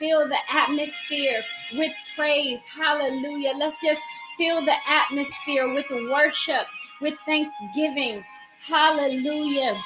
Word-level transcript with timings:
fill 0.00 0.26
the 0.26 0.38
atmosphere 0.50 1.44
with 1.74 1.92
praise. 2.16 2.58
Hallelujah. 2.66 3.52
Let's 3.56 3.80
just 3.82 4.00
fill 4.36 4.64
the 4.64 4.74
atmosphere 4.88 5.72
with 5.72 5.86
worship, 6.10 6.66
with 7.00 7.14
thanksgiving. 7.26 8.24
Hallelujah. 8.66 9.76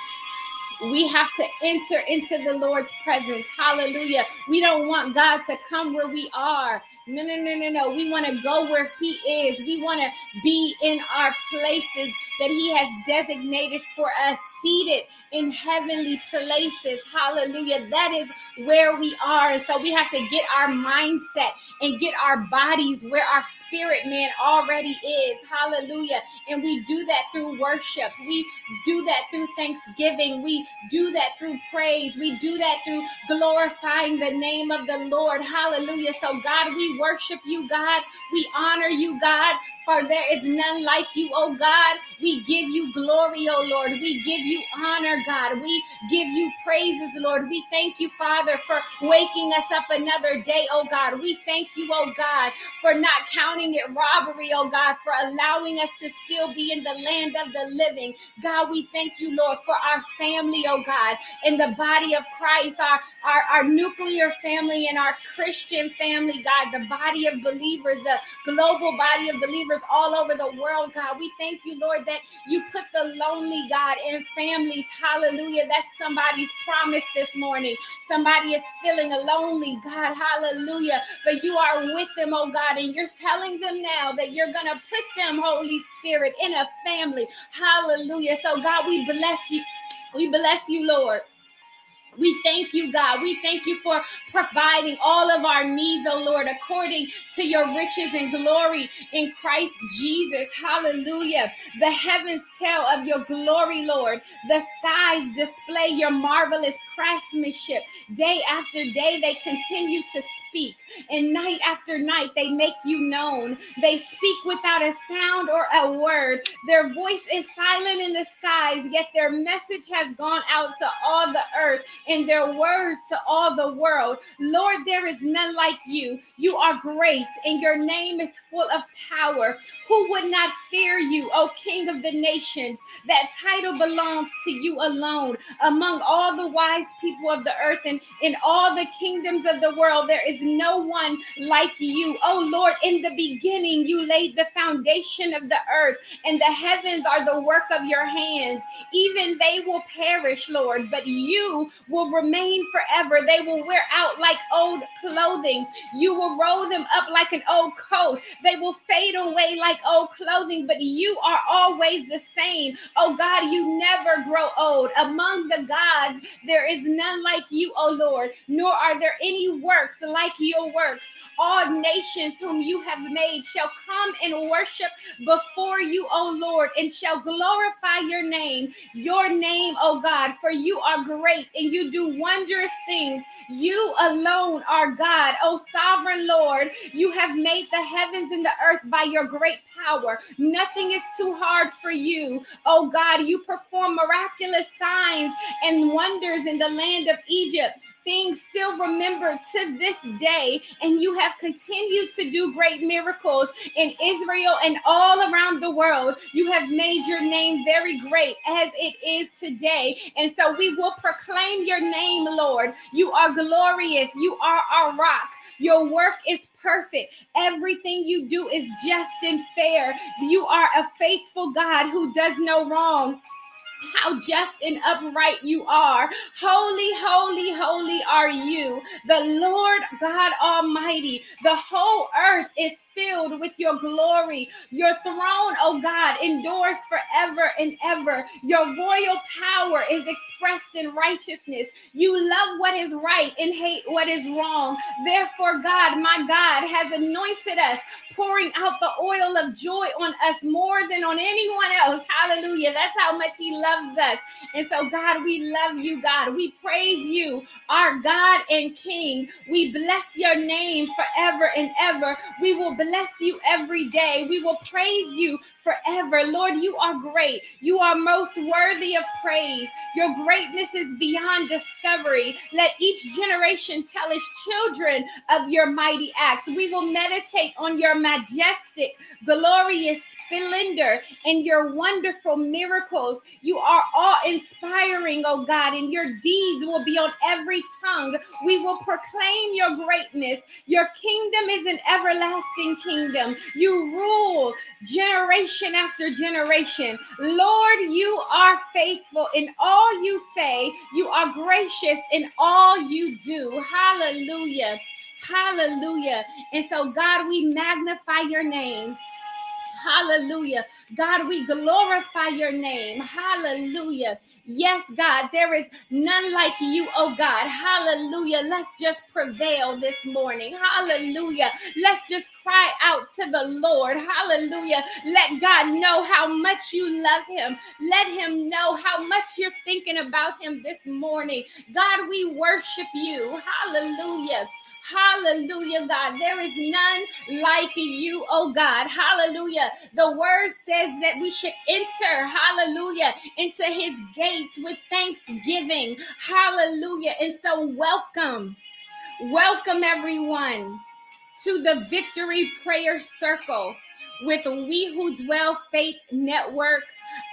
We 0.83 1.09
have 1.09 1.29
to 1.37 1.45
enter 1.63 2.01
into 2.09 2.39
the 2.45 2.59
Lord's 2.59 2.93
presence. 3.05 3.47
Hallelujah. 3.57 4.25
We 4.49 4.61
don't 4.61 4.89
want 4.89 5.15
God 5.15 5.41
to 5.49 5.57
come 5.69 5.95
where 5.95 6.09
we 6.09 6.31
are. 6.35 6.83
No, 7.07 7.23
no, 7.23 7.37
no, 7.37 7.55
no, 7.55 7.69
no. 7.69 7.91
We 7.91 8.11
want 8.11 8.27
to 8.27 8.41
go 8.43 8.65
where 8.71 8.91
He 8.99 9.13
is. 9.27 9.59
We 9.61 9.83
want 9.83 10.01
to 10.01 10.09
be 10.43 10.75
in 10.83 11.01
our 11.15 11.35
places 11.51 12.13
that 12.41 12.49
He 12.49 12.75
has 12.75 12.89
designated 13.07 13.83
for 13.95 14.11
us 14.27 14.39
seated 14.65 15.05
in 15.33 15.53
heavenly 15.53 16.23
places. 16.31 17.01
Hallelujah. 17.13 17.89
That 17.91 18.13
is 18.15 18.31
where 18.67 18.99
we 18.99 19.17
are. 19.25 19.53
And 19.53 19.65
so 19.67 19.81
we 19.81 19.93
have 19.93 20.11
to 20.13 20.29
get 20.31 20.45
our 20.57 20.69
mindset 20.69 21.53
and 21.83 22.01
get 22.01 22.15
our 22.23 22.39
bodies 22.51 23.01
where 23.03 23.27
our 23.27 23.45
spirit 23.67 24.07
man 24.07 24.31
already 24.43 24.91
is. 25.07 25.39
Hallelujah. 25.51 26.23
And 26.51 26.63
we 26.63 26.85
do 26.85 27.07
that 27.07 27.25
through 27.33 27.61
worship. 27.61 28.13
We 28.27 28.47
do 28.87 29.05
that 29.07 29.25
through 29.31 29.49
thanksgiving. 29.57 30.43
We 30.43 30.67
do 30.91 31.13
that 31.13 31.33
through 31.39 31.59
praise. 31.73 32.17
We 32.17 32.39
do 32.39 32.59
that 32.59 32.79
through 32.85 33.05
glorifying 33.29 34.19
the 34.21 34.31
name 34.31 34.71
of 34.71 34.87
the 34.87 34.99
Lord. 35.09 35.43
Hallelujah. 35.43 36.13
So, 36.21 36.41
God, 36.43 36.75
we 36.77 36.99
worship 36.99 37.41
you, 37.47 37.69
God. 37.69 38.03
We 38.33 38.49
honor 38.57 38.89
you, 38.89 39.21
God, 39.21 39.57
for 39.85 40.07
there 40.07 40.37
is 40.37 40.45
none 40.45 40.85
like 40.85 41.07
you, 41.15 41.31
oh 41.35 41.55
God. 41.57 41.99
We 42.21 42.43
give 42.45 42.69
you 42.71 42.93
glory, 42.93 43.49
oh 43.51 43.63
Lord. 43.69 43.93
We 43.93 44.23
give 44.23 44.41
you 44.41 44.54
honor, 44.77 45.23
God. 45.27 45.61
We 45.61 45.83
give 46.11 46.29
you 46.29 46.51
praises, 46.65 47.11
Lord. 47.17 47.49
We 47.49 47.65
thank 47.71 48.01
you, 48.01 48.11
Father, 48.19 48.59
for 48.67 48.79
waking 49.03 49.53
us 49.57 49.65
up 49.73 49.85
another 49.91 50.43
day, 50.43 50.67
oh 50.73 50.87
God. 50.91 51.21
We 51.21 51.39
thank 51.47 51.69
you, 51.77 51.89
oh 51.93 52.13
God, 52.17 52.53
for 52.81 52.95
not 52.95 53.29
counting 53.33 53.75
it 53.75 53.85
robbery, 53.95 54.51
oh 54.55 54.69
God, 54.69 54.97
for 55.05 55.13
allowing 55.23 55.81
us 55.81 55.91
to 56.01 56.11
still 56.25 56.55
be 56.55 56.73
in 56.73 56.83
the 56.85 56.93
land 56.95 57.37
of 57.37 57.53
the 57.53 57.71
living. 57.75 58.15
God, 58.43 58.71
we 58.71 58.89
thank 58.93 59.15
you, 59.19 59.37
Lord, 59.37 59.59
for 59.65 59.75
our 59.75 60.03
family, 60.19 60.65
oh 60.69 60.83
God, 60.85 61.17
in 61.45 61.59
the 61.59 61.75
body 61.79 62.15
of 62.15 62.25
Christ, 62.39 62.79
our, 62.81 63.01
our, 63.25 63.43
our 63.53 63.65
nuclear 63.65 64.33
family 64.43 64.87
and 64.89 64.99
our 64.99 65.15
Christian 65.35 65.91
family, 65.91 66.43
God, 66.45 66.73
the 66.79 66.87
body 66.89 67.27
of 67.27 67.43
believers, 67.43 68.03
the 68.05 68.17
global 68.47 68.97
body 68.97 69.31
of 69.31 69.41
believers 69.41 69.81
all 69.91 70.15
over 70.15 70.35
the 70.35 70.53
world, 70.61 70.93
God. 70.95 71.19
We 71.19 71.33
thank 71.39 71.63
you, 71.65 71.79
Lord, 71.79 72.07
that 72.07 72.21
you 72.49 72.63
put 72.73 72.85
the 72.93 73.15
lonely, 73.17 73.67
God, 73.71 73.97
in 74.09 74.25
families. 74.45 74.85
Hallelujah. 75.01 75.67
That's 75.69 75.87
somebody's 75.99 76.51
promise 76.65 77.05
this 77.15 77.29
morning. 77.37 77.77
Somebody 78.09 78.55
is 78.55 78.63
feeling 78.83 79.11
lonely, 79.11 79.79
God. 79.85 80.15
Hallelujah. 80.15 81.03
But 81.25 81.43
you 81.43 81.57
are 81.57 81.85
with 81.95 82.09
them, 82.17 82.35
oh 82.35 82.51
God, 82.51 82.79
and 82.79 82.95
you're 82.95 83.09
telling 83.21 83.61
them 83.61 83.83
now 83.83 84.13
that 84.13 84.33
you're 84.33 84.53
going 84.53 84.67
to 84.67 84.81
put 84.91 85.05
them, 85.17 85.41
Holy 85.43 85.81
Spirit, 85.99 86.35
in 86.43 86.55
a 86.55 86.67
family. 86.85 87.27
Hallelujah. 87.51 88.39
So, 88.43 88.61
God, 88.61 88.87
we 88.89 89.05
bless 89.05 89.39
you. 89.51 89.63
We 90.15 90.29
bless 90.29 90.61
you, 90.69 90.87
Lord. 90.87 91.23
We 92.19 92.39
thank 92.45 92.73
you, 92.73 92.93
God. 92.93 93.23
We 93.23 93.41
thank 93.43 93.67
you 93.67 93.79
for 93.81 94.03
providing 94.31 94.97
all 95.03 95.31
of 95.31 95.45
our 95.45 95.65
needs, 95.65 96.09
oh 96.11 96.23
Lord, 96.25 96.47
according 96.47 97.09
to 97.37 97.45
your 97.47 97.67
riches 97.69 98.15
and 98.15 98.31
glory 98.31 98.91
in 99.13 99.33
Christ 99.41 99.73
Jesus. 99.99 100.49
Hallelujah. 100.55 101.53
The 101.81 101.91
heavens 101.91 102.43
tell 102.59 102.87
of 102.87 103.07
your 103.07 103.21
glory, 103.25 103.85
Lord. 103.85 104.21
The 104.49 104.63
skies 104.79 105.29
display 105.37 105.89
your 105.91 106.11
marvelous 106.11 106.75
craftsmanship. 106.95 107.83
Day 108.17 108.41
after 108.49 108.85
day, 108.93 109.21
they 109.21 109.35
continue 109.43 110.03
to 110.15 110.23
speak, 110.55 110.77
and 111.11 111.33
night 111.33 111.59
after 111.67 111.99
night 111.99 112.31
they 112.37 112.49
make 112.49 112.75
you 112.85 113.01
known. 113.01 113.59
They 113.81 113.99
speak 113.99 114.37
without 114.47 114.83
a 114.83 114.95
sound 115.11 115.51
or 115.51 115.67
a 115.75 115.99
word. 115.99 116.49
Their 116.69 116.95
voice 116.95 117.21
is 117.33 117.45
silent 117.57 118.01
in 118.01 118.13
the 118.13 118.25
skies, 118.39 118.87
yet 118.91 119.07
their 119.15 119.33
message 119.33 119.89
has 119.93 120.15
gone 120.15 120.43
out 120.49 120.71
to 120.81 120.89
all 121.05 121.33
the 121.33 121.43
earth 121.61 121.83
and 122.07 122.29
their 122.29 122.55
words 122.55 123.01
to 123.09 123.19
all 123.27 123.57
the 123.57 123.73
world. 123.73 124.19
Lord, 124.39 124.79
there 124.87 125.07
is 125.09 125.17
none 125.21 125.57
like 125.57 125.79
you. 125.87 126.21
You 126.37 126.57
are 126.57 126.79
great, 126.81 127.27
and 127.45 127.61
your 127.61 127.77
name 127.77 128.21
is 128.21 128.31
full 128.49 128.69
of 128.71 128.83
power. 129.11 129.59
Who 129.89 130.11
would 130.11 130.31
not 130.31 130.53
fear 130.71 130.99
you, 130.99 131.31
O 131.35 131.51
King 131.57 131.89
of 131.89 132.03
the 132.03 132.13
nations? 132.13 132.79
That 133.09 133.31
title 133.43 133.77
belongs 133.77 134.31
to 134.45 134.53
you 134.53 134.81
alone. 134.81 135.37
Among 135.63 136.01
all 136.01 136.37
the 136.37 136.47
wise 136.47 136.87
people 137.01 137.31
of 137.31 137.43
the 137.43 137.55
earth 137.61 137.81
and 137.85 138.01
in 138.23 138.37
all 138.45 138.77
the 138.77 138.87
kingdoms 139.01 139.47
of 139.47 139.61
the 139.61 139.75
world, 139.75 140.09
there 140.09 140.27
is 140.27 140.44
no 140.45 140.79
one 140.79 141.19
like 141.39 141.79
you. 141.79 142.17
Oh 142.23 142.47
Lord, 142.51 142.75
in 142.83 143.03
the 143.03 143.15
beginning, 143.17 143.87
you 143.87 144.07
laid 144.07 144.37
the 144.37 144.47
foundation 144.55 145.35
of 145.35 145.49
the 145.49 145.59
earth, 145.73 145.97
and 146.25 146.41
the 146.41 146.45
heavens 146.45 147.05
are 147.07 147.25
the 147.25 147.41
work 147.41 147.65
of 147.73 147.85
your 147.87 148.07
hands. 148.07 148.61
Even 148.93 149.39
they 149.39 149.61
will 149.67 149.83
perish, 149.95 150.49
Lord, 150.49 150.91
but 150.91 151.07
you 151.07 151.71
will 151.89 152.11
remain 152.11 152.65
forever. 152.71 153.21
They 153.27 153.41
will 153.41 153.67
wear 153.67 153.83
out 153.93 154.21
like 154.21 154.39
old 154.53 154.83
clothing. 155.01 155.67
You 155.97 156.15
will 156.15 156.39
roll 156.39 156.69
them 156.69 156.87
up 156.95 157.09
like 157.11 157.33
an 157.33 157.43
old 157.51 157.73
coat. 157.77 158.21
They 158.43 158.57
will 158.57 158.75
fade 158.89 159.15
away 159.17 159.57
like 159.59 159.79
old 159.87 160.11
clothing, 160.17 160.67
but 160.67 160.81
you 160.81 161.19
are 161.25 161.41
always 161.49 162.09
the 162.09 162.21
same. 162.37 162.77
Oh 162.97 163.17
God, 163.17 163.51
you 163.51 163.79
never 163.79 164.23
grow 164.25 164.49
old. 164.57 164.91
Among 164.99 165.49
the 165.49 165.63
gods, 165.63 166.25
there 166.47 166.67
is 166.67 166.83
none 166.85 167.23
like 167.23 167.45
you, 167.51 167.73
oh 167.77 167.91
Lord, 167.91 168.31
nor 168.49 168.73
are 168.73 168.99
there 168.99 169.17
any 169.21 169.51
works 169.51 169.97
like 170.03 170.34
your 170.39 170.73
works. 170.73 171.07
All 171.39 171.71
nations 171.71 172.41
whom 172.41 172.61
you 172.61 172.81
have 172.83 173.01
made 173.11 173.45
shall 173.45 173.71
come 173.87 174.15
and 174.23 174.51
worship 174.51 174.91
before 175.25 175.81
you, 175.81 176.07
O 176.11 176.37
Lord, 176.39 176.71
and 176.77 176.93
shall 176.93 177.21
glorify 177.21 177.99
your 178.09 178.23
name, 178.23 178.73
your 178.95 179.29
name, 179.29 179.75
O 179.81 180.01
God, 180.01 180.35
for 180.41 180.51
you 180.51 180.81
are 180.81 181.03
great 181.05 181.49
and 181.55 181.73
you 181.73 181.91
do 181.91 182.19
wondrous 182.19 182.71
things. 182.87 183.23
You 183.49 183.95
alone 184.01 184.63
are 184.69 184.93
God, 184.93 185.35
O 185.43 185.61
sovereign 185.73 186.27
Lord. 186.27 186.71
You 186.93 187.11
have 187.13 187.37
made 187.37 187.67
the 187.71 187.83
heavens 187.83 188.33
and 188.33 188.45
the 188.45 188.53
earth 188.65 188.81
by 188.87 189.03
your 189.03 189.25
great 189.25 189.59
power. 189.85 190.21
Nothing 190.39 190.93
is 190.93 191.03
too 191.17 191.35
hard 191.35 191.73
for 191.75 191.91
you. 191.91 192.45
O 192.67 192.89
God, 192.91 193.23
you 193.23 193.41
perform 193.41 193.97
miraculous 193.97 194.67
signs 194.79 195.33
and 195.65 195.93
wonders 195.93 196.47
in 196.47 196.59
the 196.59 196.69
land 196.69 197.09
of 197.09 197.17
Egypt 197.29 197.79
things 198.05 198.39
still 198.51 198.77
remembered 198.79 199.39
to 199.53 199.79
this 199.79 199.97
day. 200.21 200.63
And 200.83 201.01
you 201.01 201.19
have 201.19 201.33
continued 201.41 202.15
to 202.15 202.31
do 202.31 202.55
great 202.55 202.83
miracles 202.83 203.49
in 203.77 203.93
Israel 204.03 204.57
and 204.63 204.79
all 204.85 205.33
around 205.33 205.61
the 205.61 205.71
world. 205.71 206.17
You 206.33 206.51
have 206.53 206.69
made 206.69 207.07
your 207.07 207.21
name 207.21 207.65
very 207.65 207.99
great 207.99 208.37
as 208.47 208.71
it 208.75 208.95
is 209.05 209.29
today. 209.39 209.99
And 210.17 210.35
so 210.39 210.57
we 210.57 210.75
will 210.75 210.93
proclaim 210.99 211.67
your 211.67 211.81
name, 211.81 212.25
Lord. 212.25 212.75
You 212.93 213.13
are 213.13 213.33
glorious. 213.33 214.09
You 214.15 214.37
are 214.39 214.63
our 214.73 214.97
rock. 214.97 215.29
Your 215.59 215.89
work 215.89 216.15
is 216.29 216.41
perfect. 216.61 217.15
Everything 217.37 218.05
you 218.05 218.29
do 218.29 218.49
is 218.49 218.65
just 218.85 219.13
and 219.23 219.41
fair. 219.55 219.95
You 220.21 220.47
are 220.47 220.69
a 220.77 220.89
faithful 220.99 221.53
God 221.53 221.91
who 221.91 222.13
does 222.15 222.37
no 222.39 222.69
wrong 222.69 223.21
how 223.95 224.19
just 224.21 224.53
and 224.65 224.79
upright 224.85 225.43
you 225.43 225.65
are. 225.67 226.11
Holy, 226.41 226.91
holy, 226.97 227.53
holy 227.53 228.01
are 228.11 228.31
you, 228.31 228.83
the 229.07 229.21
Lord 229.41 229.83
God 230.01 230.33
Almighty. 230.43 231.23
The 231.43 231.57
whole 231.57 232.09
earth 232.19 232.49
is 232.59 232.73
filled 232.95 233.41
with 233.41 233.53
your 233.57 233.79
glory. 233.79 234.49
Your 234.71 234.97
throne, 235.03 235.55
oh 235.61 235.81
God, 235.83 236.21
endures 236.23 236.77
forever 236.89 237.53
and 237.59 237.77
ever. 237.85 238.27
Your 238.43 238.67
royal 238.77 239.21
power 239.41 239.85
is 239.91 240.05
expressed 240.07 240.75
in 240.75 240.95
righteousness. 240.95 241.67
You 241.93 242.29
love 242.29 242.59
what 242.59 242.75
is 242.75 242.93
right 242.93 243.33
and 243.39 243.55
hate 243.55 243.83
what 243.87 244.09
is 244.09 244.25
wrong. 244.37 244.77
Therefore, 245.05 245.59
God, 245.63 245.99
my 245.99 246.25
God, 246.27 246.69
has 246.69 246.93
anointed 246.93 247.59
us 247.59 247.79
pouring 248.15 248.53
out 248.57 248.79
the 248.81 248.91
oil 249.03 249.37
of 249.37 249.57
joy 249.57 249.87
on 249.99 250.15
us 250.25 250.37
more 250.43 250.89
than 250.89 251.05
on 251.05 251.19
anyone 251.19 251.71
else. 251.85 252.05
Hallelujah. 252.09 252.73
That's 252.73 252.99
how 252.99 253.17
much 253.17 253.37
He 253.37 253.57
loves 253.57 253.99
us. 253.99 254.19
And 254.55 254.67
so, 254.71 254.89
God, 254.89 255.25
we 255.25 255.51
love 255.53 255.79
you, 255.79 256.01
God. 256.01 256.35
We 256.35 256.53
praise 256.63 257.07
you, 257.07 257.43
our 257.69 257.99
God 257.99 258.43
and 258.51 258.77
King. 258.77 259.29
We 259.51 259.73
bless 259.73 260.05
your 260.15 260.37
name 260.37 260.87
forever 260.87 261.51
and 261.57 261.71
ever. 261.81 262.17
We 262.41 262.55
will 262.55 262.75
bless 262.75 262.84
you 263.21 263.41
every 263.47 263.89
day. 263.89 264.27
We 264.29 264.43
will 264.43 264.59
praise 264.69 265.13
you 265.13 265.39
forever. 265.63 266.25
Lord, 266.25 266.55
you 266.55 266.77
are 266.77 266.99
great. 267.01 267.43
You 267.61 267.79
are 267.79 267.95
most 267.95 268.37
worthy 268.37 268.97
of 268.97 269.05
praise. 269.23 269.69
Your 269.97 270.15
greatness 270.25 270.69
is 270.75 270.99
beyond 270.99 271.49
discovery. 271.49 272.37
Let 272.53 272.73
each 272.81 273.17
generation 273.17 273.85
tell 273.85 274.11
its 274.11 274.29
children 274.45 275.05
of 275.31 275.49
your 275.49 275.67
mighty 275.67 276.13
acts. 276.19 276.47
We 276.47 276.71
will 276.73 276.93
meditate 276.93 277.55
on 277.59 277.79
your 277.79 277.95
majestic, 277.95 278.93
glorious 279.25 280.01
splendor 280.27 281.01
and 281.27 281.45
your 281.45 281.75
wonderful 281.75 282.37
miracles. 282.37 283.23
You 283.43 283.59
are 283.59 283.83
all 283.97 284.19
inspiring, 284.27 285.25
oh 285.27 285.45
God, 285.45 285.75
and 285.75 285.93
your 285.93 286.15
deeds 286.23 286.67
will 286.67 286.85
be 286.85 286.99
on 286.99 287.13
every 287.27 287.63
tongue. 287.85 288.17
We 288.45 288.59
will 288.59 288.79
proclaim 288.79 289.55
your 289.55 289.77
greatness. 289.77 290.41
Your 290.67 290.89
kingdom 291.01 291.51
is 291.51 291.67
an 291.67 291.79
everlasting 291.91 292.77
kingdom. 292.85 293.37
You 293.55 293.93
rule 293.97 294.55
generation 294.85 295.75
after 295.75 296.11
generation. 296.11 296.99
Lord, 297.19 297.81
you 297.81 298.23
are 298.33 298.61
faithful 298.73 299.29
in 299.35 299.51
all 299.59 300.03
you 300.05 300.21
say. 300.37 300.73
You 300.95 301.09
are 301.09 301.33
gracious 301.33 301.99
in 302.13 302.31
all 302.39 302.81
you 302.81 303.19
do. 303.19 303.63
Hallelujah. 303.73 304.79
Hallelujah. 305.27 306.25
And 306.53 306.67
so, 306.71 306.93
God, 306.93 307.29
we 307.29 307.47
magnify 307.47 308.23
your 308.29 308.43
name. 308.45 308.97
Hallelujah. 309.85 310.67
God, 310.97 311.29
we 311.29 311.47
glorify 311.47 312.29
your 312.35 312.53
name. 312.53 313.01
Hallelujah. 313.03 314.19
Yes, 314.47 314.83
God, 314.97 315.31
there 315.33 315.55
is 315.55 315.67
none 315.91 316.33
like 316.33 316.55
you, 316.61 316.89
oh 316.97 317.15
God. 317.17 317.49
Hallelujah. 317.49 318.43
Let's 318.49 318.71
just 318.81 319.03
prevail 319.13 319.81
this 319.81 319.97
morning. 320.07 320.57
Hallelujah. 320.75 321.51
Let's 321.83 322.09
just 322.09 322.27
cry 322.47 322.71
out 322.83 323.13
to 323.15 323.31
the 323.31 323.45
Lord. 323.47 323.99
Hallelujah. 323.99 324.85
Let 325.07 325.41
God 325.41 325.75
know 325.75 326.05
how 326.05 326.29
much 326.29 326.73
you 326.73 327.03
love 327.03 327.25
him. 327.29 327.57
Let 327.81 328.09
him 328.09 328.49
know 328.51 328.77
how 328.77 329.05
much 329.07 329.25
you're 329.39 329.53
thinking 329.65 329.99
about 329.99 330.43
him 330.43 330.63
this 330.63 330.79
morning. 330.87 331.45
God, 331.75 332.09
we 332.09 332.25
worship 332.27 332.87
you. 332.95 333.41
Hallelujah. 333.65 334.49
Hallelujah, 334.85 335.87
God. 335.89 336.19
There 336.21 336.41
is 336.41 336.53
none 336.57 337.43
like 337.43 337.75
you, 337.77 338.25
oh 338.29 338.53
God. 338.53 338.87
Hallelujah. 338.89 339.71
The 339.95 340.11
word 340.13 340.53
says 340.67 340.91
that 341.01 341.19
we 341.21 341.31
should 341.31 341.55
enter, 341.69 342.27
hallelujah, 342.27 343.15
into 343.39 343.65
his 343.65 343.95
gates 344.15 344.59
with 344.59 344.79
thanksgiving. 344.91 345.97
Hallelujah. 346.21 347.15
And 347.21 347.39
so, 347.43 347.67
welcome. 347.67 348.57
Welcome, 349.23 349.85
everyone, 349.85 350.79
to 351.45 351.63
the 351.63 351.87
Victory 351.89 352.51
Prayer 352.63 353.01
Circle 353.01 353.75
with 354.25 354.45
We 354.45 354.95
Who 354.95 355.17
Dwell 355.25 355.59
Faith 355.73 355.97
Network. 356.13 356.83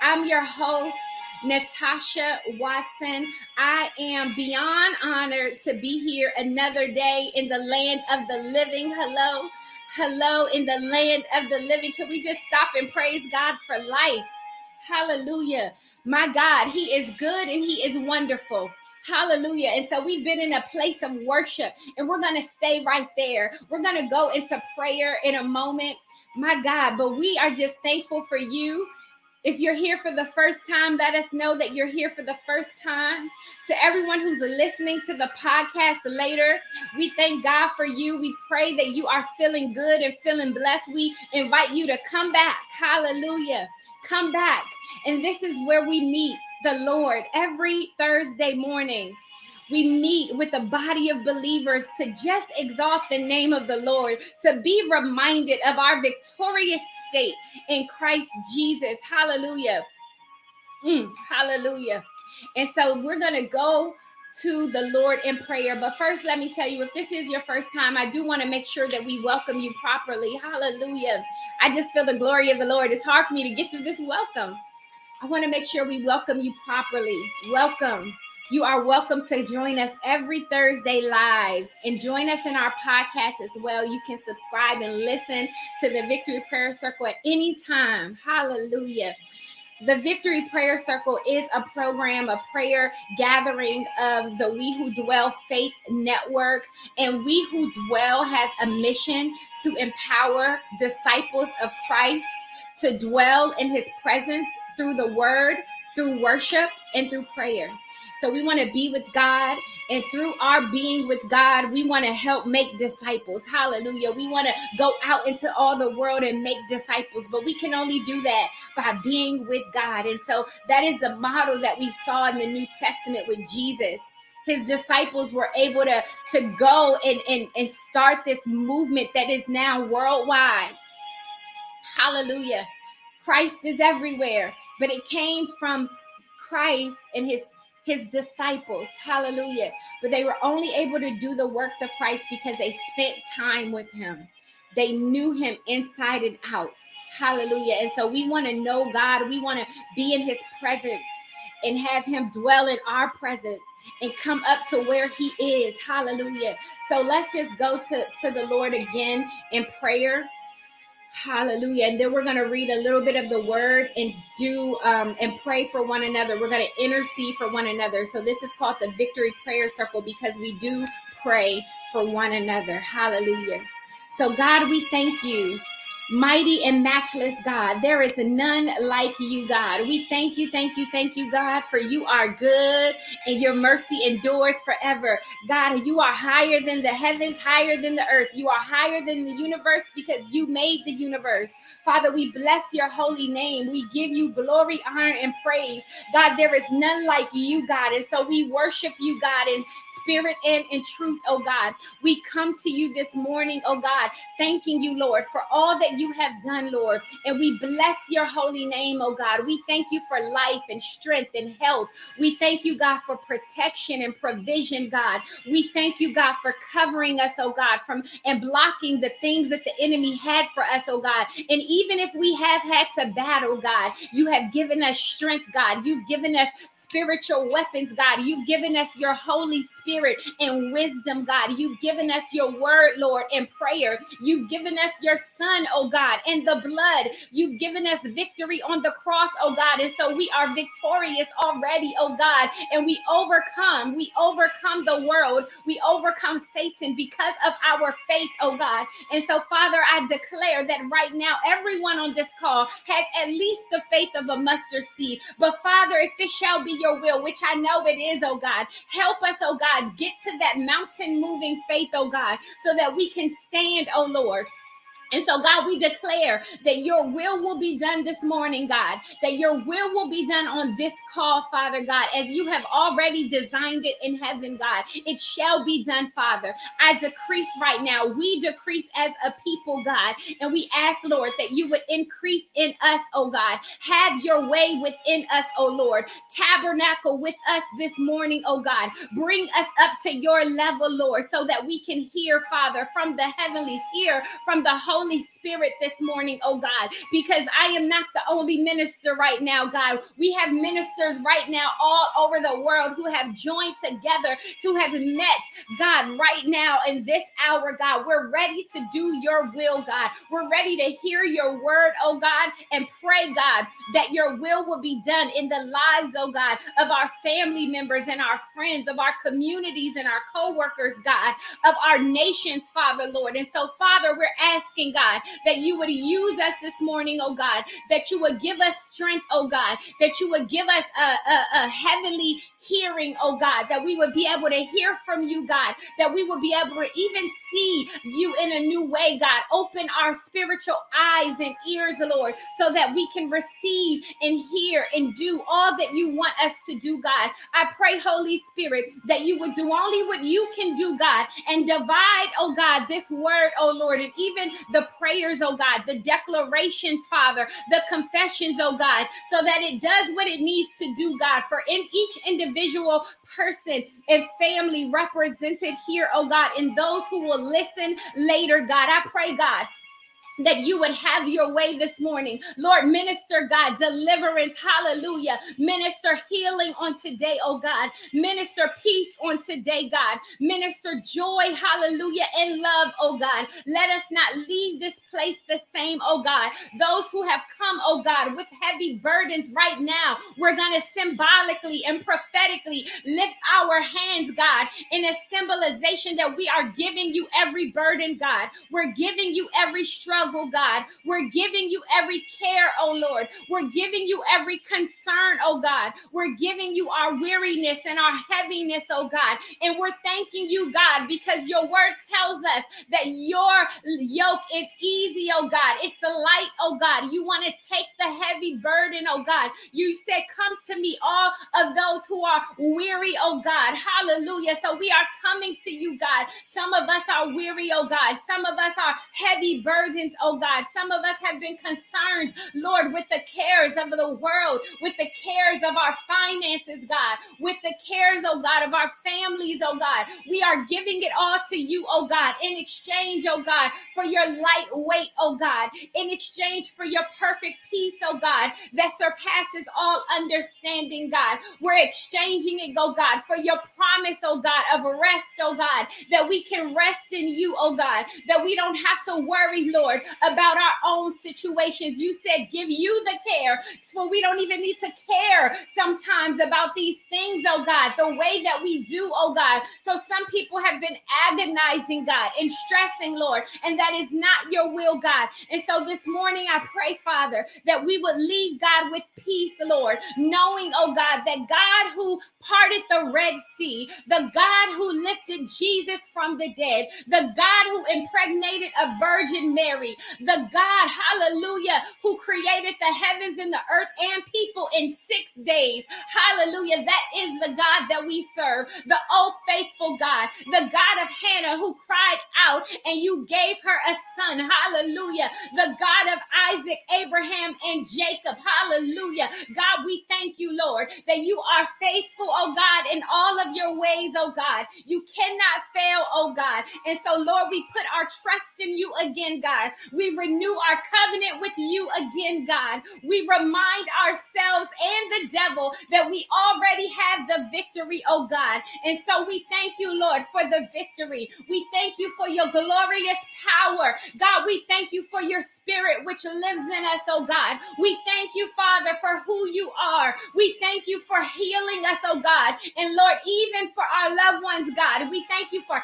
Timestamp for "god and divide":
350.98-352.28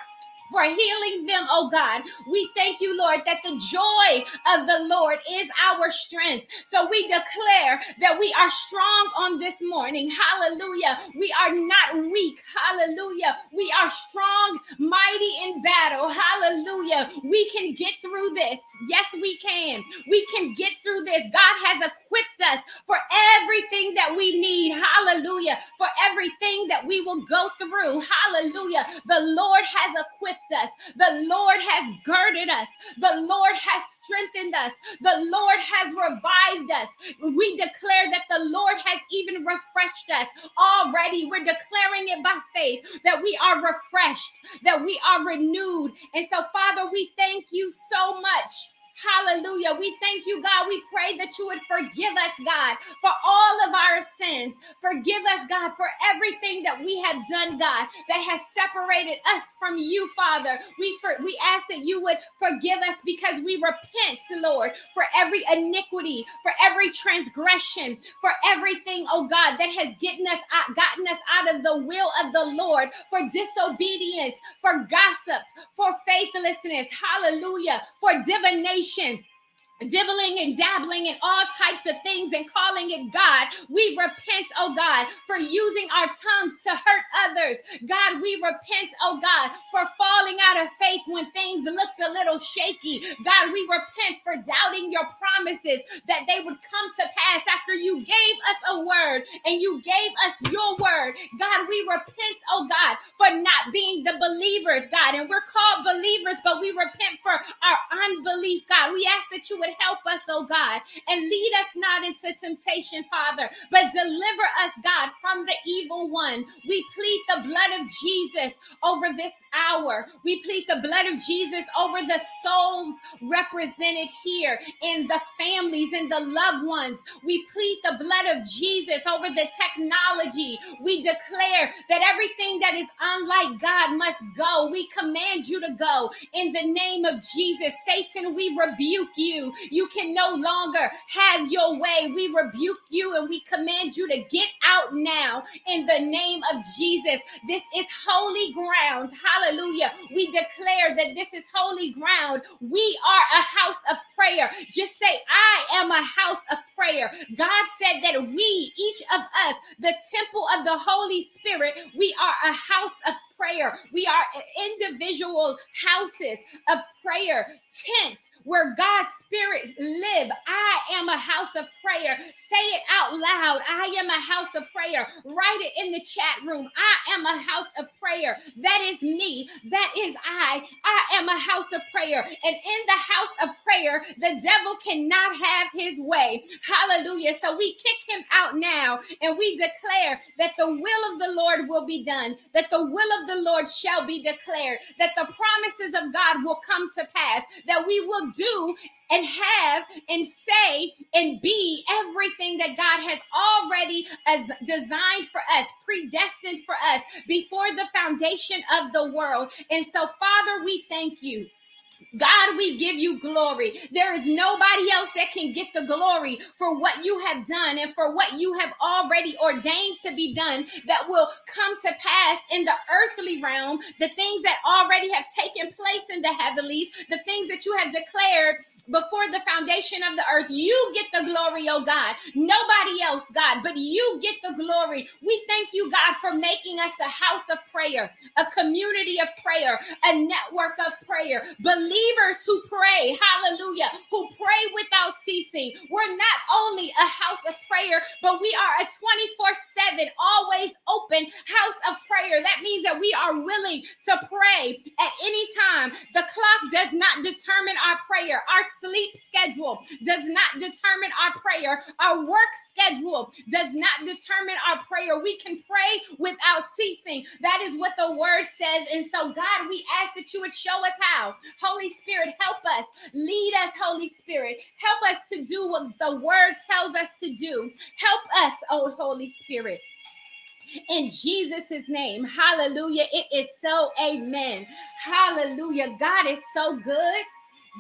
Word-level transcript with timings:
for 0.52 0.64
healing 0.64 1.26
them, 1.26 1.48
oh 1.50 1.70
God. 1.72 2.04
We 2.30 2.50
thank 2.56 2.82
you, 2.82 2.98
Lord, 2.98 3.22
that 3.26 3.40
the 3.44 3.58
joy 3.58 4.26
of 4.54 4.68
the 4.68 4.88
Lord 4.90 5.20
is 5.32 5.48
our 5.70 5.92
strength. 5.92 6.48
So 6.72 6.90
we 6.90 7.04
declare 7.04 7.82
that 8.02 8.18
we 8.20 8.34
are 8.40 8.52
strong 8.52 9.12
on 9.18 9.40
this 9.40 9.56
morning. 9.62 10.12
Hallelujah. 10.12 11.00
We 11.18 11.34
are 11.42 11.54
not 11.54 12.12
weak. 12.12 12.42
Hallelujah. 12.56 13.38
We 13.54 13.74
are 13.82 13.90
strong, 13.92 14.60
mighty 14.80 15.32
in 15.46 15.62
battle. 15.62 16.10
Hallelujah. 16.10 17.12
We 17.24 17.50
can 17.50 17.74
get 17.76 17.94
through 18.02 18.32
this. 18.34 18.60
Yes, 18.90 19.06
we 19.14 19.38
can. 19.38 19.84
We 20.10 20.26
can 20.36 20.54
get 20.54 20.74
through 20.84 21.04
this. 21.06 21.24
God 21.32 21.56
has 21.66 21.92
equipped 22.08 22.42
us 22.52 22.64
for 22.86 22.98
everything 23.42 23.94
that 23.96 24.16
we 24.16 24.40
need. 24.40 24.72
Hallelujah. 24.74 25.58
For 25.78 25.88
everything 26.06 26.68
that 26.68 26.86
we 26.86 27.02
will 27.02 27.26
go 27.26 27.50
through. 27.58 28.02
Hallelujah. 28.02 28.86
The 29.08 29.20
Lord 29.22 29.64
has 29.66 29.96
equipped 29.96 30.52
us. 30.64 30.70
The 30.96 31.26
Lord 31.28 31.60
has 31.62 31.94
girded 32.06 32.50
us. 32.50 32.68
The 33.00 33.22
Lord 33.28 33.56
has 33.56 33.84
strengthened 34.04 34.56
us. 34.56 34.72
The 35.02 35.30
Lord 35.30 35.60
has 35.60 35.94
revived 35.94 36.72
us. 36.72 36.90
We 37.22 37.58
declare 37.58 38.10
that 38.12 38.26
the 38.30 38.46
Lord 38.46 38.78
has 38.86 39.00
even 39.12 39.46
refreshed 39.46 40.10
us 40.14 40.28
already. 40.58 41.26
We're 41.26 41.40
declaring 41.40 42.08
it 42.10 42.24
by 42.24 42.38
faith 42.54 42.86
that 43.04 43.22
we 43.22 43.38
are 43.44 43.62
refreshed, 43.62 44.34
that 44.64 44.84
we 44.84 45.00
are 45.06 45.26
renewed. 45.26 45.94
And 46.14 46.28
so, 46.32 46.44
Father, 46.54 46.90
we 46.92 47.12
thank 47.18 47.48
you 47.52 47.72
so 47.92 48.20
much 48.22 48.54
Hallelujah. 48.98 49.78
We 49.80 49.98
thank 50.02 50.26
you, 50.28 50.42
God. 50.44 50.68
We 50.68 50.84
pray 50.94 51.18
that 51.18 51.38
you 51.40 51.48
would 51.48 51.62
forgive 51.68 52.14
us, 52.14 52.34
God, 52.46 52.78
for 53.02 53.12
all 53.26 53.58
of 53.68 53.74
our 53.74 54.02
sins. 54.22 54.56
Forgive 54.82 55.24
us, 55.26 55.48
God, 55.50 55.72
for 55.78 55.88
everything 56.14 56.64
that 56.64 56.80
we 56.84 57.00
have 57.02 57.18
done, 57.30 57.60
God, 57.60 57.88
that 58.10 58.22
has 58.30 58.42
separated 58.54 59.20
us 59.36 59.44
from 59.60 59.78
you, 59.78 60.10
Father. 60.16 60.60
We 60.80 60.98
for, 61.02 61.16
we 61.24 61.38
ask 61.44 61.66
that 61.70 61.86
you 61.86 62.02
would 62.04 62.18
forgive 62.40 62.80
us 62.80 62.98
because 63.06 63.42
we 63.44 63.56
repent, 63.58 64.20
Lord, 64.44 64.72
for 64.94 65.04
every 65.18 65.44
iniquity, 65.52 66.26
for 66.44 66.52
every 66.64 66.92
transgression, 66.92 67.98
for 68.22 68.32
everything, 68.46 69.08
oh 69.12 69.28
God, 69.28 69.58
that 69.58 69.74
has 69.78 69.96
gotten 70.02 70.28
us 70.28 70.40
out, 70.54 70.76
gotten 70.76 71.08
us 71.08 71.20
out 71.32 71.56
of 71.56 71.64
the 71.64 71.78
will 71.78 72.12
of 72.24 72.34
the 72.34 72.46
Lord, 72.46 72.90
for 73.10 73.22
disobedience, 73.32 74.36
for 74.62 74.88
gossip, 74.90 75.44
for 75.76 75.96
faithlessness, 76.08 76.88
hallelujah, 76.94 77.82
for 78.02 78.14
divination 78.26 78.87
nation 78.88 79.24
dibbling 79.80 80.40
and 80.40 80.58
dabbling 80.58 81.08
in 81.08 81.16
all 81.22 81.44
types 81.58 81.86
of 81.88 81.96
things 82.04 82.34
and 82.34 82.52
calling 82.52 82.92
it 82.92 83.12
God. 83.14 83.48
We 83.70 83.98
repent, 83.98 84.48
oh 84.58 84.74
God, 84.76 85.08
for 85.28 85.38
using 85.38 85.88
our 85.96 86.08
tongues 86.08 86.62
to 86.64 86.72
hurt 86.72 87.06
others. 87.26 87.58
God, 87.88 88.22
we 88.22 88.36
repent, 88.36 88.92
oh 89.02 89.20
God, 89.22 89.52
for 89.72 89.84
falling 89.98 90.38
out 90.44 90.64
of 90.64 90.70
faith 90.80 91.02
when 91.08 91.32
things 91.32 91.66
looked 91.66 92.00
a 92.04 92.12
little 92.12 92.40
shaky. 92.40 93.02
God, 93.24 93.54
we 93.54 93.62
repent 93.70 94.24
for 94.24 94.36
doubting 94.36 94.92
your 94.92 95.06
promises 95.20 95.82
that 96.08 96.26
they 96.28 96.44
would 96.44 96.58
come 96.62 96.88
to 96.98 97.06
pass 97.16 97.44
after 97.50 97.74
you 97.74 97.98
gave 98.00 98.36
us 98.50 98.60
a 98.72 98.80
word 98.80 99.24
and 99.46 99.62
you 99.62 99.82
gave 99.82 100.12
us 100.26 100.52
your 100.52 100.76
word. 100.78 101.16
God, 101.40 101.68
we 101.70 101.88
repent, 101.90 102.38
oh 102.52 102.68
God, 102.68 102.98
for 103.18 103.36
not 103.36 103.74
being 103.74 104.04
the 104.04 104.18
believers, 104.20 104.90
God. 104.92 105.16
And 105.16 105.30
we're 105.30 105.46
called 105.46 105.86
believers, 105.86 106.38
but 106.44 106.62
we 106.62 106.70
repent 106.72 107.20
for 107.24 107.32
our 107.32 107.78
unbelief, 108.06 108.64
God. 108.70 108.94
We 108.94 109.08
ask 109.08 109.30
that 109.32 109.50
you 109.50 109.60
would 109.60 109.67
help 109.80 110.00
us, 110.08 110.22
oh 110.30 110.46
God, 110.46 110.82
and 111.10 111.22
lead 111.22 111.52
us 111.62 111.68
not 111.76 112.04
into 112.04 112.34
temptation, 112.40 113.06
Father, 113.12 113.50
but 113.72 113.94
deliver 113.94 114.44
us, 114.64 114.72
God, 114.84 115.12
from 115.22 115.46
the 115.46 115.56
evil 115.70 116.10
one. 116.10 116.46
We 116.68 116.86
plead 116.96 117.22
the 117.30 117.44
blood 117.44 117.82
of 117.82 117.88
Jesus 118.04 118.54
over 118.84 119.08
this 119.16 119.34
hour. 119.54 120.08
We 120.24 120.44
plead 120.44 120.66
the 120.68 120.82
blood 120.84 121.08
of 121.08 121.24
Jesus 121.24 121.66
over 121.80 122.00
the 122.02 122.22
souls 122.44 122.96
represented 123.22 124.10
here 124.24 124.60
in 124.84 125.08
the 125.08 125.22
families 125.40 125.94
and 125.94 126.12
the 126.12 126.20
loved 126.20 126.66
ones. 126.66 127.00
We 127.26 127.46
plead 127.54 127.82
the 127.84 127.98
blood 128.04 128.38
of 128.38 128.48
Jesus 128.50 129.02
over 129.10 129.28
the 129.30 129.48
technology. 129.60 130.60
We 130.82 130.98
declare 131.04 131.72
that 131.90 132.02
everything 132.14 132.60
that 132.60 132.76
is 132.76 132.88
unlike 133.02 133.60
God 133.60 133.98
must 133.98 134.20
go. 134.38 134.70
We 134.72 134.88
command 134.90 135.48
you 135.48 135.60
to 135.62 135.76
go 135.80 136.12
in 136.34 136.52
the 136.54 136.64
name 136.66 137.06
of 137.06 137.22
Jesus. 137.22 137.74
Satan, 137.88 138.36
we 138.36 138.58
rebuke 138.58 139.10
you. 139.18 139.54
You 139.70 139.88
can 139.88 140.14
no 140.14 140.36
longer 140.36 140.92
have 141.10 141.52
your 141.52 141.80
way. 141.80 142.12
We 142.14 142.34
rebuke 142.34 142.80
you 142.90 143.16
and 143.16 143.30
we 143.30 143.42
command 143.42 143.96
you 143.98 144.08
to 144.10 144.18
get 144.30 144.48
out 144.64 144.94
now 144.94 145.44
in 145.68 145.86
the 145.86 146.00
name 146.00 146.42
of 146.54 146.64
Jesus. 146.78 147.20
This 147.48 147.64
is 147.76 147.86
holy 148.08 148.54
ground. 148.54 149.12
Hallelujah. 149.24 149.94
We 150.14 150.28
declare 150.28 150.96
that 150.96 151.16
this 151.16 151.28
is 151.34 151.44
holy 151.54 151.92
ground. 151.92 152.42
We 152.62 153.00
are 153.08 153.40
a 153.40 153.44
house 153.44 153.82
of 153.92 153.98
prayer. 154.16 154.52
Just 154.72 154.98
say, 154.98 155.22
I 155.30 155.66
am 155.76 155.92
a 155.92 156.04
house 156.04 156.42
of 156.52 156.58
prayer. 156.76 157.12
God 157.38 157.66
said 157.82 158.02
that 158.04 158.22
we, 158.22 158.74
each 158.78 159.02
of 159.14 159.22
us, 159.22 159.56
the 159.80 159.94
temple 160.14 160.48
of 160.58 160.66
the 160.66 160.78
Holy 160.78 161.30
Spirit, 161.40 161.76
we 161.98 162.16
are 162.22 162.52
a 162.52 162.54
house 162.54 162.96
of 163.08 163.14
prayer. 163.38 163.80
We 163.94 164.08
are 164.08 164.24
individual 164.66 165.58
houses 165.86 166.38
of 166.70 166.80
prayer, 167.04 167.48
tents 167.72 168.22
where 168.48 168.76
God's 168.78 169.10
spirit 169.26 169.76
live. 169.80 170.32
I 170.48 170.80
am 170.96 171.10
a 171.10 171.18
house 171.18 171.52
of 171.58 171.66
prayer. 171.84 172.18
Say 172.50 172.66
it 172.76 172.84
out 172.92 173.14
loud. 173.14 173.62
I 173.70 173.96
am 174.00 174.10
a 174.10 174.22
house 174.22 174.56
of 174.56 174.64
prayer. 174.74 175.08
Write 175.26 175.60
it 175.62 175.74
in 175.86 175.94
the 175.94 176.02
chat 176.02 176.38
room. 176.48 176.70
I 176.78 177.14
am 177.16 177.26
a 177.26 177.42
house 177.44 177.68
of 177.80 177.88
prayer. 178.02 178.40
That 178.64 178.82
is 178.86 179.02
me. 179.04 179.50
That 179.72 179.94
is 179.98 180.16
I. 180.26 180.64
I 180.86 181.18
am 181.18 181.30
a 181.30 181.40
house 181.40 181.68
of 181.74 181.82
prayer. 181.94 182.24
And 182.24 182.56
in 182.56 182.82
the 182.88 182.94
house 182.94 183.36
of 183.44 183.50
prayer, 183.66 184.06
the 184.18 184.42
devil 184.42 184.78
cannot 184.84 185.38
have 185.38 185.68
his 185.74 186.00
way. 186.00 186.46
Hallelujah. 186.66 187.36
So 187.44 187.58
we 187.58 187.76
kick 187.76 188.18
him 188.18 188.26
out 188.32 188.58
now 188.58 189.02
and 189.22 189.38
we 189.38 189.58
declare 189.58 190.22
that 190.40 190.54
the 190.58 190.68
will 190.68 191.14
of 191.14 191.20
the 191.20 191.34
Lord 191.36 191.70
will 191.70 191.86
be 191.86 192.06
done, 192.06 192.38
that 192.54 192.72
the 192.72 192.86
will 192.86 193.22
of 193.22 193.28
the 193.28 193.42
Lord 193.44 193.70
shall 193.70 194.06
be 194.06 194.24
declared, 194.24 194.80
that 195.00 195.14
the 195.18 195.28
promises 195.28 195.96
of 196.02 196.14
God 196.14 196.46
will 196.46 196.62
come 196.68 196.90
to 196.94 197.08
pass, 197.16 197.44
that 197.68 197.86
we 197.88 198.02
will 198.02 198.32
do 198.38 198.76
and 199.12 199.26
have 199.26 199.84
and 200.10 200.28
say 200.28 200.94
and 201.14 201.42
be 201.42 201.84
everything 201.92 202.58
that 202.60 202.78
God 202.78 203.10
has 203.10 203.20
already 203.36 204.08
designed 204.68 205.30
for 205.32 205.42
us, 205.58 205.68
predestined 205.86 206.66
for 206.66 206.76
us 206.94 207.02
before 207.28 207.70
the 207.76 207.88
foundation 207.96 208.62
of 208.82 208.94
the 208.94 209.12
world. 209.14 209.52
And 209.72 209.86
so, 209.94 210.10
Father, 210.20 210.64
we 210.66 210.86
thank 210.90 211.20
you. 211.22 211.48
God, 212.18 212.58
we 212.58 212.78
give 212.78 212.96
you 212.96 213.20
glory. 213.20 213.80
There 213.92 214.14
is 214.16 214.26
nobody 214.26 214.92
else 214.94 215.10
that 215.16 215.32
can 215.34 215.54
get 215.54 215.68
the 215.74 215.86
glory 215.86 216.40
for 216.58 216.78
what 216.80 217.06
you 217.06 217.20
have 217.20 217.48
done 217.48 217.78
and 217.80 217.94
for 217.96 218.16
what 218.16 218.34
you 218.40 218.54
have 218.60 218.74
already 218.82 219.38
ordained 219.44 219.98
to 220.06 220.16
be 220.16 220.36
done 220.36 220.68
that 220.88 221.06
will 221.10 221.30
come 221.54 221.80
to 221.82 221.90
pass 222.00 222.40
in 222.52 222.66
the 222.66 222.74
earthly 222.92 223.42
realm, 223.42 223.80
the 224.00 224.10
things 224.10 224.44
that 224.44 224.58
already 224.68 225.12
have 225.14 225.26
taken 225.38 225.74
place 225.74 226.06
in 226.12 226.22
the 226.22 226.34
heavenlies, 226.34 226.90
the 227.10 227.20
things 227.26 227.50
that 227.50 227.66
you 227.66 227.78
have 227.78 227.94
declared 227.94 228.58
before 228.88 229.28
the 229.32 229.42
foundation 229.48 230.02
of 230.04 230.16
the 230.18 230.24
earth. 230.34 230.48
You 230.50 230.94
get 230.96 231.08
the 231.14 231.26
glory, 231.32 231.68
oh 231.70 231.86
God. 231.86 232.16
Nobody 232.36 233.02
else, 233.04 233.24
God, 233.34 233.62
but 233.64 233.78
you 233.78 234.20
get 234.22 234.36
the 234.44 234.56
glory. 234.62 235.10
We 235.26 235.44
thank 235.48 235.70
you, 235.74 235.92
God, 235.92 236.16
for 236.22 236.34
making 236.34 236.80
us 236.80 236.94
a 237.00 237.10
house 237.10 237.44
of 237.52 237.60
prayer, 237.72 238.12
a 238.38 238.46
community 238.58 239.18
of 239.22 239.30
prayer, 239.44 239.80
a 240.06 240.16
network 240.18 240.78
of 240.88 240.94
prayer, 241.08 241.44
believers 241.62 241.87
who 242.48 242.62
pray, 242.68 243.18
hallelujah, 243.20 243.90
who 244.10 244.28
pray 244.38 244.64
without 244.74 245.14
ceasing. 245.26 245.74
We're 245.92 246.16
not 246.16 246.40
only 246.56 246.90
a 246.90 247.06
house 247.06 247.40
of 247.48 247.56
prayer, 247.70 248.02
but 248.22 248.42
we 248.42 248.56
are 248.56 248.84
a 248.84 248.88
24 248.88 249.48
7, 249.98 250.10
always 250.18 250.72
open 250.88 251.28
house 251.46 251.80
of 251.90 251.96
prayer. 252.10 252.42
That 252.42 252.62
means 252.64 252.84
that 252.84 253.00
we 253.00 253.14
are 253.14 253.40
willing 253.40 253.84
to 254.06 254.20
pray 254.32 254.82
at 255.00 255.12
any 255.24 255.48
time. 255.70 255.92
The 256.14 256.26
clock 256.34 256.72
does 256.72 256.94
not 256.94 257.24
determine 257.24 257.76
our 257.86 258.00
prayer. 258.10 258.38
Our 258.38 258.66
sleep 258.84 259.12
schedule 259.28 259.84
does 260.06 260.24
not 260.26 260.56
determine 260.56 261.12
our 261.22 261.40
prayer. 261.42 261.84
Our 262.00 262.26
work 262.26 262.52
schedule 262.72 263.32
does 263.52 263.74
not 263.74 264.02
determine 264.02 264.56
our 264.68 264.84
prayer. 264.86 265.20
We 265.22 265.38
can 265.38 265.64
pray 265.68 266.02
without 266.18 266.64
ceasing. 266.76 267.26
That 267.42 267.60
is 267.62 267.78
what 267.78 267.94
the 267.98 268.14
word 268.14 268.46
says. 268.58 268.88
And 268.94 269.06
so, 269.14 269.34
God, 269.34 269.70
we 269.70 269.86
ask 270.02 270.16
that 270.16 270.34
you 270.34 270.42
would 270.42 270.54
show 270.54 270.84
us 270.86 270.94
how. 271.00 271.36
Holy 271.62 271.77
Spirit, 272.02 272.30
help 272.40 272.58
us. 272.66 272.86
Lead 273.14 273.54
us, 273.64 273.72
Holy 273.82 274.14
Spirit. 274.20 274.58
Help 274.78 275.16
us 275.16 275.22
to 275.34 275.46
do 275.46 275.68
what 275.68 275.92
the 276.00 276.16
word 276.18 276.56
tells 276.70 276.96
us 276.96 277.10
to 277.24 277.36
do. 277.36 277.72
Help 278.00 278.22
us, 278.46 278.54
oh 278.72 278.94
Holy 278.98 279.34
Spirit 279.44 279.80
in 280.90 281.10
Jesus' 281.10 281.88
name. 281.88 282.26
Hallelujah. 282.26 283.06
It 283.12 283.26
is 283.34 283.48
so. 283.64 283.92
Amen. 284.02 284.66
Hallelujah. 285.04 285.96
God 286.00 286.28
is 286.28 286.40
so 286.56 286.78
good. 286.78 287.24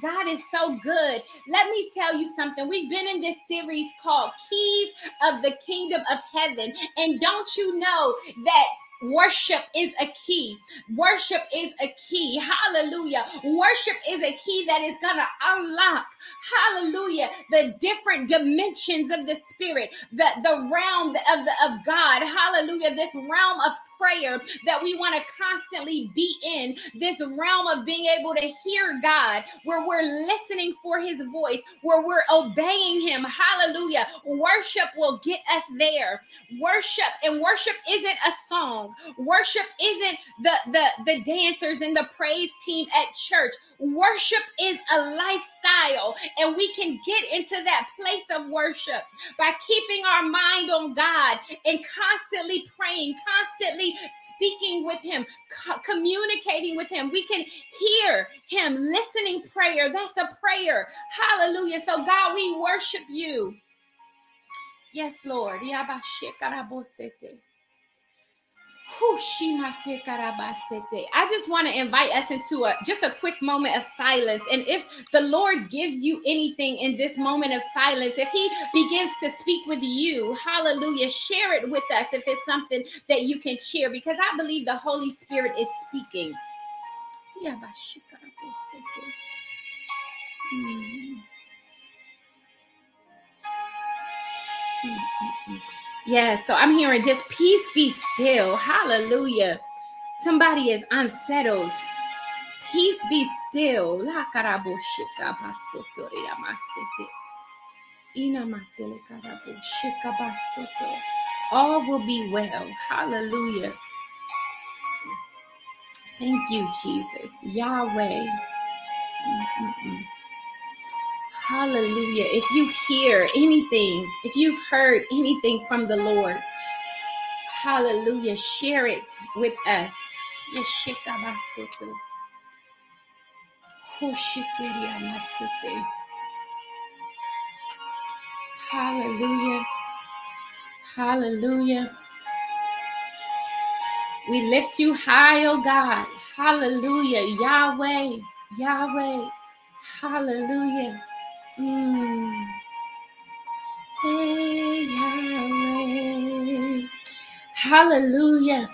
God 0.01 0.27
is 0.27 0.41
so 0.51 0.77
good. 0.83 1.23
Let 1.49 1.69
me 1.71 1.89
tell 1.95 2.15
you 2.15 2.31
something. 2.35 2.67
We've 2.67 2.89
been 2.89 3.07
in 3.07 3.21
this 3.21 3.37
series 3.47 3.89
called 4.03 4.31
Keys 4.49 4.89
of 5.23 5.41
the 5.41 5.53
Kingdom 5.65 6.01
of 6.11 6.19
Heaven. 6.33 6.73
And 6.97 7.19
don't 7.19 7.49
you 7.57 7.79
know 7.79 8.15
that 8.45 8.65
Worship 9.03 9.61
is 9.75 9.93
a 10.01 10.07
key. 10.25 10.57
Worship 10.95 11.43
is 11.55 11.73
a 11.81 11.93
key. 12.09 12.39
Hallelujah. 12.39 13.25
Worship 13.43 13.95
is 14.09 14.23
a 14.23 14.37
key 14.43 14.65
that 14.67 14.81
is 14.81 14.95
going 15.01 15.17
to 15.17 15.27
unlock, 15.45 16.05
hallelujah, 16.55 17.29
the 17.51 17.75
different 17.79 18.29
dimensions 18.29 19.11
of 19.11 19.27
the 19.27 19.37
spirit, 19.53 19.95
the, 20.11 20.25
the 20.43 20.69
realm 20.73 21.09
of 21.09 21.45
the 21.45 21.51
of 21.65 21.85
God. 21.85 22.23
Hallelujah. 22.23 22.95
This 22.95 23.13
realm 23.13 23.59
of 23.61 23.73
prayer 23.97 24.41
that 24.65 24.81
we 24.81 24.95
want 24.95 25.15
to 25.15 25.21
constantly 25.41 26.11
be 26.15 26.35
in 26.43 26.75
this 26.99 27.19
realm 27.19 27.67
of 27.67 27.85
being 27.85 28.07
able 28.19 28.33
to 28.35 28.51
hear 28.63 28.99
God, 29.01 29.43
where 29.63 29.85
we're 29.87 30.03
listening 30.03 30.73
for 30.81 30.99
his 30.99 31.21
voice, 31.31 31.59
where 31.81 32.05
we're 32.05 32.23
obeying 32.31 33.07
him. 33.07 33.23
Hallelujah. 33.23 34.07
Worship 34.25 34.89
will 34.97 35.19
get 35.23 35.39
us 35.53 35.63
there. 35.77 36.21
Worship 36.59 37.11
and 37.23 37.41
worship 37.41 37.73
isn't 37.89 38.17
a 38.25 38.31
song. 38.49 38.93
Worship 39.17 39.65
isn't 39.81 40.17
the 40.41 40.53
the 40.71 40.85
the 41.05 41.23
dancers 41.23 41.77
and 41.81 41.95
the 41.95 42.09
praise 42.15 42.49
team 42.65 42.87
at 42.95 43.13
church. 43.15 43.53
Worship 43.79 44.43
is 44.59 44.77
a 44.93 45.15
lifestyle, 45.15 46.15
and 46.39 46.55
we 46.55 46.73
can 46.73 46.99
get 47.05 47.23
into 47.31 47.63
that 47.63 47.87
place 47.99 48.23
of 48.31 48.49
worship 48.49 49.03
by 49.37 49.51
keeping 49.67 50.05
our 50.05 50.23
mind 50.23 50.71
on 50.71 50.93
God 50.93 51.39
and 51.65 51.79
constantly 51.85 52.65
praying, 52.77 53.15
constantly 53.27 53.86
speaking 54.35 54.85
with 54.85 55.01
Him, 55.01 55.25
co- 55.65 55.79
communicating 55.85 56.75
with 56.75 56.89
Him. 56.89 57.09
We 57.11 57.25
can 57.27 57.45
hear 57.79 58.27
Him 58.49 58.75
listening 58.75 59.43
prayer. 59.53 59.91
That's 59.93 60.17
a 60.17 60.35
prayer. 60.41 60.87
Hallelujah. 61.11 61.81
So, 61.85 62.05
God, 62.05 62.35
we 62.35 62.59
worship 62.59 63.03
you. 63.09 63.55
Yes, 64.93 65.13
Lord. 65.25 65.61
I 71.13 71.27
just 71.29 71.49
want 71.49 71.67
to 71.67 71.77
invite 71.77 72.11
us 72.11 72.31
into 72.31 72.65
a 72.65 72.75
just 72.85 73.03
a 73.03 73.11
quick 73.19 73.41
moment 73.41 73.77
of 73.77 73.85
silence. 73.95 74.43
And 74.51 74.63
if 74.67 74.83
the 75.11 75.21
Lord 75.21 75.69
gives 75.69 75.99
you 75.99 76.21
anything 76.25 76.77
in 76.77 76.97
this 76.97 77.17
moment 77.17 77.53
of 77.53 77.61
silence, 77.73 78.15
if 78.17 78.29
He 78.29 78.49
begins 78.73 79.11
to 79.21 79.31
speak 79.39 79.65
with 79.67 79.81
you, 79.81 80.35
hallelujah, 80.43 81.09
share 81.09 81.53
it 81.53 81.69
with 81.69 81.83
us 81.93 82.07
if 82.13 82.23
it's 82.25 82.45
something 82.45 82.83
that 83.09 83.23
you 83.23 83.39
can 83.39 83.57
share, 83.59 83.89
because 83.89 84.17
I 84.19 84.37
believe 84.37 84.65
the 84.65 84.77
Holy 84.77 85.11
Spirit 85.15 85.53
is 85.59 85.67
speaking. 85.87 86.33
Hmm. 90.51 91.13
Yes, 96.07 96.47
so 96.47 96.53
I'm 96.53 96.71
hearing 96.71 97.03
just 97.03 97.27
peace 97.27 97.65
be 97.75 97.93
still. 98.13 98.55
Hallelujah. 98.55 99.59
Somebody 100.23 100.71
is 100.71 100.83
unsettled. 100.89 101.71
Peace 102.71 102.97
be 103.09 103.29
still. 103.49 104.01
All 111.51 111.85
will 111.87 112.05
be 112.05 112.29
well. 112.31 112.67
Hallelujah. 112.89 113.73
Thank 116.19 116.49
you, 116.49 116.69
Jesus. 116.83 117.31
Yahweh. 117.43 118.25
Mm-mm-mm. 119.27 120.01
Hallelujah. 121.47 122.25
If 122.27 122.51
you 122.51 122.69
hear 122.89 123.25
anything, 123.35 124.05
if 124.25 124.35
you've 124.35 124.59
heard 124.69 125.03
anything 125.13 125.65
from 125.69 125.87
the 125.87 125.95
Lord, 125.95 126.37
hallelujah, 127.63 128.35
share 128.35 128.85
it 128.85 129.05
with 129.37 129.53
us. 129.65 129.93
Hallelujah. 138.69 139.65
Hallelujah. 140.95 141.97
We 144.29 144.41
lift 144.49 144.79
you 144.79 144.93
high, 144.93 145.45
oh 145.45 145.61
God. 145.63 146.05
Hallelujah. 146.35 147.37
Yahweh. 147.39 148.17
Yahweh. 148.57 149.29
Hallelujah. 150.01 151.01
Hey, 151.57 151.65
Yahweh. 154.89 156.87
Hallelujah. 157.55 158.69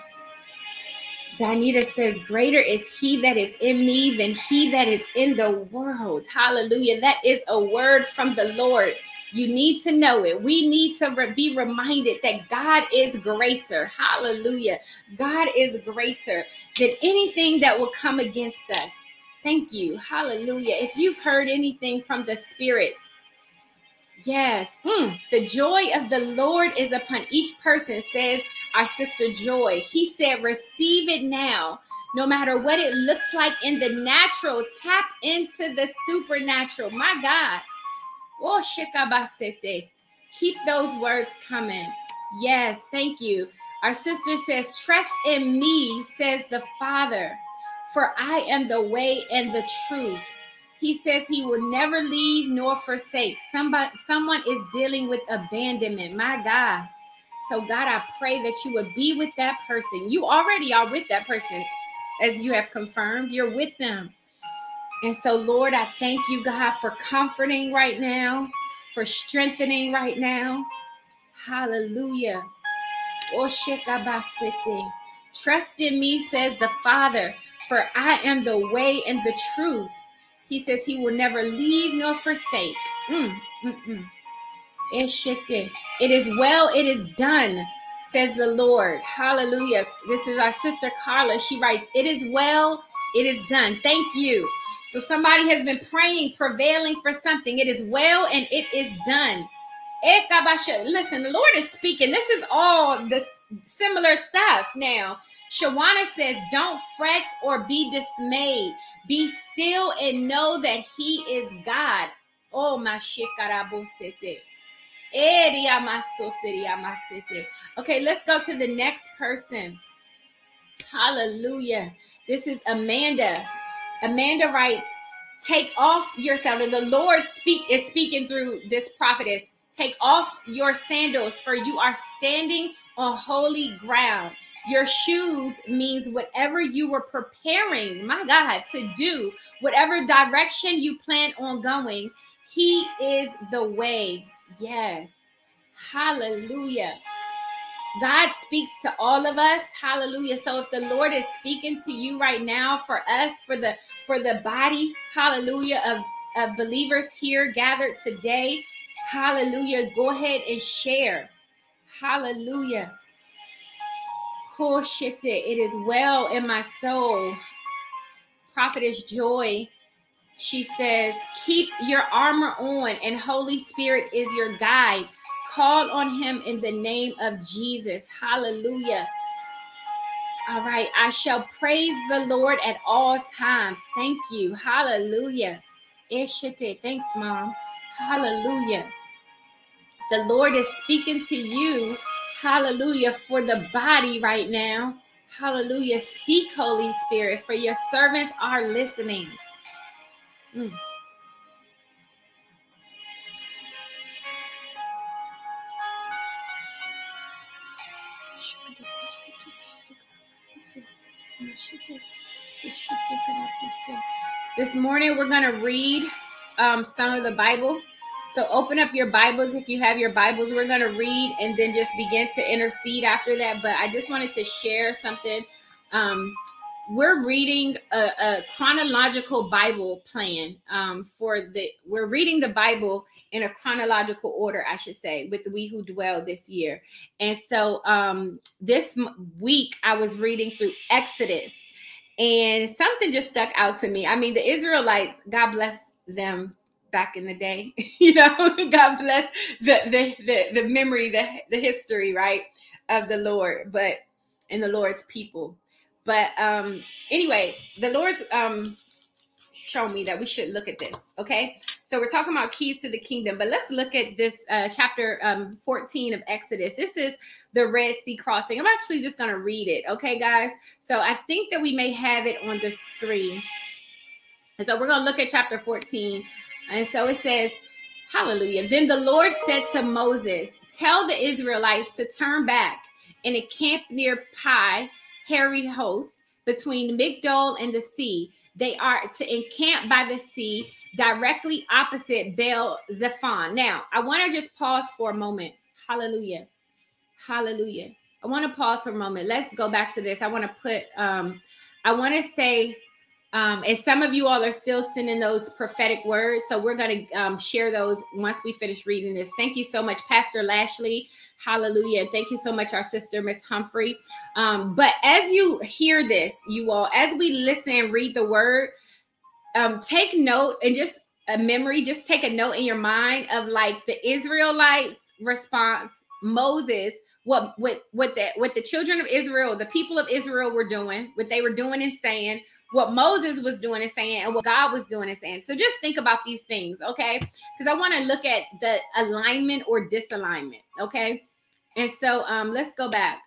Danita 1.38 1.92
says, 1.94 2.18
Greater 2.26 2.60
is 2.60 2.82
he 2.98 3.20
that 3.22 3.36
is 3.38 3.54
in 3.60 3.86
me 3.86 4.16
than 4.16 4.34
he 4.34 4.70
that 4.72 4.88
is 4.88 5.00
in 5.16 5.36
the 5.36 5.50
world. 5.72 6.26
Hallelujah. 6.32 7.00
That 7.00 7.18
is 7.24 7.42
a 7.48 7.58
word 7.58 8.06
from 8.08 8.34
the 8.34 8.52
Lord. 8.54 8.94
You 9.32 9.48
need 9.48 9.82
to 9.84 9.92
know 9.92 10.24
it. 10.24 10.42
We 10.42 10.68
need 10.68 10.98
to 10.98 11.08
re- 11.08 11.32
be 11.32 11.56
reminded 11.56 12.18
that 12.22 12.48
God 12.50 12.84
is 12.94 13.16
greater. 13.20 13.86
Hallelujah. 13.86 14.78
God 15.18 15.48
is 15.56 15.80
greater 15.84 16.44
than 16.78 16.90
anything 17.02 17.60
that 17.60 17.78
will 17.80 17.92
come 17.98 18.20
against 18.20 18.58
us. 18.70 18.90
Thank 19.44 19.72
you. 19.74 19.98
Hallelujah. 19.98 20.76
If 20.80 20.96
you've 20.96 21.18
heard 21.18 21.48
anything 21.48 22.02
from 22.02 22.24
the 22.24 22.36
Spirit, 22.54 22.94
yes, 24.24 24.68
mm, 24.84 25.18
the 25.30 25.46
joy 25.46 25.88
of 25.94 26.08
the 26.08 26.20
Lord 26.34 26.70
is 26.78 26.92
upon 26.92 27.26
each 27.30 27.60
person, 27.60 28.02
says 28.12 28.40
our 28.74 28.86
sister 28.86 29.32
Joy. 29.34 29.82
He 29.90 30.14
said, 30.14 30.42
Receive 30.42 31.10
it 31.10 31.24
now. 31.24 31.80
No 32.16 32.26
matter 32.26 32.56
what 32.58 32.78
it 32.78 32.94
looks 32.94 33.34
like 33.34 33.52
in 33.62 33.78
the 33.78 33.90
natural, 33.90 34.64
tap 34.82 35.04
into 35.22 35.74
the 35.74 35.90
supernatural. 36.08 36.90
My 36.90 37.14
God. 37.20 37.60
Oh. 38.40 38.62
Keep 40.40 40.56
those 40.66 41.00
words 41.00 41.30
coming. 41.46 41.86
Yes, 42.40 42.80
thank 42.90 43.20
you. 43.20 43.48
Our 43.82 43.94
sister 43.94 44.36
says, 44.46 44.78
Trust 44.78 45.10
in 45.26 45.58
me, 45.58 46.02
says 46.16 46.42
the 46.50 46.62
Father 46.78 47.36
for 47.94 48.12
I 48.18 48.40
am 48.40 48.68
the 48.68 48.82
way 48.82 49.24
and 49.30 49.54
the 49.54 49.62
truth. 49.88 50.20
He 50.80 50.98
says 50.98 51.26
he 51.26 51.46
will 51.46 51.70
never 51.70 52.02
leave 52.02 52.50
nor 52.50 52.76
forsake. 52.80 53.38
Somebody, 53.52 53.90
someone 54.06 54.42
is 54.46 54.58
dealing 54.74 55.08
with 55.08 55.20
abandonment. 55.30 56.14
My 56.14 56.42
God. 56.44 56.86
So, 57.48 57.60
God, 57.60 57.88
I 57.88 58.02
pray 58.18 58.42
that 58.42 58.56
you 58.64 58.74
would 58.74 58.94
be 58.94 59.14
with 59.14 59.30
that 59.38 59.58
person. 59.66 60.10
You 60.10 60.26
already 60.26 60.74
are 60.74 60.90
with 60.90 61.06
that 61.08 61.26
person, 61.26 61.64
as 62.20 62.42
you 62.42 62.52
have 62.52 62.70
confirmed. 62.70 63.32
You're 63.32 63.54
with 63.54 63.76
them. 63.78 64.10
And 65.02 65.16
so, 65.22 65.36
Lord, 65.36 65.74
I 65.74 65.84
thank 65.84 66.20
you, 66.28 66.42
God, 66.42 66.72
for 66.80 66.90
comforting 66.92 67.72
right 67.72 68.00
now, 68.00 68.48
for 68.94 69.06
strengthening 69.06 69.92
right 69.92 70.18
now. 70.18 70.64
Hallelujah. 71.46 72.42
Oh, 73.34 73.48
Trust 75.34 75.80
in 75.80 76.00
me, 76.00 76.26
says 76.28 76.58
the 76.58 76.70
Father, 76.82 77.34
for 77.68 77.86
I 77.94 78.20
am 78.24 78.44
the 78.44 78.58
way 78.58 79.02
and 79.06 79.20
the 79.24 79.38
truth. 79.54 79.90
He 80.48 80.60
says 80.62 80.84
he 80.84 80.98
will 80.98 81.14
never 81.14 81.42
leave 81.42 81.94
nor 81.94 82.14
forsake. 82.14 82.76
Mm, 83.08 83.36
mm, 83.64 83.76
mm. 83.88 84.04
It 86.00 86.10
is 86.10 86.28
well, 86.38 86.68
it 86.74 86.86
is 86.86 87.08
done, 87.16 87.66
says 88.12 88.36
the 88.36 88.46
Lord. 88.48 89.00
Hallelujah. 89.02 89.84
This 90.08 90.26
is 90.26 90.38
our 90.38 90.54
sister 90.54 90.90
Carla. 91.04 91.40
She 91.40 91.60
writes, 91.60 91.86
It 91.94 92.06
is 92.06 92.30
well, 92.32 92.84
it 93.16 93.26
is 93.26 93.44
done. 93.48 93.80
Thank 93.82 94.14
you. 94.14 94.48
So 94.92 95.00
somebody 95.00 95.48
has 95.48 95.64
been 95.64 95.80
praying, 95.90 96.34
prevailing 96.36 97.00
for 97.02 97.12
something. 97.12 97.58
It 97.58 97.66
is 97.68 97.82
well 97.84 98.26
and 98.26 98.46
it 98.50 98.66
is 98.74 98.92
done. 99.06 99.48
Listen, 100.86 101.22
the 101.24 101.30
Lord 101.32 101.50
is 101.56 101.70
speaking. 101.70 102.10
This 102.10 102.28
is 102.30 102.44
all 102.50 102.98
the 103.08 103.26
similar 103.66 104.16
stuff 104.30 104.68
now. 104.76 105.18
Shawana 105.50 106.06
says, 106.16 106.36
Don't 106.50 106.80
fret 106.96 107.24
or 107.42 107.64
be 107.64 107.90
dismayed. 107.90 108.74
Be 109.08 109.30
still 109.52 109.92
and 110.00 110.26
know 110.26 110.60
that 110.62 110.84
He 110.96 111.18
is 111.28 111.50
God. 111.64 112.08
Oh, 112.52 112.78
my 112.78 112.98
shikarabosete. 112.98 114.38
Okay, 117.78 118.00
let's 118.00 118.24
go 118.26 118.40
to 118.42 118.56
the 118.56 118.74
next 118.74 119.04
person. 119.16 119.78
Hallelujah. 120.90 121.92
This 122.26 122.46
is 122.46 122.58
Amanda. 122.66 123.46
Amanda 124.02 124.46
writes, 124.46 124.86
Take 125.46 125.72
off 125.76 126.06
your 126.16 126.36
sandals. 126.36 126.70
The 126.72 126.86
Lord 126.86 127.22
speak 127.34 127.62
is 127.70 127.86
speaking 127.88 128.26
through 128.26 128.62
this 128.70 128.88
prophetess. 128.98 129.42
Take 129.76 129.94
off 130.00 130.38
your 130.46 130.74
sandals, 130.74 131.34
for 131.34 131.54
you 131.54 131.78
are 131.78 131.96
standing 132.18 132.74
on 132.96 133.16
holy 133.16 133.76
ground. 133.78 134.34
Your 134.68 134.86
shoes 134.86 135.54
means 135.68 136.08
whatever 136.08 136.60
you 136.60 136.90
were 136.90 137.02
preparing, 137.02 138.06
my 138.06 138.24
God, 138.24 138.64
to 138.72 138.90
do, 138.96 139.32
whatever 139.60 140.06
direction 140.06 140.80
you 140.80 140.98
plan 141.00 141.32
on 141.38 141.60
going, 141.60 142.10
He 142.50 142.86
is 143.00 143.28
the 143.50 143.62
way. 143.62 144.26
Yes. 144.58 145.08
Hallelujah. 145.92 146.94
God 148.00 148.30
speaks 148.44 148.72
to 148.82 148.94
all 148.98 149.26
of 149.26 149.38
us. 149.38 149.62
Hallelujah. 149.80 150.38
So 150.44 150.60
if 150.60 150.70
the 150.70 150.80
Lord 150.80 151.12
is 151.12 151.24
speaking 151.38 151.80
to 151.82 151.92
you 151.92 152.18
right 152.18 152.42
now 152.42 152.82
for 152.86 153.02
us, 153.08 153.32
for 153.46 153.56
the 153.56 153.76
for 154.06 154.18
the 154.18 154.40
body, 154.42 154.92
hallelujah, 155.14 155.80
of, 155.86 155.98
of 156.42 156.56
believers 156.56 157.12
here 157.12 157.52
gathered 157.52 157.96
today, 158.04 158.64
hallelujah. 159.08 159.94
Go 159.94 160.10
ahead 160.10 160.40
and 160.48 160.60
share. 160.60 161.30
Hallelujah. 162.00 162.98
Oh 164.58 164.82
shit, 164.82 165.18
it 165.22 165.58
is 165.58 165.74
well 165.86 166.28
in 166.28 166.46
my 166.46 166.64
soul. 166.80 167.34
Prophetess 168.52 169.02
Joy, 169.04 169.68
she 170.36 170.68
says, 170.76 171.14
keep 171.44 171.68
your 171.82 172.02
armor 172.12 172.54
on, 172.58 172.96
and 173.02 173.18
Holy 173.18 173.64
Spirit 173.64 174.10
is 174.12 174.32
your 174.34 174.56
guide. 174.58 175.08
Call 175.52 175.90
on 175.90 176.22
him 176.22 176.42
in 176.46 176.60
the 176.60 176.70
name 176.70 177.14
of 177.20 177.40
Jesus. 177.46 178.04
Hallelujah. 178.20 179.08
All 180.48 180.64
right. 180.64 180.88
I 180.96 181.10
shall 181.10 181.48
praise 181.58 181.96
the 182.10 182.20
Lord 182.26 182.58
at 182.64 182.76
all 182.86 183.18
times. 183.38 183.78
Thank 183.96 184.18
you. 184.30 184.54
Hallelujah. 184.54 185.62
Thanks, 186.10 187.06
Mom. 187.16 187.54
Hallelujah. 187.98 188.86
The 190.10 190.24
Lord 190.26 190.54
is 190.54 190.66
speaking 190.82 191.24
to 191.28 191.36
you 191.36 191.96
Hallelujah. 192.44 193.14
For 193.26 193.40
the 193.40 193.66
body 193.72 194.20
right 194.20 194.50
now. 194.50 194.96
Hallelujah. 195.38 195.98
Speak, 195.98 196.52
Holy 196.54 196.92
Spirit, 197.06 197.42
for 197.46 197.54
your 197.54 197.74
servants 197.90 198.34
are 198.38 198.68
listening. 198.68 199.30
Mm. 200.54 200.70
This 214.58 214.74
morning, 214.74 215.16
we're 215.16 215.30
going 215.30 215.50
to 215.50 215.64
read 215.64 216.06
um, 216.58 216.84
some 216.84 217.14
of 217.14 217.24
the 217.24 217.32
Bible 217.32 217.80
so 218.34 218.48
open 218.48 218.80
up 218.80 218.92
your 218.92 219.06
Bibles 219.06 219.54
if 219.54 219.68
you 219.68 219.80
have 219.80 219.96
your 219.96 220.10
Bibles. 220.10 220.50
We're 220.50 220.66
going 220.66 220.80
to 220.80 220.98
read 220.98 221.36
and 221.40 221.56
then 221.56 221.72
just 221.72 221.90
begin 221.96 222.28
to 222.34 222.52
intercede 222.52 223.04
after 223.04 223.38
that. 223.38 223.62
But 223.62 223.76
I 223.76 223.92
just 223.92 224.10
wanted 224.10 224.32
to 224.32 224.42
share 224.42 224.92
something. 225.00 225.44
Um, 225.92 226.34
we're 226.90 227.24
reading 227.24 227.76
a, 227.92 228.10
a, 228.20 228.42
chronological 228.56 229.48
Bible 229.48 230.02
plan 230.04 230.56
um, 230.68 231.08
for 231.16 231.42
the. 231.54 231.70
We're 231.86 232.08
reading 232.08 232.40
the 232.40 232.48
Bible 232.48 233.06
in 233.30 233.44
a 233.44 233.48
chronological 233.48 234.34
order, 234.36 234.64
I 234.68 234.76
should 234.76 235.00
say, 235.00 235.28
with 235.28 235.42
We 235.52 235.68
Who 235.68 235.84
Dwell 235.84 236.24
this 236.24 236.48
year. 236.48 236.82
And 237.20 237.38
so 237.48 237.82
um, 237.84 238.40
this 238.60 238.98
week 239.38 239.76
I 239.84 239.94
was 239.94 240.16
reading 240.16 240.50
through 240.50 240.72
Exodus, 240.90 241.52
and 242.18 242.74
something 242.76 243.12
just 243.12 243.28
stuck 243.28 243.50
out 243.54 243.80
to 243.82 243.88
me. 243.88 244.08
I 244.08 244.16
mean, 244.16 244.34
the 244.34 244.46
Israelites, 244.46 245.14
God 245.30 245.52
bless 245.52 245.78
them 246.08 246.54
back 246.94 247.16
in 247.16 247.26
the 247.26 247.34
day. 247.34 247.74
you 247.98 248.14
know, 248.14 248.34
God 248.70 248.98
bless 248.98 249.28
the, 249.60 249.80
the 249.86 250.16
the 250.24 250.62
the 250.62 250.68
memory, 250.68 251.10
the 251.10 251.26
the 251.50 251.60
history, 251.60 252.14
right, 252.14 252.44
of 252.88 253.08
the 253.08 253.18
Lord, 253.18 253.72
but 253.72 253.98
and 254.48 254.62
the 254.62 254.68
Lord's 254.68 255.02
people. 255.08 255.58
But 256.04 256.30
um 256.38 256.80
anyway, 257.10 257.56
the 257.80 257.90
Lord's 257.90 258.22
um 258.32 258.76
show 259.52 259.88
me 259.88 260.04
that 260.04 260.20
we 260.20 260.26
should 260.26 260.50
look 260.50 260.68
at 260.68 260.78
this. 260.78 260.94
Okay, 261.18 261.60
so 261.86 261.98
we're 261.98 262.10
talking 262.10 262.32
about 262.32 262.52
keys 262.52 262.80
to 262.82 262.88
the 262.88 262.98
kingdom, 262.98 263.38
but 263.38 263.48
let's 263.48 263.70
look 263.72 263.96
at 263.96 264.16
this 264.16 264.34
uh, 264.48 264.68
chapter 264.68 265.18
um 265.24 265.58
14 265.64 266.14
of 266.14 266.22
Exodus. 266.28 266.74
This 266.76 266.96
is 266.96 267.14
the 267.54 267.66
Red 267.66 267.96
Sea 268.04 268.16
crossing. 268.16 268.60
I'm 268.60 268.66
actually 268.66 269.02
just 269.02 269.18
gonna 269.18 269.38
read 269.38 269.66
it. 269.66 269.84
Okay, 269.90 270.16
guys. 270.16 270.50
So 270.84 271.00
I 271.00 271.18
think 271.26 271.50
that 271.50 271.60
we 271.60 271.74
may 271.74 271.92
have 271.92 272.24
it 272.26 272.36
on 272.46 272.58
the 272.58 272.72
screen. 272.94 273.42
And 274.58 274.68
so 274.68 274.78
we're 274.78 274.86
gonna 274.86 275.04
look 275.04 275.18
at 275.18 275.28
chapter 275.28 275.58
14 275.58 276.24
and 276.70 276.88
so 276.92 277.06
it 277.06 277.20
says, 277.20 277.50
Hallelujah. 278.12 278.68
Then 278.68 278.86
the 278.86 279.00
Lord 279.00 279.32
said 279.46 279.64
to 279.72 279.82
Moses, 279.82 280.48
Tell 280.76 281.06
the 281.06 281.16
Israelites 281.16 281.96
to 281.96 282.10
turn 282.12 282.46
back 282.46 282.82
and 283.24 283.34
encamp 283.34 283.82
near 283.90 284.24
Pi, 284.40 284.90
Hahiroth, 285.28 286.08
between 286.44 286.98
Migdol 286.98 287.60
and 287.60 287.74
the 287.74 287.82
sea. 287.96 288.32
They 288.56 288.76
are 288.76 289.00
to 289.18 289.34
encamp 289.34 289.88
by 289.88 290.06
the 290.08 290.18
sea 290.18 290.72
directly 290.96 291.66
opposite 291.70 292.36
Baal 292.36 292.78
Zephon. 292.92 293.54
Now, 293.54 293.82
I 293.92 294.00
want 294.00 294.32
to 294.32 294.40
just 294.40 294.54
pause 294.56 294.84
for 294.96 295.10
a 295.10 295.14
moment. 295.14 295.54
Hallelujah. 295.88 296.46
Hallelujah. 297.26 297.90
I 298.22 298.26
want 298.26 298.48
to 298.48 298.56
pause 298.56 298.80
for 298.84 298.90
a 298.90 298.94
moment. 298.94 299.28
Let's 299.28 299.54
go 299.54 299.70
back 299.70 299.94
to 299.96 300.02
this. 300.02 300.22
I 300.22 300.28
want 300.28 300.44
to 300.44 300.56
put 300.62 300.84
um 300.96 301.40
I 301.84 301.92
want 301.92 302.14
to 302.14 302.30
say 302.32 302.76
um, 303.34 303.64
and 303.66 303.76
some 303.80 304.00
of 304.02 304.14
you 304.14 304.28
all 304.28 304.44
are 304.44 304.52
still 304.52 304.86
sending 304.94 305.18
those 305.18 305.50
prophetic 305.50 306.04
words. 306.04 306.44
So 306.48 306.56
we're 306.56 306.76
going 306.76 307.08
to 307.08 307.12
um, 307.14 307.36
share 307.36 307.72
those 307.72 307.98
once 308.14 308.38
we 308.44 308.52
finish 308.54 308.86
reading 308.86 309.12
this. 309.12 309.28
Thank 309.36 309.56
you 309.56 309.64
so 309.64 309.82
much, 309.82 310.00
Pastor 310.08 310.44
Lashley. 310.44 311.08
Hallelujah. 311.44 312.02
And 312.02 312.10
thank 312.10 312.30
you 312.30 312.38
so 312.38 312.52
much, 312.52 312.72
our 312.72 312.84
sister, 312.84 313.20
Miss 313.22 313.42
Humphrey. 313.42 313.98
Um, 314.36 314.76
but 314.76 314.94
as 315.02 315.32
you 315.32 315.58
hear 315.58 316.06
this, 316.06 316.32
you 316.46 316.70
all, 316.70 316.88
as 316.94 317.18
we 317.18 317.32
listen 317.32 317.72
and 317.72 317.92
read 317.92 318.14
the 318.14 318.24
word, 318.24 318.70
um, 319.56 319.80
take 319.80 320.14
note 320.14 320.58
and 320.62 320.76
just 320.76 320.94
a 321.26 321.36
memory, 321.36 321.82
just 321.82 322.06
take 322.06 322.22
a 322.22 322.30
note 322.30 322.52
in 322.52 322.62
your 322.62 322.76
mind 322.76 323.26
of 323.32 323.46
like 323.48 323.84
the 323.86 324.08
Israelites' 324.08 325.00
response, 325.20 325.90
Moses, 326.22 326.92
what 327.24 327.58
what 327.58 327.84
what 327.92 328.14
the 328.14 328.28
what 328.36 328.54
the 328.54 328.62
children 328.62 329.00
of 329.00 329.06
Israel, 329.06 329.56
the 329.56 329.66
people 329.66 329.98
of 329.98 330.08
Israel 330.08 330.50
were 330.50 330.68
doing, 330.68 331.12
what 331.14 331.28
they 331.28 331.42
were 331.42 331.54
doing 331.54 331.82
and 331.82 331.94
saying, 332.02 332.42
what 332.74 332.92
Moses 332.92 333.40
was 333.40 333.60
doing 333.60 333.82
and 333.82 333.92
saying, 333.96 334.22
and 334.22 334.34
what 334.34 334.44
God 334.44 334.72
was 334.72 334.84
doing 334.86 335.08
and 335.08 335.18
saying. 335.18 335.44
So 335.46 335.54
just 335.54 335.76
think 335.80 335.96
about 335.96 336.18
these 336.26 336.42
things, 336.42 336.78
okay? 336.82 337.18
Because 337.18 337.72
I 337.72 337.78
want 337.78 337.94
to 337.94 338.00
look 338.00 338.24
at 338.24 338.42
the 338.60 338.78
alignment 338.96 339.62
or 339.68 339.88
disalignment, 339.88 340.62
okay? 340.80 341.22
And 341.76 341.92
so 342.00 342.24
um, 342.24 342.52
let's 342.52 342.74
go 342.76 342.90
back. 342.90 343.20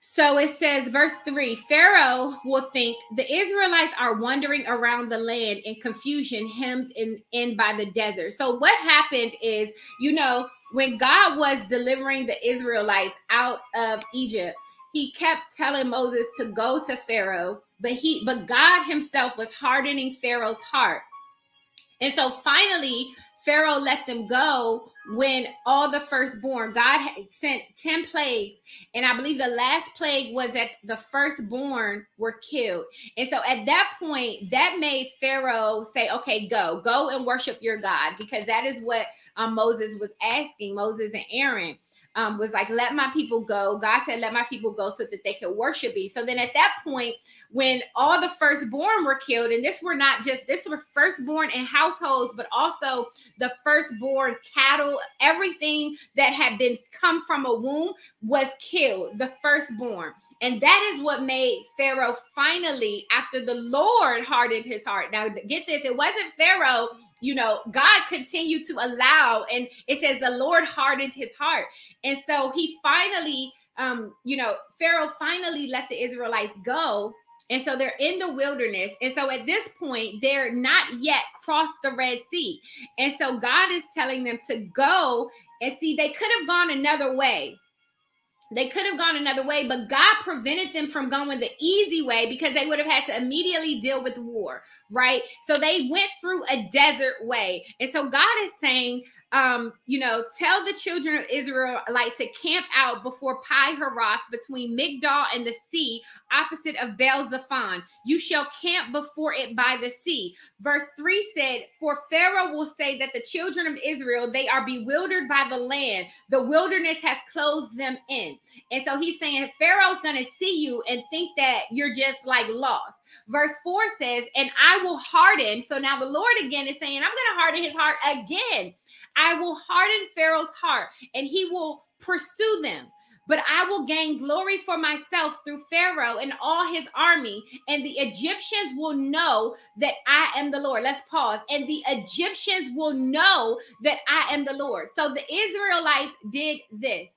So 0.00 0.38
it 0.38 0.58
says, 0.58 0.88
verse 0.88 1.12
3 1.24 1.56
Pharaoh 1.68 2.36
will 2.44 2.68
think 2.72 2.96
the 3.16 3.32
Israelites 3.32 3.94
are 3.98 4.16
wandering 4.16 4.66
around 4.66 5.10
the 5.10 5.18
land 5.18 5.60
in 5.64 5.76
confusion, 5.76 6.46
hemmed 6.46 6.90
in, 6.96 7.22
in 7.32 7.56
by 7.56 7.74
the 7.76 7.90
desert. 7.92 8.32
So, 8.34 8.56
what 8.56 8.78
happened 8.82 9.32
is, 9.40 9.70
you 10.00 10.12
know, 10.12 10.48
when 10.72 10.98
God 10.98 11.38
was 11.38 11.58
delivering 11.70 12.26
the 12.26 12.46
Israelites 12.46 13.14
out 13.30 13.60
of 13.74 14.00
Egypt, 14.12 14.54
he 14.94 15.12
kept 15.12 15.54
telling 15.54 15.90
Moses 15.90 16.24
to 16.38 16.46
go 16.46 16.82
to 16.84 16.96
Pharaoh 16.96 17.60
but 17.80 17.92
he 17.92 18.22
but 18.24 18.46
God 18.46 18.84
himself 18.84 19.36
was 19.36 19.52
hardening 19.52 20.16
Pharaoh's 20.22 20.60
heart. 20.60 21.02
And 22.00 22.14
so 22.14 22.30
finally 22.30 23.08
Pharaoh 23.44 23.78
let 23.78 24.06
them 24.06 24.26
go 24.26 24.90
when 25.12 25.48
all 25.66 25.90
the 25.90 26.00
firstborn, 26.00 26.72
God 26.72 26.98
had 26.98 27.30
sent 27.30 27.62
10 27.78 28.06
plagues. 28.06 28.60
And 28.94 29.04
I 29.04 29.14
believe 29.14 29.36
the 29.36 29.48
last 29.48 29.84
plague 29.98 30.34
was 30.34 30.50
that 30.54 30.70
the 30.84 30.96
firstborn 30.96 32.06
were 32.16 32.40
killed. 32.50 32.86
And 33.18 33.28
so 33.30 33.42
at 33.46 33.66
that 33.66 33.96
point, 33.98 34.50
that 34.50 34.78
made 34.80 35.12
Pharaoh 35.20 35.84
say, 35.92 36.08
okay, 36.08 36.48
go, 36.48 36.80
go 36.82 37.10
and 37.10 37.26
worship 37.26 37.58
your 37.60 37.76
God, 37.76 38.14
because 38.18 38.46
that 38.46 38.64
is 38.64 38.82
what 38.82 39.08
um, 39.36 39.54
Moses 39.54 39.92
was 40.00 40.12
asking, 40.22 40.74
Moses 40.74 41.10
and 41.12 41.24
Aaron 41.30 41.76
um, 42.16 42.38
was 42.38 42.52
like, 42.52 42.70
let 42.70 42.94
my 42.94 43.10
people 43.12 43.40
go. 43.40 43.78
God 43.78 44.02
said, 44.06 44.20
let 44.20 44.32
my 44.32 44.44
people 44.48 44.72
go 44.72 44.94
so 44.96 45.04
that 45.10 45.24
they 45.24 45.34
could 45.34 45.54
worship 45.54 45.94
me. 45.94 46.08
So 46.08 46.24
then 46.24 46.38
at 46.38 46.52
that 46.54 46.76
point, 46.84 47.14
when 47.50 47.82
all 47.96 48.20
the 48.20 48.32
firstborn 48.38 49.04
were 49.04 49.16
killed, 49.16 49.50
and 49.50 49.64
this 49.64 49.82
were 49.82 49.94
not 49.94 50.22
just 50.22 50.46
this 50.46 50.66
were 50.66 50.82
firstborn 50.92 51.50
in 51.50 51.64
households, 51.64 52.34
but 52.36 52.46
also 52.52 53.08
the 53.38 53.52
firstborn 53.64 54.36
cattle, 54.54 54.98
everything 55.20 55.96
that 56.16 56.32
had 56.32 56.58
been 56.58 56.78
come 56.92 57.24
from 57.26 57.46
a 57.46 57.54
womb 57.54 57.94
was 58.22 58.46
killed, 58.60 59.18
the 59.18 59.32
firstborn. 59.42 60.12
And 60.44 60.60
that 60.60 60.92
is 60.92 61.02
what 61.02 61.22
made 61.22 61.64
Pharaoh 61.76 62.16
finally, 62.34 63.06
after 63.10 63.44
the 63.44 63.54
Lord 63.54 64.24
hardened 64.24 64.66
his 64.66 64.84
heart. 64.84 65.10
Now, 65.10 65.28
get 65.28 65.66
this 65.66 65.84
it 65.84 65.96
wasn't 65.96 66.34
Pharaoh 66.36 66.90
you 67.24 67.34
know, 67.34 67.60
God 67.70 68.02
continued 68.10 68.66
to 68.66 68.74
allow, 68.74 69.46
and 69.50 69.66
it 69.86 70.02
says 70.02 70.20
the 70.20 70.36
Lord 70.36 70.64
hardened 70.64 71.14
his 71.14 71.30
heart. 71.38 71.66
And 72.04 72.18
so 72.28 72.50
he 72.50 72.76
finally, 72.82 73.50
um, 73.78 74.12
you 74.24 74.36
know, 74.36 74.56
Pharaoh 74.78 75.10
finally 75.18 75.68
let 75.68 75.88
the 75.88 76.02
Israelites 76.02 76.52
go. 76.66 77.14
And 77.48 77.64
so 77.64 77.76
they're 77.76 77.96
in 77.98 78.18
the 78.18 78.30
wilderness. 78.30 78.90
And 79.00 79.14
so 79.14 79.30
at 79.30 79.46
this 79.46 79.66
point, 79.78 80.16
they're 80.20 80.54
not 80.54 80.86
yet 81.00 81.22
crossed 81.42 81.72
the 81.82 81.92
Red 81.92 82.20
Sea. 82.30 82.60
And 82.98 83.14
so 83.18 83.38
God 83.38 83.70
is 83.72 83.82
telling 83.94 84.22
them 84.22 84.38
to 84.48 84.58
go 84.74 85.30
and 85.62 85.76
see, 85.80 85.96
they 85.96 86.10
could 86.10 86.30
have 86.38 86.46
gone 86.46 86.70
another 86.70 87.14
way 87.14 87.56
they 88.54 88.68
could 88.68 88.86
have 88.86 88.98
gone 88.98 89.16
another 89.16 89.46
way, 89.46 89.66
but 89.68 89.88
God 89.88 90.14
prevented 90.22 90.74
them 90.74 90.88
from 90.88 91.10
going 91.10 91.40
the 91.40 91.50
easy 91.60 92.02
way 92.02 92.28
because 92.28 92.54
they 92.54 92.66
would 92.66 92.78
have 92.78 92.88
had 92.88 93.06
to 93.06 93.16
immediately 93.16 93.80
deal 93.80 94.02
with 94.02 94.18
war, 94.18 94.62
right? 94.90 95.22
So 95.46 95.56
they 95.56 95.88
went 95.90 96.10
through 96.20 96.44
a 96.48 96.68
desert 96.72 97.14
way. 97.22 97.64
And 97.80 97.92
so 97.92 98.08
God 98.08 98.26
is 98.42 98.52
saying, 98.60 99.04
um, 99.34 99.72
you 99.86 99.98
know, 99.98 100.24
tell 100.38 100.64
the 100.64 100.72
children 100.72 101.16
of 101.16 101.24
Israel 101.28 101.80
like 101.90 102.16
to 102.18 102.28
camp 102.40 102.66
out 102.74 103.02
before 103.02 103.42
Pi 103.42 103.74
Haroth 103.74 104.20
between 104.30 104.78
Migdol 104.78 105.24
and 105.34 105.44
the 105.44 105.54
sea, 105.72 106.00
opposite 106.32 106.80
of 106.80 106.96
Baal 106.96 107.28
Zephon. 107.28 107.82
You 108.06 108.20
shall 108.20 108.46
camp 108.62 108.92
before 108.92 109.34
it 109.34 109.56
by 109.56 109.76
the 109.80 109.90
sea. 109.90 110.36
Verse 110.60 110.84
3 110.96 111.32
said, 111.36 111.66
For 111.80 112.02
Pharaoh 112.10 112.52
will 112.52 112.66
say 112.66 112.96
that 112.98 113.12
the 113.12 113.22
children 113.22 113.66
of 113.66 113.76
Israel, 113.84 114.30
they 114.30 114.46
are 114.46 114.64
bewildered 114.64 115.28
by 115.28 115.48
the 115.50 115.58
land. 115.58 116.06
The 116.30 116.44
wilderness 116.44 116.98
has 117.02 117.18
closed 117.32 117.76
them 117.76 117.98
in. 118.08 118.38
And 118.70 118.84
so 118.86 119.00
he's 119.00 119.18
saying 119.18 119.50
Pharaoh's 119.58 120.00
going 120.04 120.24
to 120.24 120.30
see 120.38 120.60
you 120.60 120.80
and 120.88 121.02
think 121.10 121.32
that 121.36 121.62
you're 121.72 121.94
just 121.94 122.18
like 122.24 122.46
lost. 122.48 122.94
Verse 123.28 123.52
4 123.64 123.82
says, 124.00 124.24
And 124.36 124.50
I 124.62 124.78
will 124.78 124.98
harden. 124.98 125.64
So 125.68 125.78
now 125.78 125.98
the 125.98 126.06
Lord 126.06 126.34
again 126.40 126.68
is 126.68 126.76
saying, 126.78 126.98
I'm 126.98 127.02
going 127.02 127.12
to 127.12 127.40
harden 127.40 127.62
his 127.64 127.74
heart 127.74 127.96
again 128.08 128.74
I 129.16 129.34
will 129.40 129.56
harden 129.68 130.08
Pharaoh's 130.14 130.48
heart 130.60 130.88
and 131.14 131.26
he 131.26 131.46
will 131.46 131.84
pursue 132.00 132.60
them. 132.62 132.86
But 133.26 133.40
I 133.50 133.64
will 133.64 133.86
gain 133.86 134.18
glory 134.18 134.58
for 134.66 134.76
myself 134.76 135.36
through 135.44 135.64
Pharaoh 135.70 136.18
and 136.18 136.34
all 136.42 136.70
his 136.70 136.84
army, 136.94 137.42
and 137.68 137.82
the 137.82 137.92
Egyptians 137.92 138.74
will 138.76 138.92
know 138.92 139.56
that 139.80 139.94
I 140.06 140.30
am 140.36 140.50
the 140.50 140.60
Lord. 140.60 140.82
Let's 140.82 141.00
pause. 141.10 141.40
And 141.48 141.66
the 141.66 141.82
Egyptians 141.88 142.72
will 142.76 142.92
know 142.92 143.58
that 143.82 144.00
I 144.08 144.34
am 144.34 144.44
the 144.44 144.52
Lord. 144.52 144.88
So 144.96 145.14
the 145.14 145.24
Israelites 145.34 146.12
did 146.32 146.58
this. 146.70 147.08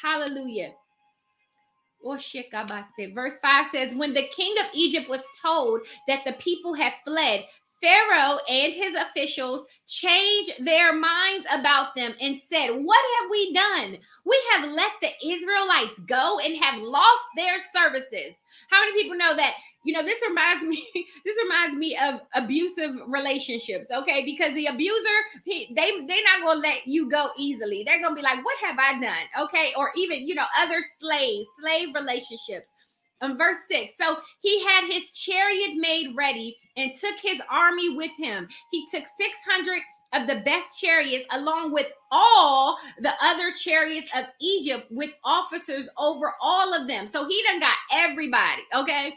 Hallelujah. 0.00 0.72
Oh, 2.02 2.16
Verse 3.14 3.34
5 3.42 3.66
says, 3.72 3.94
When 3.94 4.14
the 4.14 4.28
king 4.34 4.54
of 4.58 4.66
Egypt 4.74 5.08
was 5.08 5.20
told 5.42 5.82
that 6.08 6.24
the 6.24 6.32
people 6.34 6.74
had 6.74 6.94
fled, 7.04 7.44
Pharaoh 7.82 8.38
and 8.48 8.74
his 8.74 8.94
officials 8.94 9.66
changed 9.86 10.52
their 10.64 10.92
minds 10.92 11.46
about 11.52 11.94
them 11.94 12.14
and 12.20 12.40
said, 12.48 12.70
What 12.70 13.04
have 13.20 13.30
we 13.30 13.52
done? 13.54 13.98
We 14.24 14.40
have 14.52 14.68
let 14.68 14.92
the 15.00 15.10
Israelites 15.26 15.98
go 16.06 16.38
and 16.40 16.62
have 16.62 16.80
lost 16.80 17.22
their 17.36 17.58
services. 17.74 18.34
How 18.68 18.80
many 18.80 19.02
people 19.02 19.16
know 19.16 19.34
that? 19.34 19.54
You 19.84 19.94
know, 19.94 20.04
this 20.04 20.22
reminds 20.28 20.64
me, 20.66 20.86
this 21.24 21.36
reminds 21.42 21.76
me 21.76 21.96
of 21.96 22.20
abusive 22.34 22.96
relationships, 23.06 23.86
okay? 23.90 24.24
Because 24.24 24.52
the 24.54 24.66
abuser, 24.66 25.18
he, 25.44 25.72
they 25.74 26.04
they're 26.06 26.24
not 26.24 26.42
gonna 26.42 26.60
let 26.60 26.86
you 26.86 27.10
go 27.10 27.30
easily. 27.38 27.82
They're 27.86 28.02
gonna 28.02 28.14
be 28.14 28.22
like, 28.22 28.44
What 28.44 28.58
have 28.62 28.76
I 28.78 29.00
done? 29.00 29.46
Okay, 29.46 29.72
or 29.76 29.90
even 29.96 30.26
you 30.26 30.34
know, 30.34 30.46
other 30.58 30.82
slaves, 31.00 31.46
slave 31.60 31.94
relationships 31.94 32.66
um, 33.20 33.36
verse 33.36 33.58
6 33.70 33.92
so 34.00 34.18
he 34.40 34.64
had 34.64 34.90
his 34.90 35.10
chariot 35.12 35.76
made 35.76 36.14
ready 36.16 36.56
and 36.76 36.94
took 36.94 37.16
his 37.22 37.40
army 37.50 37.96
with 37.96 38.12
him 38.16 38.48
he 38.70 38.86
took 38.90 39.04
600 39.18 39.80
of 40.12 40.26
the 40.26 40.40
best 40.40 40.80
chariots 40.80 41.24
along 41.32 41.72
with 41.72 41.86
all 42.10 42.76
the 43.00 43.12
other 43.22 43.52
chariots 43.52 44.10
of 44.16 44.24
egypt 44.40 44.90
with 44.90 45.10
officers 45.24 45.88
over 45.98 46.34
all 46.40 46.74
of 46.74 46.88
them 46.88 47.08
so 47.10 47.28
he 47.28 47.42
done 47.42 47.60
got 47.60 47.76
everybody 47.92 48.62
okay 48.74 49.14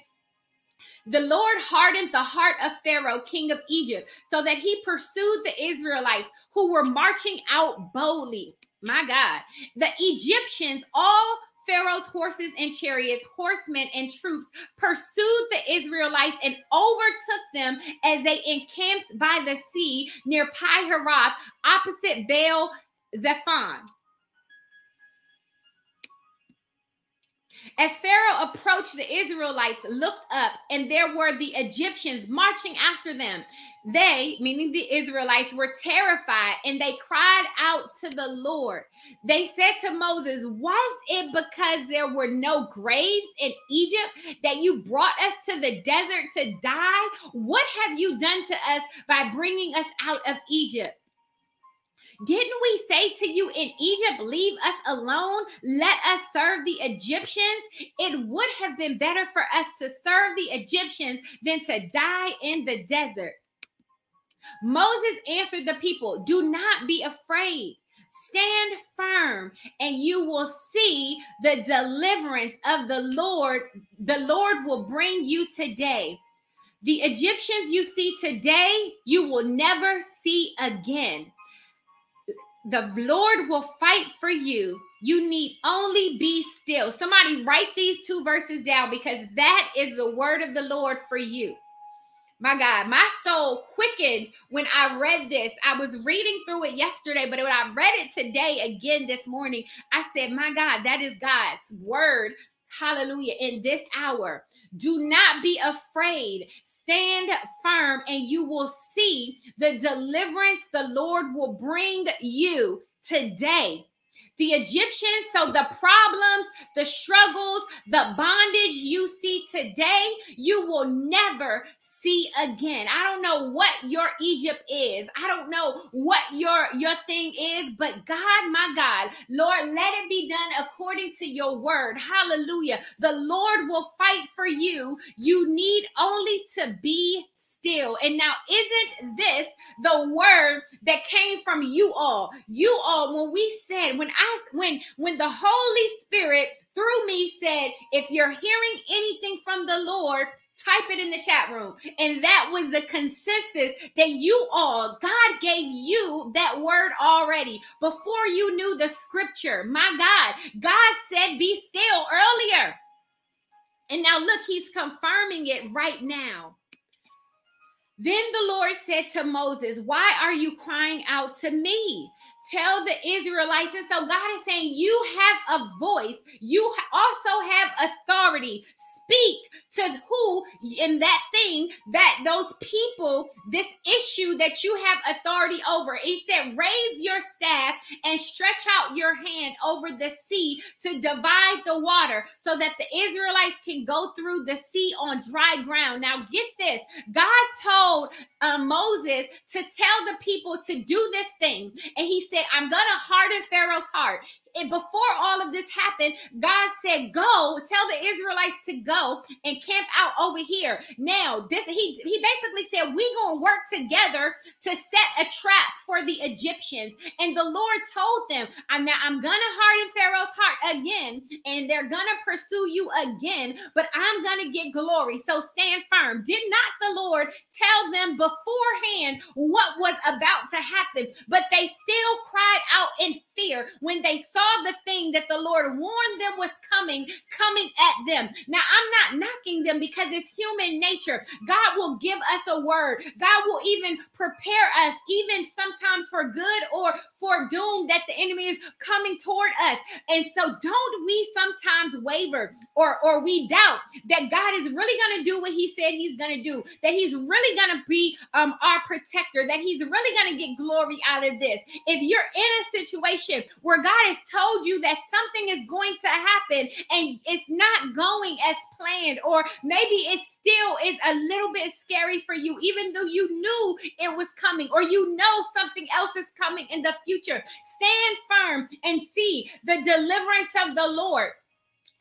the 1.08 1.20
Lord 1.20 1.58
hardened 1.60 2.14
the 2.14 2.24
heart 2.24 2.56
of 2.64 2.72
Pharaoh, 2.84 3.22
king 3.22 3.52
of 3.52 3.62
Egypt, 3.68 4.10
so 4.30 4.42
that 4.44 4.58
he 4.58 4.82
pursued 4.84 5.44
the 5.44 5.62
Israelites 5.62 6.30
who 6.54 6.72
were 6.72 6.84
marching 6.84 7.42
out 7.50 7.94
boldly. 7.94 8.56
My 8.82 9.04
God. 9.06 9.42
The 9.76 9.90
Egyptians 10.00 10.84
all 10.94 11.38
Pharaoh's 11.68 12.08
horses 12.08 12.52
and 12.58 12.74
chariots, 12.74 13.24
horsemen 13.36 13.88
and 13.94 14.12
troops 14.12 14.48
pursued 14.78 15.48
the 15.52 15.72
Israelites 15.72 16.38
and 16.44 16.56
overtook 16.72 17.44
them 17.54 17.80
as 18.04 18.24
they 18.24 18.42
encamped 18.46 19.18
by 19.18 19.42
the 19.46 19.58
sea 19.74 20.10
near 20.26 20.48
Pi 20.48 20.84
Haroth, 20.84 21.34
opposite 21.64 22.28
Baal 22.28 22.72
Zephon. 23.18 23.80
As 27.80 27.92
Pharaoh 28.00 28.44
approached, 28.44 28.96
the 28.96 29.12
Israelites 29.12 29.82
looked 29.90 30.26
up, 30.32 30.54
and 30.72 30.90
there 30.92 31.16
were 31.16 31.38
the 31.38 31.54
Egyptians 31.56 32.30
marching 32.30 32.76
after 32.78 33.14
them. 33.18 33.44
They, 33.86 34.38
meaning 34.40 34.72
the 34.72 34.94
Israelites, 34.94 35.54
were 35.54 35.74
terrified 35.84 36.56
and 36.66 36.80
they 36.80 36.98
cried 37.06 37.46
out 37.60 37.90
to 38.02 38.10
the 38.10 38.28
Lord. 38.28 38.84
They 39.26 39.52
said 39.58 39.74
to 39.82 39.94
Moses, 39.94 40.44
Was 40.46 40.98
it 41.10 41.34
because 41.34 41.90
there 41.90 42.14
were 42.14 42.28
no 42.28 42.68
graves 42.72 43.28
in 43.40 43.52
Egypt 43.70 44.40
that 44.44 44.58
you 44.58 44.84
brought 44.84 45.14
us 45.22 45.34
to 45.50 45.60
the 45.60 45.82
desert 45.82 46.26
to 46.38 46.54
die? 46.64 47.08
What 47.34 47.66
have 47.86 48.00
you 48.00 48.20
done 48.20 48.46
to 48.46 48.54
us 48.54 48.82
by 49.08 49.32
bringing 49.34 49.76
us 49.76 49.88
out 50.02 50.22
of 50.28 50.38
Egypt? 50.50 50.98
Didn't 52.26 52.62
we 52.62 52.84
say 52.90 53.10
to 53.14 53.32
you 53.32 53.50
in 53.50 53.72
Egypt, 53.80 54.22
leave 54.22 54.58
us 54.60 54.76
alone, 54.88 55.44
let 55.64 55.98
us 56.06 56.22
serve 56.36 56.66
the 56.66 56.78
Egyptians? 56.82 57.64
It 58.00 58.28
would 58.28 58.50
have 58.60 58.78
been 58.78 58.98
better 58.98 59.26
for 59.34 59.44
us 59.54 59.66
to 59.80 59.90
serve 60.06 60.36
the 60.36 60.54
Egyptians 60.54 61.20
than 61.44 61.64
to 61.66 61.88
die 61.94 62.32
in 62.42 62.66
the 62.66 62.84
desert. 62.86 63.34
Moses 64.64 65.18
answered 65.28 65.66
the 65.66 65.76
people, 65.76 66.24
Do 66.26 66.52
not 66.52 66.88
be 66.88 67.04
afraid. 67.04 67.78
Stand 68.26 68.74
firm, 68.96 69.52
and 69.80 69.98
you 69.98 70.26
will 70.26 70.54
see 70.72 71.20
the 71.44 71.64
deliverance 71.64 72.54
of 72.66 72.88
the 72.88 73.02
Lord. 73.02 73.64
The 74.00 74.20
Lord 74.20 74.66
will 74.66 74.84
bring 74.84 75.26
you 75.26 75.48
today. 75.56 76.20
The 76.84 77.02
Egyptians 77.02 77.72
you 77.72 77.86
see 77.96 78.16
today, 78.22 78.94
you 79.06 79.30
will 79.30 79.44
never 79.44 80.02
see 80.24 80.54
again. 80.60 81.32
The 82.70 82.92
Lord 82.96 83.50
will 83.50 83.74
fight 83.80 84.08
for 84.20 84.30
you. 84.30 84.80
You 85.02 85.28
need 85.30 85.58
only 85.66 86.18
be 86.18 86.46
still. 86.62 86.92
Somebody 86.92 87.44
write 87.44 87.76
these 87.76 88.06
two 88.08 88.24
verses 88.24 88.64
down 88.64 88.90
because 88.90 89.26
that 89.36 89.70
is 89.76 89.98
the 89.98 90.12
word 90.12 90.42
of 90.42 90.54
the 90.54 90.62
Lord 90.62 91.00
for 91.10 91.18
you. 91.18 91.56
My 92.40 92.58
God, 92.58 92.88
my 92.90 93.08
soul 93.26 93.64
quickened 93.74 94.28
when 94.50 94.66
I 94.76 94.98
read 94.98 95.30
this. 95.30 95.52
I 95.64 95.78
was 95.78 95.96
reading 96.04 96.44
through 96.46 96.66
it 96.66 96.76
yesterday, 96.76 97.26
but 97.30 97.40
when 97.40 97.48
I 97.48 97.72
read 97.74 97.94
it 97.96 98.12
today 98.18 98.76
again 98.76 99.08
this 99.08 99.26
morning, 99.26 99.64
I 99.94 100.04
said, 100.16 100.32
My 100.32 100.54
God, 100.54 100.84
that 100.84 101.02
is 101.02 101.16
God's 101.22 101.62
word. 101.82 102.34
Hallelujah. 102.80 103.36
In 103.40 103.62
this 103.62 103.82
hour, 103.98 104.44
do 104.78 105.08
not 105.08 105.42
be 105.44 105.60
afraid. 105.64 106.50
Stand 106.84 107.30
firm, 107.64 108.02
and 108.08 108.24
you 108.24 108.44
will 108.44 108.74
see 108.94 109.40
the 109.58 109.80
deliverance 109.80 110.62
the 110.74 110.90
Lord 110.90 111.34
will 111.34 111.54
bring 111.54 112.06
you 112.22 112.84
today. 113.06 113.86
The 114.38 114.46
Egyptians, 114.46 115.26
so 115.34 115.48
the 115.48 115.68
problems, 115.80 116.48
the 116.76 116.86
struggles, 116.86 117.62
the 117.88 118.14
bondage 118.18 118.76
you 118.76 119.08
see 119.08 119.46
today, 119.52 120.12
you 120.36 120.66
will 120.66 120.86
never 120.86 121.66
see 121.80 122.30
again. 122.42 122.88
I 122.88 123.04
don't 123.04 123.22
know 123.22 123.52
what 123.52 123.72
your 123.84 124.10
Egypt 124.20 124.64
is. 124.70 125.08
I 125.16 125.28
don't 125.28 125.50
know 125.50 125.84
what 125.92 126.22
your 126.34 126.68
your 126.76 126.96
thing 127.08 127.34
is, 127.40 127.74
but 127.78 128.06
God, 128.06 128.52
my 128.52 128.74
God, 128.76 129.12
Lord, 129.30 129.70
let 129.70 129.94
it 129.96 130.10
be 130.10 130.30
done 130.30 130.66
according 130.66 131.14
to 131.20 131.26
your 131.26 131.58
word. 131.58 131.98
Hallelujah. 131.98 132.80
The 133.00 133.14
Lord 133.14 133.68
will 133.68 133.94
fight 133.98 134.28
for 134.36 134.48
you. 134.48 134.98
You 135.16 135.54
need 135.54 135.86
only 136.00 136.44
to 136.58 136.78
be 136.82 137.26
still. 137.64 137.98
And 138.04 138.18
now, 138.18 138.34
isn't 138.50 139.18
this 139.18 139.48
the 139.84 140.10
word 140.10 140.62
that 140.86 141.06
came 141.06 141.40
from 141.44 141.62
you 141.62 141.94
all? 141.94 142.32
You 142.48 142.80
all, 142.86 143.16
when 143.16 143.34
we 143.34 143.62
said, 143.68 143.98
when 143.98 144.10
I, 144.10 144.40
when, 144.52 144.82
when 144.98 145.18
the 145.18 145.30
Holy 145.32 145.90
Spirit 146.02 146.50
through 146.76 147.06
me 147.06 147.34
said, 147.42 147.72
if 147.92 148.10
you're 148.10 148.32
hearing 148.32 148.82
anything 148.90 149.40
from 149.44 149.66
the 149.66 149.80
Lord, 149.86 150.28
type 150.64 150.90
it 150.92 151.00
in 151.00 151.12
the 151.12 151.22
chat 151.22 151.52
room. 151.52 151.76
And 152.00 152.24
that 152.24 152.50
was 152.52 152.72
the 152.72 152.82
consensus 152.84 153.90
that 153.98 154.10
you 154.10 154.48
all, 154.52 154.98
God 155.02 155.42
gave 155.42 155.66
you 155.66 156.32
that 156.36 156.60
word 156.60 156.92
already 157.02 157.62
before 157.80 158.28
you 158.28 158.56
knew 158.56 158.78
the 158.78 158.90
scripture. 158.90 159.64
My 159.64 159.96
God, 159.98 160.36
God 160.62 160.96
said, 161.12 161.38
be 161.40 161.62
still 161.68 162.06
earlier. 162.12 162.76
And 163.90 164.02
now 164.02 164.20
look, 164.20 164.42
he's 164.48 164.70
confirming 164.70 165.48
it 165.48 165.72
right 165.72 166.02
now. 166.02 166.56
Then 167.98 168.24
the 168.34 168.54
Lord 168.54 168.74
said 168.86 169.12
to 169.14 169.24
Moses, 169.24 169.80
Why 169.86 170.14
are 170.22 170.34
you 170.34 170.58
crying 170.58 171.04
out 171.08 171.38
to 171.40 171.52
me? 171.52 172.12
Tell 172.52 172.84
the 172.84 172.96
Israelites. 173.08 173.76
And 173.76 173.88
so 173.90 174.06
God 174.08 174.36
is 174.36 174.42
saying, 174.46 174.74
You 174.74 175.06
have 175.20 175.62
a 175.62 175.80
voice, 175.80 176.18
you 176.40 176.74
also 176.92 177.50
have 177.50 177.92
authority 178.10 178.66
speak 179.14 179.38
to 179.74 180.02
who 180.08 180.44
in 180.78 181.00
that 181.00 181.22
thing 181.34 181.70
that 181.92 182.22
those 182.26 182.54
people, 182.62 183.30
this 183.52 183.66
issue 183.86 184.38
that 184.38 184.64
you 184.64 184.76
have 184.76 185.18
authority 185.18 185.60
over. 185.70 185.98
He 186.02 186.24
said, 186.30 186.56
Raise 186.58 187.02
your 187.02 187.20
staff 187.36 187.76
and 188.04 188.20
stretch 188.20 188.66
out 188.80 188.96
your 188.96 189.16
hand 189.16 189.56
over 189.66 189.90
the 189.98 190.12
sea 190.30 190.62
to 190.84 191.02
divide 191.02 191.62
the 191.66 191.80
water 191.80 192.26
so 192.44 192.58
that 192.58 192.74
the 192.78 192.98
Israelites 192.98 193.58
can 193.66 193.86
go 193.86 194.12
through 194.18 194.46
the 194.46 194.60
sea 194.72 194.94
on 195.00 195.24
dry 195.30 195.64
ground. 195.64 196.02
Now, 196.02 196.28
get 196.32 196.46
this 196.60 196.82
God 197.12 197.28
told 197.64 198.10
uh, 198.44 198.60
Moses 198.60 199.28
to 199.52 199.60
tell 199.60 200.00
the 200.08 200.18
people 200.22 200.60
to 200.68 200.84
do 200.84 201.10
this 201.14 201.28
thing. 201.40 201.72
And 201.98 202.08
he 202.08 202.28
said, 202.34 202.46
I'm 202.54 202.70
going 202.70 202.72
to 202.72 203.00
harden 203.00 203.42
Pharaoh's 203.52 203.90
heart 203.94 204.22
and 204.56 204.70
before 204.70 205.02
all 205.20 205.42
of 205.42 205.52
this 205.52 205.70
happened, 205.70 206.16
God 206.40 206.70
said, 206.86 207.14
"Go, 207.14 207.60
tell 207.68 207.88
the 207.88 208.04
Israelites 208.06 208.58
to 208.66 208.74
go 208.82 209.24
and 209.44 209.64
camp 209.64 209.88
out 209.98 210.14
over 210.20 210.40
here." 210.40 210.84
Now, 210.98 211.48
this 211.50 211.66
he 211.66 212.02
he 212.04 212.22
basically 212.22 212.68
said, 212.74 212.94
"We 212.94 213.16
gonna 213.16 213.42
work 213.42 213.62
together 213.72 214.36
to 214.64 214.70
set 214.70 215.10
a 215.20 215.26
trap 215.26 215.74
for 215.86 216.04
the 216.06 216.14
Egyptians." 216.22 216.94
And 217.20 217.36
the 217.36 217.44
Lord 217.44 217.80
told 217.94 218.30
them, 218.30 218.48
"I'm 218.70 218.86
now 218.86 218.96
I'm 219.04 219.22
gonna 219.22 219.38
harden 219.38 219.94
Pharaoh's 219.96 220.36
heart 220.36 220.78
again, 220.78 221.28
and 221.46 221.70
they're 221.70 221.90
gonna 221.90 222.18
pursue 222.26 222.70
you 222.70 222.90
again, 222.92 223.58
but 223.76 223.90
I'm 223.94 224.24
gonna 224.24 224.50
get 224.50 224.74
glory. 224.74 225.22
So 225.28 225.42
stand 225.58 225.84
firm." 225.92 226.24
Did 226.28 226.44
not 226.50 226.72
the 226.82 227.02
Lord 227.02 227.34
tell 227.54 227.92
them 227.92 228.18
beforehand 228.34 229.22
what 229.36 229.80
was 229.80 229.96
about 230.08 230.50
to 230.52 230.58
happen? 230.58 231.14
But 231.28 231.46
they 231.52 231.68
still 231.68 232.18
cried 232.30 232.62
out 232.74 232.90
in 233.00 233.20
fear 233.36 233.68
when 233.82 234.02
they 234.02 234.26
saw 234.32 234.64
the 234.64 234.76
thing 234.86 235.12
that 235.12 235.28
the 235.30 235.38
Lord 235.40 235.78
warned 235.78 236.22
them 236.22 236.34
was 236.38 236.50
coming, 236.72 237.08
coming 237.38 237.70
at 237.80 238.08
them. 238.08 238.30
Now, 238.48 238.60
I'm 238.60 239.20
not 239.20 239.28
knocking 239.28 239.64
them 239.64 239.80
because 239.80 240.08
it's 240.12 240.30
human 240.30 240.80
nature. 240.80 241.26
God 241.48 241.74
will 241.78 241.98
give 241.98 242.20
us 242.20 242.42
a 242.50 242.62
word, 242.62 243.04
God 243.20 243.44
will 243.46 243.62
even 243.66 243.98
prepare 244.14 244.68
us, 244.86 244.96
even 245.10 245.46
sometimes 245.58 246.10
for 246.10 246.30
good 246.30 246.64
or 246.74 246.94
for 247.20 247.48
doom 247.50 247.88
that 247.88 248.04
the 248.08 248.14
enemy 248.18 248.48
is 248.48 248.58
coming 248.80 249.18
toward 249.20 249.52
us. 249.64 249.78
And 250.10 250.26
so, 250.36 250.56
don't 250.62 251.06
we 251.06 251.34
sometimes 251.36 252.04
waver 252.04 252.56
or, 252.76 252.98
or 253.04 253.24
we 253.24 253.48
doubt 253.48 253.80
that 254.10 254.30
God 254.32 254.56
is 254.56 254.72
really 254.72 255.00
going 255.00 255.20
to 255.20 255.30
do 255.30 255.42
what 255.42 255.52
He 255.52 255.74
said 255.78 255.92
He's 255.92 256.18
going 256.18 256.38
to 256.38 256.44
do, 256.44 256.64
that 256.84 256.94
He's 256.94 257.16
really 257.16 257.58
going 257.58 257.78
to 257.78 257.84
be 257.88 258.18
um, 258.34 258.54
our 258.62 258.80
protector, 258.88 259.46
that 259.48 259.60
He's 259.60 259.82
really 259.82 260.18
going 260.18 260.38
to 260.38 260.46
get 260.46 260.58
glory 260.58 261.00
out 261.08 261.26
of 261.28 261.40
this. 261.40 261.60
If 261.88 262.02
you're 262.02 262.22
in 262.36 262.42
a 262.42 262.64
situation 263.24 263.50
where 263.62 263.82
God 263.82 263.92
has 264.06 264.18
told 264.32 264.66
you 264.66 264.82
that 264.82 264.98
something 265.12 265.58
is 265.58 265.68
going 265.70 265.96
to 266.02 266.08
happen 266.08 266.70
and 266.92 267.20
it's 267.26 267.50
not 267.50 267.96
going 267.96 268.38
as 268.48 268.56
planned, 268.80 269.20
or 269.26 269.44
maybe 269.64 269.96
it 270.08 270.20
still 270.40 270.78
is 270.86 270.96
a 271.06 271.14
little 271.28 271.54
bit 271.54 271.74
scary 271.82 272.22
for 272.26 272.36
you, 272.36 272.58
even 272.62 272.94
though 272.94 273.04
you 273.04 273.40
knew 273.40 273.78
it 274.00 274.16
was 274.16 274.28
coming, 274.40 274.70
or 274.74 274.82
you 274.82 275.16
know 275.16 275.46
something 275.58 275.88
else 275.96 276.12
is 276.18 276.26
coming 276.40 276.68
in 276.70 276.82
the 276.82 276.94
future. 277.06 277.44
Stand 277.76 278.18
firm 278.30 278.70
and 278.84 279.02
see 279.16 279.50
the 279.64 279.82
deliverance 279.84 280.52
of 280.68 280.76
the 280.76 280.88
Lord. 280.88 281.32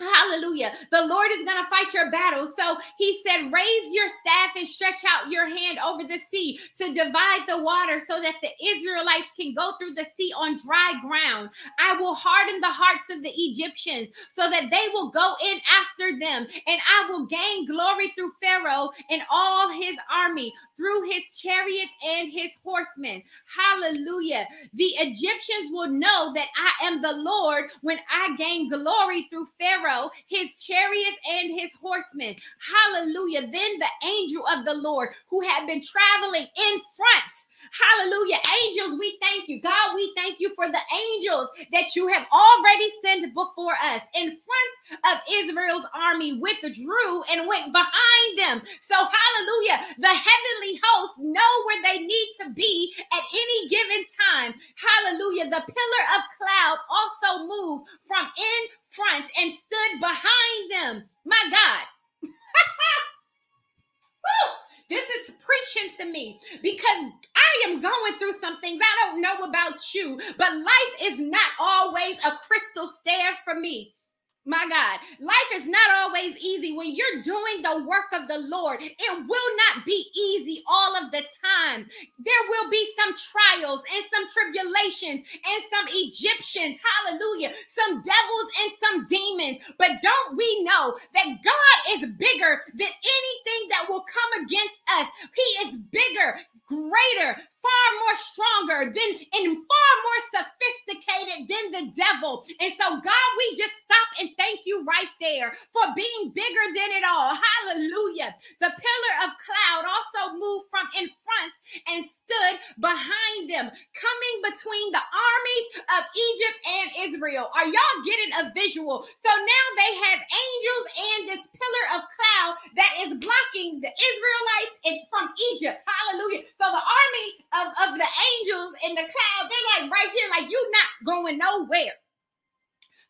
Hallelujah. 0.03 0.73
The 0.91 1.07
Lord 1.07 1.31
is 1.33 1.45
going 1.47 1.63
to 1.63 1.71
fight 1.71 1.95
your 1.95 2.11
battle. 2.11 2.47
So 2.47 2.77
he 2.99 3.23
said, 3.27 3.53
Raise 3.53 3.93
your 3.93 4.09
staff 4.21 4.57
and 4.57 4.69
stretch 4.69 5.03
out 5.09 5.31
your 5.31 5.49
hand 5.49 5.79
over 5.79 6.05
the 6.05 6.19
sea 6.31 6.59
to 6.81 6.93
divide 6.95 7.43
the 7.49 7.63
water 7.63 8.01
so 8.07 8.21
that 8.21 8.35
the 8.43 8.51
Israelites 8.67 9.29
can 9.39 9.55
go 9.55 9.73
through 9.79 9.95
the 9.95 10.07
sea 10.19 10.33
on 10.37 10.59
dry 10.65 10.95
ground. 11.03 11.51
I 11.79 11.95
will 12.01 12.15
harden 12.15 12.61
the 12.61 12.69
hearts 12.69 13.11
of 13.11 13.23
the 13.23 13.33
Egyptians 13.35 14.09
so 14.37 14.51
that 14.51 14.71
they 14.71 14.89
will 14.93 15.11
go 15.11 15.35
in 15.45 15.59
after 15.71 16.19
them, 16.19 16.47
and 16.67 16.81
I 16.91 17.09
will 17.09 17.27
gain 17.27 17.67
glory 17.67 18.13
through 18.17 18.33
Pharaoh 18.43 18.91
and 19.11 19.23
all 19.31 19.71
his 19.73 19.97
army, 20.13 20.53
through 20.77 21.11
his 21.11 21.23
chariots 21.37 21.93
and 22.05 22.33
his 22.33 22.51
horsemen. 22.65 23.23
Hallelujah. 23.47 24.47
The 24.75 24.93
Egyptians 24.99 25.71
will 25.71 25.89
know 25.91 26.33
that 26.35 26.49
I 26.57 26.87
am 26.87 27.03
the 27.03 27.13
Lord 27.13 27.67
when 27.83 27.99
I 28.11 28.35
gain 28.37 28.69
glory 28.69 29.29
through 29.31 29.47
Pharaoh 29.61 29.92
His 30.29 30.57
chariots, 30.57 31.19
and 31.31 31.59
his 31.59 31.71
horsemen. 31.81 32.37
Hallelujah. 32.61 33.43
Then 33.43 33.79
the 33.79 34.09
angel 34.09 34.45
of 34.47 34.65
the 34.65 34.75
Lord, 34.75 35.11
who 35.29 35.41
had 35.43 35.67
been 35.67 35.83
traveling 35.83 36.47
in 36.57 36.81
front, 36.97 37.35
Hallelujah. 37.73 38.37
Angels, 38.65 38.99
we 38.99 39.17
thank 39.23 39.49
you. 39.49 39.61
God, 39.61 39.95
we 39.95 40.13
thank 40.15 40.39
you 40.41 40.55
for 40.55 40.69
the 40.69 40.81
angels 40.93 41.49
that 41.73 41.97
you 41.97 42.07
have 42.09 42.27
already 42.31 42.91
sent 43.03 43.33
before 43.33 43.73
us 43.73 44.03
in 44.15 44.37
front 44.45 44.73
of 45.09 45.23
Israel's 45.33 45.87
army 45.95 46.39
withdrew 46.39 47.23
and 47.31 47.49
went 47.49 47.73
behind 47.73 48.31
them. 48.37 48.63
So, 48.83 48.95
hallelujah. 48.95 49.89
The 49.99 50.09
heavenly 50.13 50.81
hosts 50.85 51.17
know 51.19 51.53
where 51.65 51.83
they 51.83 52.05
need 52.05 52.29
to 52.43 52.51
be 52.51 52.93
at 53.11 53.23
any 53.33 53.69
given 53.69 54.05
time. 54.21 54.55
Hallelujah. 54.77 55.45
The 55.45 55.65
pillar 55.65 56.05
of 56.17 56.23
cloud 56.37 56.77
also 56.91 57.47
moved 57.47 57.89
from 58.07 58.27
in 58.37 58.61
front 58.91 59.25
and 59.41 59.53
stood 59.53 60.01
behind 60.01 60.71
them. 60.71 61.09
My 61.25 61.43
God. 61.51 62.29
This 64.93 65.09
is 65.09 65.35
preaching 65.41 65.97
to 66.01 66.13
me 66.13 66.39
because 66.63 67.13
I 67.35 67.69
am 67.69 67.81
going 67.81 68.19
through 68.19 68.39
some 68.43 68.61
things 68.61 68.79
I 68.83 69.07
don't 69.07 69.23
know 69.23 69.45
about 69.49 69.95
you, 69.95 70.21
but 70.37 70.55
life 70.55 70.95
is 71.01 71.19
not 71.19 71.51
always 71.59 72.17
a 72.19 72.33
crystal 72.47 72.93
stair 73.01 73.31
for 73.43 73.59
me. 73.59 73.95
My 74.45 74.67
God, 74.69 74.99
life 75.21 75.63
is 75.63 75.69
not 75.69 75.91
always 75.99 76.37
easy. 76.39 76.73
When 76.73 76.95
you're 76.97 77.23
doing 77.23 77.63
the 77.63 77.85
work 77.87 78.11
of 78.13 78.27
the 78.27 78.39
Lord, 78.39 78.81
it 78.83 79.27
will 79.29 79.57
not 79.69 79.87
be 79.87 80.05
easy 80.17 80.65
all 80.67 80.97
of 80.97 81.13
the 81.13 81.23
time. 81.45 81.87
There 82.19 82.49
will 82.49 82.69
be 82.69 82.93
some 82.99 83.15
trials 83.15 83.83
and 83.95 84.05
some 84.13 84.27
tribulations 84.33 85.29
and 85.31 85.63
some 85.73 85.87
Egyptians, 85.91 86.79
hallelujah, 86.83 87.53
some 87.69 88.03
devils 88.03 88.49
and 88.63 88.73
some 88.83 89.07
demons. 89.07 89.59
But 89.79 90.03
don't 90.03 90.37
we 90.37 90.65
know 90.65 90.97
that 91.15 91.27
God 91.27 91.79
is 91.91 92.11
bigger 92.19 92.63
than 92.75 92.89
anything 92.89 93.69
that 93.71 93.87
will 93.89 94.05
come 94.11 94.45
against 94.45 94.75
us? 94.99 95.07
He 95.37 95.69
is 95.69 95.77
bigger, 95.93 96.41
greater, 96.67 97.39
far 97.63 97.87
more 98.03 98.17
stronger 98.19 98.81
than 98.91 99.11
and 99.39 99.57
far 99.57 99.91
more 100.03 100.23
sophisticated 100.35 101.49
than 101.49 101.65
the 101.71 101.85
devil. 101.95 102.45
And 102.61 102.73
so, 102.79 103.01
God, 103.01 103.29
we 103.39 103.57
just 103.57 103.75
stop 103.87 104.09
and 104.21 104.31
thank 104.37 104.61
you 104.67 104.85
right 104.85 105.11
there 105.21 105.57
for 105.73 105.95
being 105.95 106.33
bigger 106.35 106.67
than 106.75 106.91
it 106.93 107.05
all. 107.07 107.39
Hallelujah. 107.39 108.35
The 108.61 108.71
pillar 108.75 109.15
of 109.25 109.31
cloud 109.39 109.85
also 109.87 110.35
moved 110.35 110.69
from 110.71 110.87
in 110.99 111.09
front 111.23 111.53
and 111.89 112.05
stood 112.25 112.55
behind 112.81 113.51
them, 113.51 113.71
coming 113.71 114.37
between 114.43 114.93
the 114.93 115.03
armies 115.03 115.67
of 115.99 116.03
Egypt 116.15 116.59
and 116.67 116.89
Israel. 117.09 117.51
Are 117.55 117.67
y'all 117.67 118.05
getting 118.05 118.33
a 118.39 118.53
visual? 118.55 119.05
So 119.25 119.31
now 119.31 119.67
they 119.77 119.93
have 120.09 120.21
angels 120.23 120.87
and 120.93 121.21
this 121.29 121.45
pillar 121.51 121.87
of 121.99 122.01
cloud 122.09 122.53
that 122.77 122.93
is 123.03 123.19
blocking 123.19 123.81
the 123.81 123.91
Israelites 123.93 125.07
from 125.11 125.31
Egypt. 125.55 125.83
Hallelujah. 125.87 126.43
So 126.61 126.67
the 126.71 126.85
army 126.85 127.29
of, 127.53 127.67
of 127.89 127.91
the 127.99 128.11
angels 128.11 128.75
in 128.87 128.95
the 128.95 129.07
cloud, 129.07 129.51
they're 129.51 129.83
like 129.83 129.91
right 129.91 130.11
here, 130.13 130.29
like 130.31 130.51
you're 130.51 130.73
not 130.73 130.91
going 131.05 131.39
nowhere. 131.39 131.95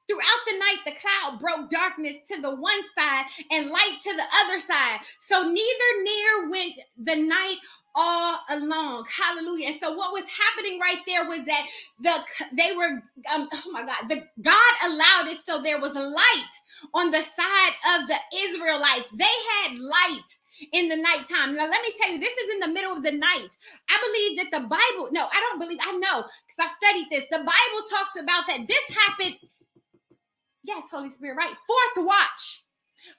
Throughout 0.08 0.42
the 0.46 0.58
night, 0.58 0.78
the 0.84 0.92
cloud 1.00 1.40
broke 1.40 1.70
darkness 1.70 2.16
to 2.30 2.42
the 2.42 2.54
one 2.54 2.80
side 2.98 3.24
and 3.50 3.70
light 3.70 3.98
to 4.02 4.12
the 4.14 4.24
other 4.42 4.60
side. 4.60 5.00
So 5.20 5.42
neither 5.42 6.02
near 6.02 6.50
went 6.50 6.74
the 6.98 7.16
night 7.16 7.58
all 7.94 8.38
along. 8.50 9.06
Hallelujah. 9.10 9.68
And 9.68 9.78
so 9.82 9.92
what 9.94 10.12
was 10.12 10.24
happening 10.24 10.80
right 10.80 10.98
there 11.06 11.28
was 11.28 11.44
that 11.46 11.66
the 12.00 12.18
they 12.56 12.72
were 12.76 13.02
um, 13.32 13.48
oh 13.52 13.70
my 13.72 13.84
God, 13.84 14.08
the 14.08 14.24
God 14.42 14.74
allowed 14.84 15.28
it 15.28 15.38
so 15.46 15.62
there 15.62 15.80
was 15.80 15.94
light 15.94 16.52
on 16.94 17.10
the 17.10 17.22
side 17.22 17.74
of 17.96 18.08
the 18.08 18.18
Israelites. 18.36 19.08
They 19.14 19.24
had 19.24 19.78
light 19.78 20.28
in 20.72 20.88
the 20.88 20.96
nighttime. 20.96 21.54
Now, 21.56 21.68
let 21.68 21.82
me 21.82 21.92
tell 22.00 22.12
you, 22.12 22.20
this 22.20 22.36
is 22.36 22.54
in 22.54 22.60
the 22.60 22.68
middle 22.68 22.96
of 22.96 23.02
the 23.02 23.12
night. 23.12 23.48
I 23.88 23.98
believe 24.06 24.38
that 24.38 24.50
the 24.52 24.66
Bible, 24.68 25.10
no, 25.12 25.26
I 25.26 25.40
don't 25.40 25.58
believe, 25.60 25.78
I 25.82 25.92
know 25.92 26.24
because 26.46 26.70
I 26.70 26.86
studied 26.86 27.06
this. 27.10 27.28
The 27.30 27.38
Bible 27.38 27.88
talks 27.90 28.20
about 28.20 28.44
that 28.48 28.66
this 28.68 28.96
happened. 28.96 29.36
Yes, 30.64 30.84
Holy 30.92 31.10
Spirit, 31.12 31.36
right? 31.36 31.54
Fourth 31.66 32.06
watch. 32.06 32.61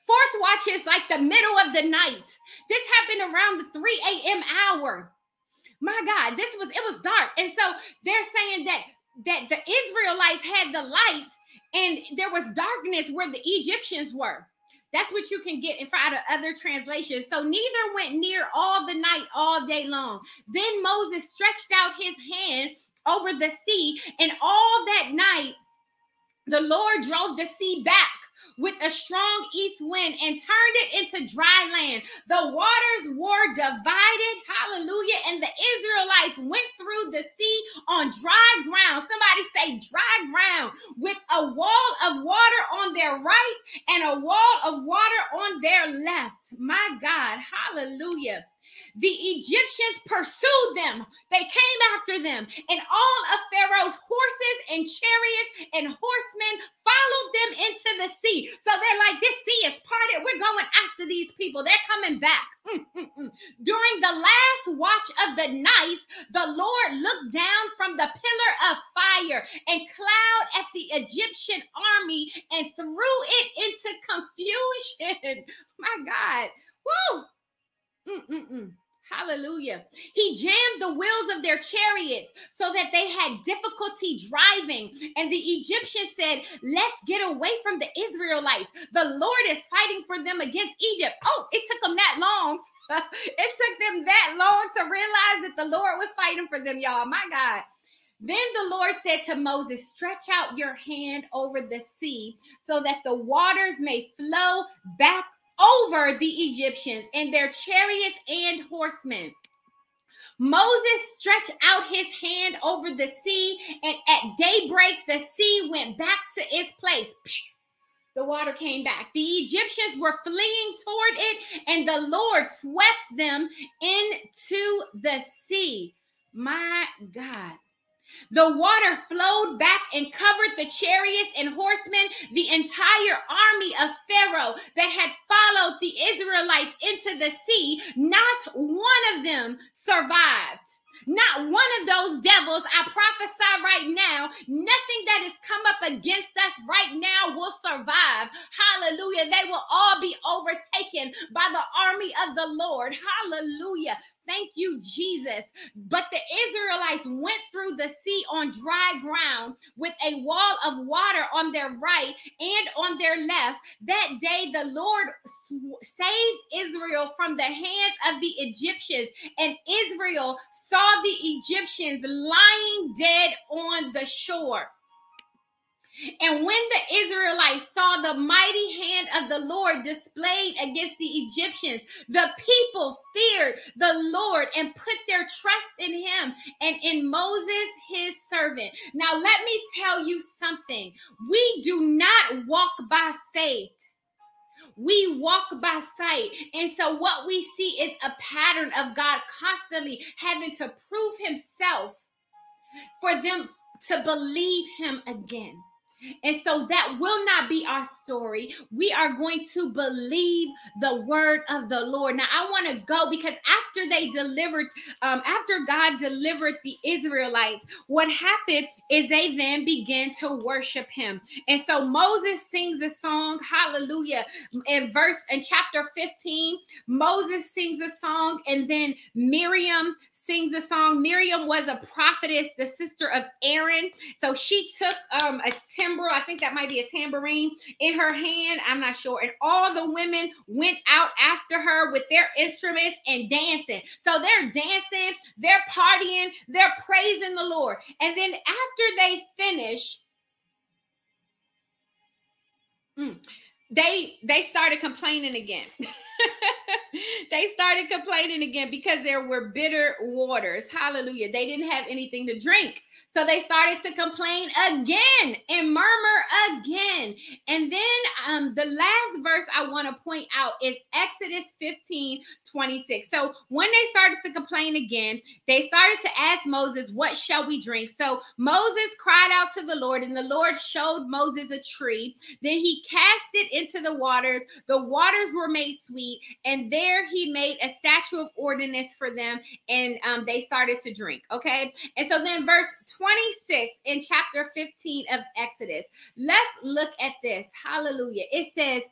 Fourth 0.06 0.42
watch 0.42 0.68
is 0.70 0.86
like 0.86 1.08
the 1.10 1.18
middle 1.18 1.58
of 1.60 1.74
the 1.74 1.88
night. 1.88 2.26
This 2.70 2.84
happened 3.00 3.34
around 3.34 3.60
the 3.60 3.80
3 3.80 4.02
a.m. 4.12 4.44
hour. 4.70 5.12
My 5.82 6.00
God, 6.06 6.38
this 6.38 6.54
was 6.58 6.70
it 6.70 6.92
was 6.92 7.02
dark. 7.02 7.32
And 7.38 7.52
so 7.58 7.72
they're 8.06 8.30
saying 8.36 8.66
that 8.66 8.84
that 9.26 9.50
the 9.50 9.58
Israelites 9.58 10.44
had 10.44 10.74
the 10.74 10.84
lights 10.84 11.36
and 11.74 12.00
there 12.18 12.32
was 12.32 12.56
darkness 12.56 13.12
where 13.12 13.32
the 13.32 13.42
Egyptians 13.44 14.14
were. 14.14 14.48
That's 14.94 15.12
what 15.12 15.32
you 15.32 15.40
can 15.40 15.60
get 15.60 15.80
in 15.80 15.88
front 15.88 16.14
of 16.14 16.20
other 16.30 16.54
translations. 16.54 17.26
So 17.32 17.42
neither 17.42 17.96
went 17.96 18.16
near 18.16 18.46
all 18.54 18.86
the 18.86 18.94
night, 18.94 19.26
all 19.34 19.66
day 19.66 19.88
long. 19.88 20.22
Then 20.54 20.84
Moses 20.84 21.30
stretched 21.32 21.72
out 21.74 21.94
his 22.00 22.14
hand 22.32 22.72
over 23.08 23.34
the 23.34 23.52
sea, 23.68 24.00
and 24.20 24.32
all 24.42 24.86
that 24.86 25.10
night 25.14 25.56
the 26.48 26.62
Lord 26.62 27.02
drove 27.04 27.38
the 27.38 27.48
sea 27.58 27.82
back 27.84 28.10
with 28.58 28.76
a 28.82 28.92
strong 28.92 29.48
east 29.56 29.78
wind 29.82 30.16
and 30.22 30.40
turned 30.40 30.76
it 30.76 31.16
into 31.16 31.34
dry 31.34 31.70
land. 31.74 32.04
The 32.28 32.50
waters 32.54 33.18
were 33.18 33.56
divided. 33.56 34.36
Hallelujah. 34.48 35.20
And 35.30 35.42
the 35.42 35.50
Israelites 35.50 36.38
went 36.38 36.70
through 36.78 37.12
the 37.12 37.24
sea 37.38 37.64
on 37.90 38.12
dry 38.22 38.64
ground. 38.66 39.08
Somebody 39.10 39.44
say 39.56 39.90
dry 39.90 40.32
ground 40.32 40.74
with 40.98 41.18
a 41.36 41.54
wall 41.54 41.90
of 42.08 42.24
water 42.24 42.62
on 42.82 42.94
their 42.94 43.18
right 43.20 43.56
and 43.90 44.04
a 44.04 44.20
wall 44.20 44.56
of 44.66 44.84
water 44.84 45.22
on 45.36 45.62
their 45.62 45.88
left. 45.88 46.36
My 46.58 46.98
God. 47.02 47.40
Hallelujah. 47.74 48.46
The 48.96 49.10
Egyptians 49.10 49.98
pursued 50.06 50.72
them. 50.76 51.06
They 51.32 51.44
came 51.46 51.80
after 51.96 52.22
them, 52.22 52.48
and 52.70 52.82
all 52.92 53.22
of 53.34 53.50
Pharaoh's 53.54 53.98
horses 53.98 54.58
and 54.72 54.86
chariots 54.88 55.52
and 55.74 55.88
horsemen 56.00 56.56
followed 56.86 57.30
them 57.34 57.52
into 57.68 57.92
the 58.06 58.10
sea. 58.22 58.50
So 58.66 58.72
they're 58.74 59.04
like, 59.10 59.22
This 59.22 59.36
sea 59.46 59.68
is 59.74 59.82
parted. 59.88 60.24
We're 60.26 60.42
going 60.42 60.66
after 60.86 61.08
these 61.08 61.32
people. 61.40 61.64
They're 61.64 61.88
coming 61.90 62.20
back. 62.20 62.46
Mm, 62.68 62.86
mm, 62.98 63.10
mm. 63.20 63.32
During 63.64 63.96
the 64.02 64.14
last 64.24 64.78
watch 64.80 65.10
of 65.28 65.36
the 65.38 65.50
night, 65.54 66.00
the 66.34 66.48
Lord 66.48 67.02
looked 67.02 67.34
down 67.34 67.66
from 67.78 67.98
the 67.98 68.08
pillar 68.08 68.72
of 68.72 68.78
fire 68.94 69.46
and 69.68 69.82
cloud 69.96 70.46
at 70.60 70.66
the 70.74 70.88
Egyptian 70.94 71.62
army 71.76 72.32
and 72.52 72.68
threw 72.76 73.18
it 73.28 73.48
into 73.58 73.98
confusion. 74.10 75.46
My 75.80 75.98
God. 76.06 76.50
Woo! 76.86 77.24
Mm-mm-mm. 78.10 78.72
Hallelujah. 79.10 79.84
He 80.14 80.36
jammed 80.36 80.82
the 80.82 80.94
wheels 80.94 81.36
of 81.36 81.44
their 81.44 81.60
chariots 81.60 82.32
so 82.58 82.72
that 82.74 82.90
they 82.92 83.10
had 83.10 83.44
difficulty 83.46 84.28
driving. 84.30 84.92
And 85.18 85.32
the 85.32 85.38
Egyptians 85.38 86.12
said, 86.20 86.42
Let's 86.64 86.98
get 87.06 87.20
away 87.22 87.52
from 87.62 87.80
the 87.80 87.90
Israelites. 88.00 88.72
The 88.94 89.04
Lord 89.04 89.46
is 89.50 89.64
fighting 89.70 90.04
for 90.08 90.24
them 90.24 90.42
against 90.42 90.82
Egypt. 90.82 91.16
Oh, 91.26 91.48
it 91.52 91.64
took 91.70 91.82
them 91.82 91.96
that 91.96 92.18
long. 92.20 92.60
it 92.90 93.52
took 93.58 93.80
them 93.80 94.06
that 94.06 94.36
long 94.40 94.70
to 94.78 94.84
realize 94.84 95.50
that 95.50 95.56
the 95.58 95.70
Lord 95.70 96.00
was 96.00 96.10
fighting 96.16 96.48
for 96.48 96.60
them, 96.60 96.80
y'all. 96.80 97.06
My 97.06 97.24
God. 97.30 97.64
Then 98.26 98.38
the 98.56 98.70
Lord 98.70 98.96
said 99.06 99.26
to 99.26 99.36
Moses, 99.36 99.90
Stretch 99.90 100.30
out 100.32 100.58
your 100.58 100.76
hand 100.76 101.26
over 101.34 101.60
the 101.62 101.82
sea 102.00 102.38
so 102.66 102.82
that 102.82 103.00
the 103.04 103.14
waters 103.14 103.76
may 103.80 104.12
flow 104.18 104.64
back 104.98 105.26
over 105.60 106.18
the 106.18 106.26
Egyptians 106.26 107.06
and 107.14 107.34
their 107.34 107.52
chariots 107.52 108.16
and 108.28 108.64
horsemen. 108.70 109.34
Moses 110.40 111.02
stretched 111.18 111.52
out 111.64 111.88
his 111.88 112.08
hand 112.22 112.58
over 112.64 112.90
the 112.92 113.12
sea, 113.24 113.58
and 113.84 113.96
at 114.08 114.38
daybreak, 114.38 114.96
the 115.08 115.20
sea 115.36 115.70
went 115.72 115.98
back 115.98 116.20
to 116.38 116.44
its 116.56 116.72
place. 116.80 117.08
The 118.16 118.24
water 118.24 118.54
came 118.54 118.84
back. 118.84 119.08
The 119.14 119.22
Egyptians 119.22 120.00
were 120.00 120.20
fleeing 120.24 120.76
toward 120.84 121.18
it, 121.18 121.38
and 121.68 121.88
the 121.88 122.08
Lord 122.10 122.46
swept 122.60 123.18
them 123.18 123.50
into 123.82 124.84
the 125.02 125.24
sea. 125.48 125.96
My 126.34 126.86
God. 127.14 127.54
The 128.32 128.58
water 128.58 129.00
flowed 129.10 129.60
back 129.60 129.82
and 129.94 130.12
covered 130.14 130.58
the 130.58 130.70
chariots 130.70 131.32
and 131.38 131.50
horsemen, 131.56 132.08
the 132.34 132.50
entire 132.50 133.20
army 133.30 133.76
of 133.82 133.92
Pharaoh 134.10 134.56
that 134.76 134.90
had 134.92 135.12
followed 135.30 135.78
the 135.82 135.94
Israelites 136.02 136.76
into 136.82 137.20
the 137.20 137.32
sea. 137.48 137.82
Not 137.96 138.54
one 138.56 139.18
of 139.18 139.24
them 139.26 139.60
survived. 139.86 140.62
Not 141.08 141.50
one 141.50 141.72
of 141.82 141.88
those 141.88 142.22
devils, 142.24 142.64
I 142.72 142.88
prophesy 142.92 143.64
right 143.64 143.88
now, 143.90 144.30
nothing 144.48 145.02
that 145.08 145.22
has 145.24 145.34
come 145.48 145.62
up 145.68 145.82
against 145.92 146.32
us 146.38 146.54
right 146.70 146.94
now 146.96 147.36
will 147.38 147.54
survive. 147.66 148.30
Hallelujah. 148.56 149.26
They 149.26 149.50
will 149.50 149.64
all 149.72 150.02
be 150.02 150.16
overtaken 150.26 151.14
by 151.34 151.48
the 151.52 151.64
army 151.78 152.14
of 152.28 152.36
the 152.36 152.48
Lord. 152.48 152.94
Hallelujah. 152.96 153.98
Thank 154.28 154.52
you, 154.56 154.80
Jesus. 154.82 155.46
But 155.76 156.06
the 156.12 156.20
Israelites 156.48 157.06
went 157.08 157.42
through 157.64 157.78
the 157.78 157.92
sea 158.04 158.26
on 158.32 158.52
dry 158.52 158.94
ground 159.02 159.56
with 159.78 159.94
a 160.06 160.16
wall 160.22 160.58
of 160.66 160.86
water 160.86 161.26
on 161.34 161.52
their 161.52 161.70
right 161.70 162.14
and 162.40 162.70
on 162.78 162.98
their 162.98 163.18
left. 163.28 163.60
That 163.88 164.10
day, 164.22 164.52
the 164.54 164.66
Lord 164.66 165.08
saved 165.50 166.68
Israel 166.68 167.12
from 167.16 167.38
the 167.38 167.44
hands 167.44 167.96
of 168.10 168.22
the 168.22 168.34
Egyptians, 168.40 169.10
and 169.38 169.56
Israel 169.68 170.38
saw 170.70 171.02
the 171.04 171.18
Egyptians 171.22 172.04
lying 172.04 172.96
dead 172.98 173.32
on 173.52 173.92
the 173.94 174.06
shore. 174.06 174.68
And 176.22 176.46
when 176.46 176.46
the 176.70 176.96
Israelites 176.96 177.66
saw 177.74 178.02
the 178.02 178.16
mighty 178.16 178.82
hand 178.82 179.08
of 179.22 179.30
the 179.30 179.46
Lord 179.46 179.84
displayed 179.84 180.56
against 180.62 180.98
the 181.00 181.06
Egyptians, 181.06 181.82
the 182.10 182.30
people 182.38 183.00
feared 183.16 183.56
the 183.78 183.94
Lord 184.12 184.48
and 184.58 184.76
put 184.76 184.96
their 185.08 185.28
trust 185.28 185.68
in 185.80 185.94
him 185.94 186.34
and 186.62 186.78
in 186.84 187.10
Moses, 187.10 187.68
his 187.90 188.14
servant. 188.32 188.72
Now, 188.94 189.18
let 189.20 189.44
me 189.44 189.62
tell 189.80 190.06
you 190.06 190.22
something. 190.40 190.94
We 191.30 191.62
do 191.64 191.82
not 191.82 192.48
walk 192.48 192.72
by 192.90 193.14
faith. 193.34 193.70
We 194.76 195.20
walk 195.20 195.48
by 195.62 195.82
sight. 195.98 196.30
And 196.54 196.72
so, 196.76 196.96
what 196.96 197.28
we 197.28 197.48
see 197.58 197.82
is 197.82 197.92
a 198.04 198.14
pattern 198.20 198.72
of 198.78 198.96
God 198.96 199.22
constantly 199.40 200.04
having 200.18 200.56
to 200.56 200.74
prove 200.90 201.14
himself 201.20 201.94
for 203.02 203.22
them 203.22 203.50
to 203.88 204.02
believe 204.04 204.66
him 204.80 205.02
again. 205.06 205.56
And 206.24 206.42
so 206.44 206.66
that 206.68 206.98
will 207.00 207.26
not 207.26 207.50
be 207.50 207.66
our 207.68 207.84
story. 208.04 208.56
We 208.76 208.92
are 208.92 209.14
going 209.14 209.48
to 209.54 209.72
believe 209.72 210.50
the 210.82 211.02
word 211.02 211.42
of 211.50 211.70
the 211.70 211.82
Lord. 211.82 212.18
Now, 212.18 212.28
I 212.32 212.50
want 212.50 212.68
to 212.68 212.86
go 212.86 213.10
because 213.10 213.34
after 213.34 213.90
they 213.90 214.10
delivered, 214.10 214.68
um, 215.02 215.22
after 215.26 215.66
God 215.66 216.00
delivered 216.00 216.56
the 216.64 216.78
Israelites, 216.84 217.66
what 217.88 218.10
happened 218.12 218.68
is 218.90 219.10
they 219.10 219.36
then 219.36 219.66
began 219.66 220.14
to 220.16 220.36
worship 220.44 220.88
him. 220.90 221.22
And 221.48 221.64
so 221.66 221.88
Moses 221.88 222.42
sings 222.52 222.82
a 222.82 222.92
song, 223.02 223.40
hallelujah. 223.50 224.26
In 224.68 224.92
verse 224.92 225.18
in 225.30 225.44
chapter 225.44 225.90
15, 225.96 226.58
Moses 226.88 227.52
sings 227.52 227.84
a 227.84 227.90
song, 228.06 228.42
and 228.48 228.70
then 228.70 228.96
Miriam 229.16 229.96
sings 230.26 230.52
the 230.52 230.62
song. 230.62 231.02
Miriam 231.02 231.48
was 231.48 231.68
a 231.68 231.76
prophetess, 231.94 232.48
the 232.58 232.68
sister 232.68 233.12
of 233.12 233.24
Aaron. 233.42 233.90
So 234.22 234.34
she 234.34 234.72
took 234.78 234.96
um, 235.22 235.42
a 235.46 235.52
timbrel, 235.76 236.10
I 236.12 236.22
think 236.22 236.42
that 236.42 236.54
might 236.54 236.70
be 236.70 236.80
a 236.80 236.90
tambourine, 236.90 237.52
in 237.80 237.98
her 238.00 238.14
hand. 238.14 238.62
I'm 238.68 238.80
not 238.80 238.96
sure. 238.96 239.20
And 239.22 239.32
all 239.42 239.74
the 239.74 239.92
women 239.92 240.32
went 240.48 240.78
out 240.90 241.10
after 241.20 241.62
her 241.62 241.92
with 241.92 242.04
their 242.10 242.30
instruments 242.38 242.98
and 243.08 243.30
dancing. 243.30 243.82
So 244.06 244.20
they're 244.20 244.52
dancing, 244.52 245.18
they're 245.38 245.64
partying, 245.70 246.30
they're 246.48 246.74
praising 246.86 247.36
the 247.36 247.46
Lord. 247.46 247.78
And 248.02 248.18
then 248.18 248.34
after 248.34 248.96
they 248.98 249.24
finish, 249.38 250.00
mm, 252.98 253.18
they 253.72 254.16
they 254.24 254.44
started 254.44 254.80
complaining 254.80 255.36
again. 255.36 255.68
they 257.32 257.52
started 257.54 257.90
complaining 257.90 258.44
again 258.44 258.70
because 258.70 259.04
there 259.04 259.28
were 259.28 259.50
bitter 259.50 259.96
waters. 260.02 260.66
Hallelujah. 260.72 261.32
They 261.32 261.46
didn't 261.46 261.72
have 261.72 261.86
anything 261.90 262.28
to 262.28 262.40
drink. 262.40 262.82
So 263.16 263.26
they 263.26 263.44
started 263.44 263.84
to 263.84 263.94
complain 263.94 264.50
again 264.68 265.36
and 265.50 265.74
murmur 265.74 266.20
again. 266.52 267.16
And 267.48 267.72
then 267.72 267.82
um, 268.28 268.54
the 268.56 268.66
last 268.66 269.24
verse 269.24 269.46
I 269.54 269.68
want 269.68 269.88
to 269.88 270.04
point 270.04 270.28
out 270.36 270.54
is 270.62 270.76
Exodus 270.94 271.46
15 271.62 272.24
26. 272.52 273.08
So 273.12 273.34
when 273.50 273.70
they 273.70 273.90
started 273.90 274.18
to 274.26 274.34
complain 274.34 274.76
again, 274.76 275.20
they 275.48 275.68
started 275.68 275.98
to 276.04 276.10
ask 276.20 276.46
Moses, 276.46 276.92
What 276.92 277.18
shall 277.18 277.48
we 277.48 277.62
drink? 277.62 277.92
So 278.00 278.22
Moses 278.38 278.90
cried 279.00 279.30
out 279.34 279.50
to 279.58 279.66
the 279.66 279.76
Lord, 279.76 280.04
and 280.04 280.16
the 280.16 280.24
Lord 280.24 280.58
showed 280.58 281.06
Moses 281.08 281.52
a 281.52 281.60
tree. 281.62 282.16
Then 282.42 282.58
he 282.58 282.84
cast 282.90 283.30
it 283.34 283.52
into 283.52 283.82
the 283.82 283.94
waters. 283.94 284.42
The 284.68 284.82
waters 284.82 285.34
were 285.36 285.48
made 285.48 285.78
sweet, 285.86 286.13
and 286.46 286.72
there 286.72 287.08
he 287.08 287.32
made 287.32 287.58
a 287.62 287.70
statue 287.80 288.22
of 288.24 288.30
ordinance 288.36 288.94
for 288.98 289.14
them, 289.16 289.40
and 289.70 289.98
um, 290.08 290.26
they 290.26 290.46
started 290.46 290.82
to 290.82 290.94
drink. 290.94 291.24
Okay. 291.32 291.74
And 291.98 292.10
so 292.10 292.24
then, 292.24 292.46
verse 292.46 292.68
26 292.98 293.76
in 293.86 294.02
chapter 294.02 294.52
15 294.54 295.06
of 295.14 295.22
Exodus, 295.38 295.86
let's 296.18 296.50
look 296.64 296.92
at 297.00 297.14
this. 297.24 297.46
Hallelujah. 297.66 298.24
It 298.32 298.54
says, 298.56 298.84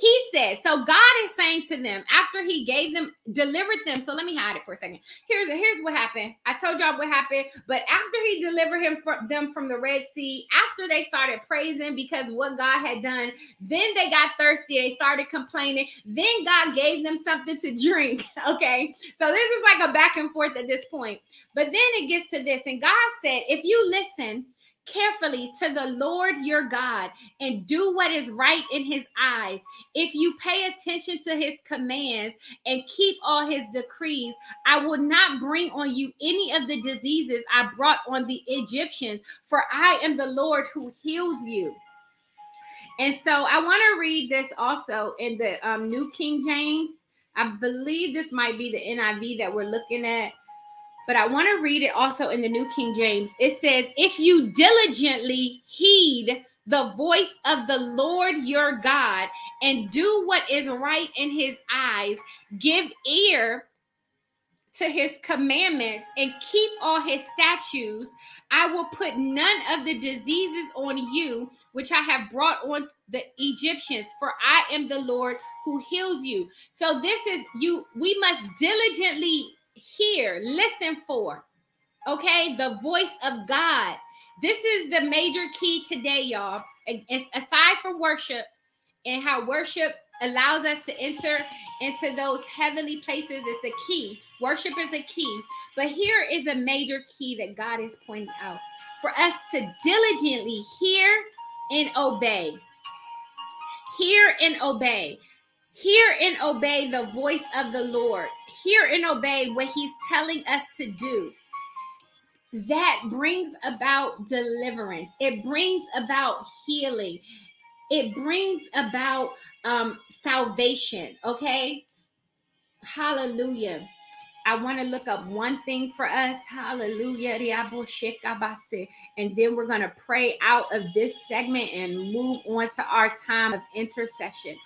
He 0.00 0.20
said, 0.32 0.60
so 0.64 0.82
God 0.82 1.14
is 1.24 1.34
saying 1.36 1.66
to 1.68 1.76
them 1.76 2.02
after 2.10 2.42
he 2.42 2.64
gave 2.64 2.94
them, 2.94 3.14
delivered 3.34 3.76
them. 3.84 4.02
So 4.06 4.14
let 4.14 4.24
me 4.24 4.34
hide 4.34 4.56
it 4.56 4.62
for 4.64 4.72
a 4.72 4.78
second. 4.78 5.00
Here's 5.28 5.48
here's 5.48 5.82
what 5.82 5.94
happened. 5.94 6.34
I 6.46 6.54
told 6.54 6.80
y'all 6.80 6.96
what 6.96 7.08
happened, 7.08 7.44
but 7.66 7.82
after 7.82 8.18
he 8.24 8.40
delivered 8.40 8.80
him 8.80 8.98
from 9.04 9.28
them 9.28 9.52
from 9.52 9.68
the 9.68 9.78
Red 9.78 10.06
Sea, 10.14 10.46
after 10.52 10.88
they 10.88 11.04
started 11.04 11.40
praising 11.46 11.94
because 11.94 12.32
what 12.32 12.56
God 12.56 12.80
had 12.86 13.02
done, 13.02 13.32
then 13.60 13.94
they 13.94 14.08
got 14.08 14.30
thirsty. 14.38 14.78
They 14.78 14.94
started 14.94 15.28
complaining. 15.28 15.86
Then 16.06 16.44
God 16.46 16.74
gave 16.74 17.04
them 17.04 17.18
something 17.24 17.60
to 17.60 17.76
drink. 17.76 18.24
Okay. 18.48 18.94
So 19.20 19.26
this 19.30 19.50
is 19.50 19.62
like 19.62 19.88
a 19.88 19.92
back 19.92 20.16
and 20.16 20.30
forth 20.32 20.56
at 20.56 20.66
this 20.66 20.84
point. 20.90 21.20
But 21.54 21.66
then 21.66 21.74
it 21.74 22.08
gets 22.08 22.30
to 22.30 22.42
this, 22.42 22.62
and 22.66 22.80
God 22.80 22.94
said, 23.22 23.42
if 23.48 23.62
you 23.64 23.88
listen 23.88 24.46
carefully 24.92 25.52
to 25.60 25.72
the 25.72 25.86
Lord 25.86 26.36
your 26.42 26.68
God 26.68 27.10
and 27.40 27.66
do 27.66 27.94
what 27.94 28.10
is 28.10 28.30
right 28.30 28.64
in 28.72 28.84
his 28.84 29.04
eyes, 29.20 29.60
if 29.94 30.14
you 30.14 30.34
pay 30.42 30.66
attention 30.66 31.22
to 31.24 31.36
his 31.36 31.58
commands 31.64 32.36
and 32.66 32.82
keep 32.88 33.16
all 33.24 33.48
his 33.48 33.62
decrees, 33.72 34.34
I 34.66 34.84
will 34.84 34.98
not 34.98 35.40
bring 35.40 35.70
on 35.70 35.94
you 35.94 36.12
any 36.20 36.52
of 36.54 36.68
the 36.68 36.80
diseases 36.82 37.44
I 37.52 37.70
brought 37.76 38.00
on 38.08 38.26
the 38.26 38.42
Egyptians, 38.46 39.20
for 39.46 39.64
I 39.72 39.98
am 40.02 40.16
the 40.16 40.26
Lord 40.26 40.66
who 40.74 40.92
heals 41.02 41.44
you. 41.44 41.74
And 42.98 43.18
so 43.24 43.30
I 43.30 43.58
want 43.62 43.82
to 43.92 44.00
read 44.00 44.30
this 44.30 44.50
also 44.58 45.14
in 45.18 45.38
the 45.38 45.66
um, 45.66 45.88
New 45.88 46.10
King 46.10 46.44
James. 46.46 46.90
I 47.36 47.48
believe 47.60 48.14
this 48.14 48.32
might 48.32 48.58
be 48.58 48.70
the 48.70 49.00
NIV 49.00 49.38
that 49.38 49.54
we're 49.54 49.70
looking 49.70 50.04
at 50.04 50.32
but 51.10 51.16
I 51.16 51.26
want 51.26 51.48
to 51.48 51.60
read 51.60 51.82
it 51.82 51.90
also 51.92 52.28
in 52.28 52.40
the 52.40 52.48
New 52.48 52.70
King 52.76 52.94
James. 52.94 53.30
It 53.40 53.60
says, 53.60 53.92
If 53.96 54.20
you 54.20 54.52
diligently 54.52 55.60
heed 55.66 56.44
the 56.68 56.92
voice 56.96 57.32
of 57.46 57.66
the 57.66 57.78
Lord 57.78 58.36
your 58.44 58.76
God 58.76 59.28
and 59.60 59.90
do 59.90 60.22
what 60.26 60.48
is 60.48 60.68
right 60.68 61.08
in 61.16 61.32
his 61.32 61.56
eyes, 61.74 62.16
give 62.60 62.92
ear 63.10 63.64
to 64.78 64.84
his 64.84 65.10
commandments 65.24 66.06
and 66.16 66.32
keep 66.48 66.70
all 66.80 67.00
his 67.00 67.22
statutes, 67.36 68.12
I 68.52 68.72
will 68.72 68.86
put 68.92 69.16
none 69.16 69.62
of 69.72 69.84
the 69.84 69.98
diseases 69.98 70.70
on 70.76 70.96
you 71.12 71.50
which 71.72 71.90
I 71.90 72.02
have 72.02 72.30
brought 72.30 72.64
on 72.64 72.86
the 73.08 73.24
Egyptians, 73.36 74.06
for 74.20 74.34
I 74.40 74.62
am 74.72 74.86
the 74.86 75.00
Lord 75.00 75.38
who 75.64 75.82
heals 75.90 76.22
you. 76.22 76.48
So 76.80 77.00
this 77.00 77.18
is 77.26 77.40
you 77.58 77.84
we 77.96 78.16
must 78.20 78.44
diligently 78.60 79.56
hear, 79.74 80.40
listen 80.42 80.98
for, 81.06 81.44
okay, 82.08 82.56
the 82.56 82.78
voice 82.82 83.12
of 83.24 83.46
God. 83.48 83.96
This 84.42 84.62
is 84.64 84.90
the 84.90 85.02
major 85.02 85.46
key 85.58 85.84
today, 85.84 86.22
y'all. 86.22 86.62
It's 86.86 87.28
aside 87.34 87.76
from 87.82 88.00
worship 88.00 88.46
and 89.06 89.22
how 89.22 89.46
worship 89.46 89.94
allows 90.22 90.66
us 90.66 90.78
to 90.86 90.98
enter 90.98 91.38
into 91.80 92.14
those 92.14 92.44
heavenly 92.44 92.98
places, 92.98 93.42
it's 93.44 93.64
a 93.64 93.72
key. 93.86 94.20
Worship 94.40 94.74
is 94.78 94.92
a 94.92 95.02
key. 95.02 95.40
But 95.76 95.86
here 95.86 96.26
is 96.30 96.46
a 96.46 96.54
major 96.54 97.02
key 97.16 97.36
that 97.38 97.56
God 97.56 97.80
is 97.80 97.96
pointing 98.06 98.28
out 98.42 98.58
for 99.00 99.10
us 99.18 99.32
to 99.52 99.74
diligently 99.84 100.62
hear 100.78 101.22
and 101.72 101.90
obey. 101.96 102.56
Hear 103.98 104.34
and 104.42 104.60
obey. 104.62 105.18
Hear 105.80 106.14
and 106.20 106.36
obey 106.42 106.90
the 106.90 107.06
voice 107.06 107.42
of 107.56 107.72
the 107.72 107.84
Lord. 107.84 108.28
Hear 108.62 108.86
and 108.86 109.04
obey 109.06 109.50
what 109.50 109.68
He's 109.68 109.92
telling 110.12 110.44
us 110.46 110.62
to 110.76 110.90
do. 110.92 111.32
That 112.52 113.02
brings 113.08 113.54
about 113.64 114.28
deliverance, 114.28 115.10
it 115.20 115.44
brings 115.44 115.84
about 115.96 116.44
healing, 116.66 117.20
it 117.90 118.14
brings 118.14 118.62
about 118.74 119.30
um, 119.64 119.98
salvation. 120.22 121.16
Okay. 121.24 121.86
Hallelujah. 122.82 123.86
I 124.46 124.54
want 124.56 124.78
to 124.78 124.84
look 124.84 125.06
up 125.06 125.26
one 125.26 125.62
thing 125.64 125.92
for 125.96 126.08
us. 126.08 126.40
Hallelujah. 126.48 127.34
And 129.18 129.36
then 129.36 129.54
we're 129.54 129.66
going 129.66 129.82
to 129.82 129.92
pray 130.04 130.38
out 130.42 130.74
of 130.74 130.82
this 130.94 131.12
segment 131.28 131.70
and 131.72 132.12
move 132.12 132.38
on 132.48 132.70
to 132.76 132.82
our 132.84 133.14
time 133.26 133.52
of 133.52 133.60
intercession. 133.74 134.56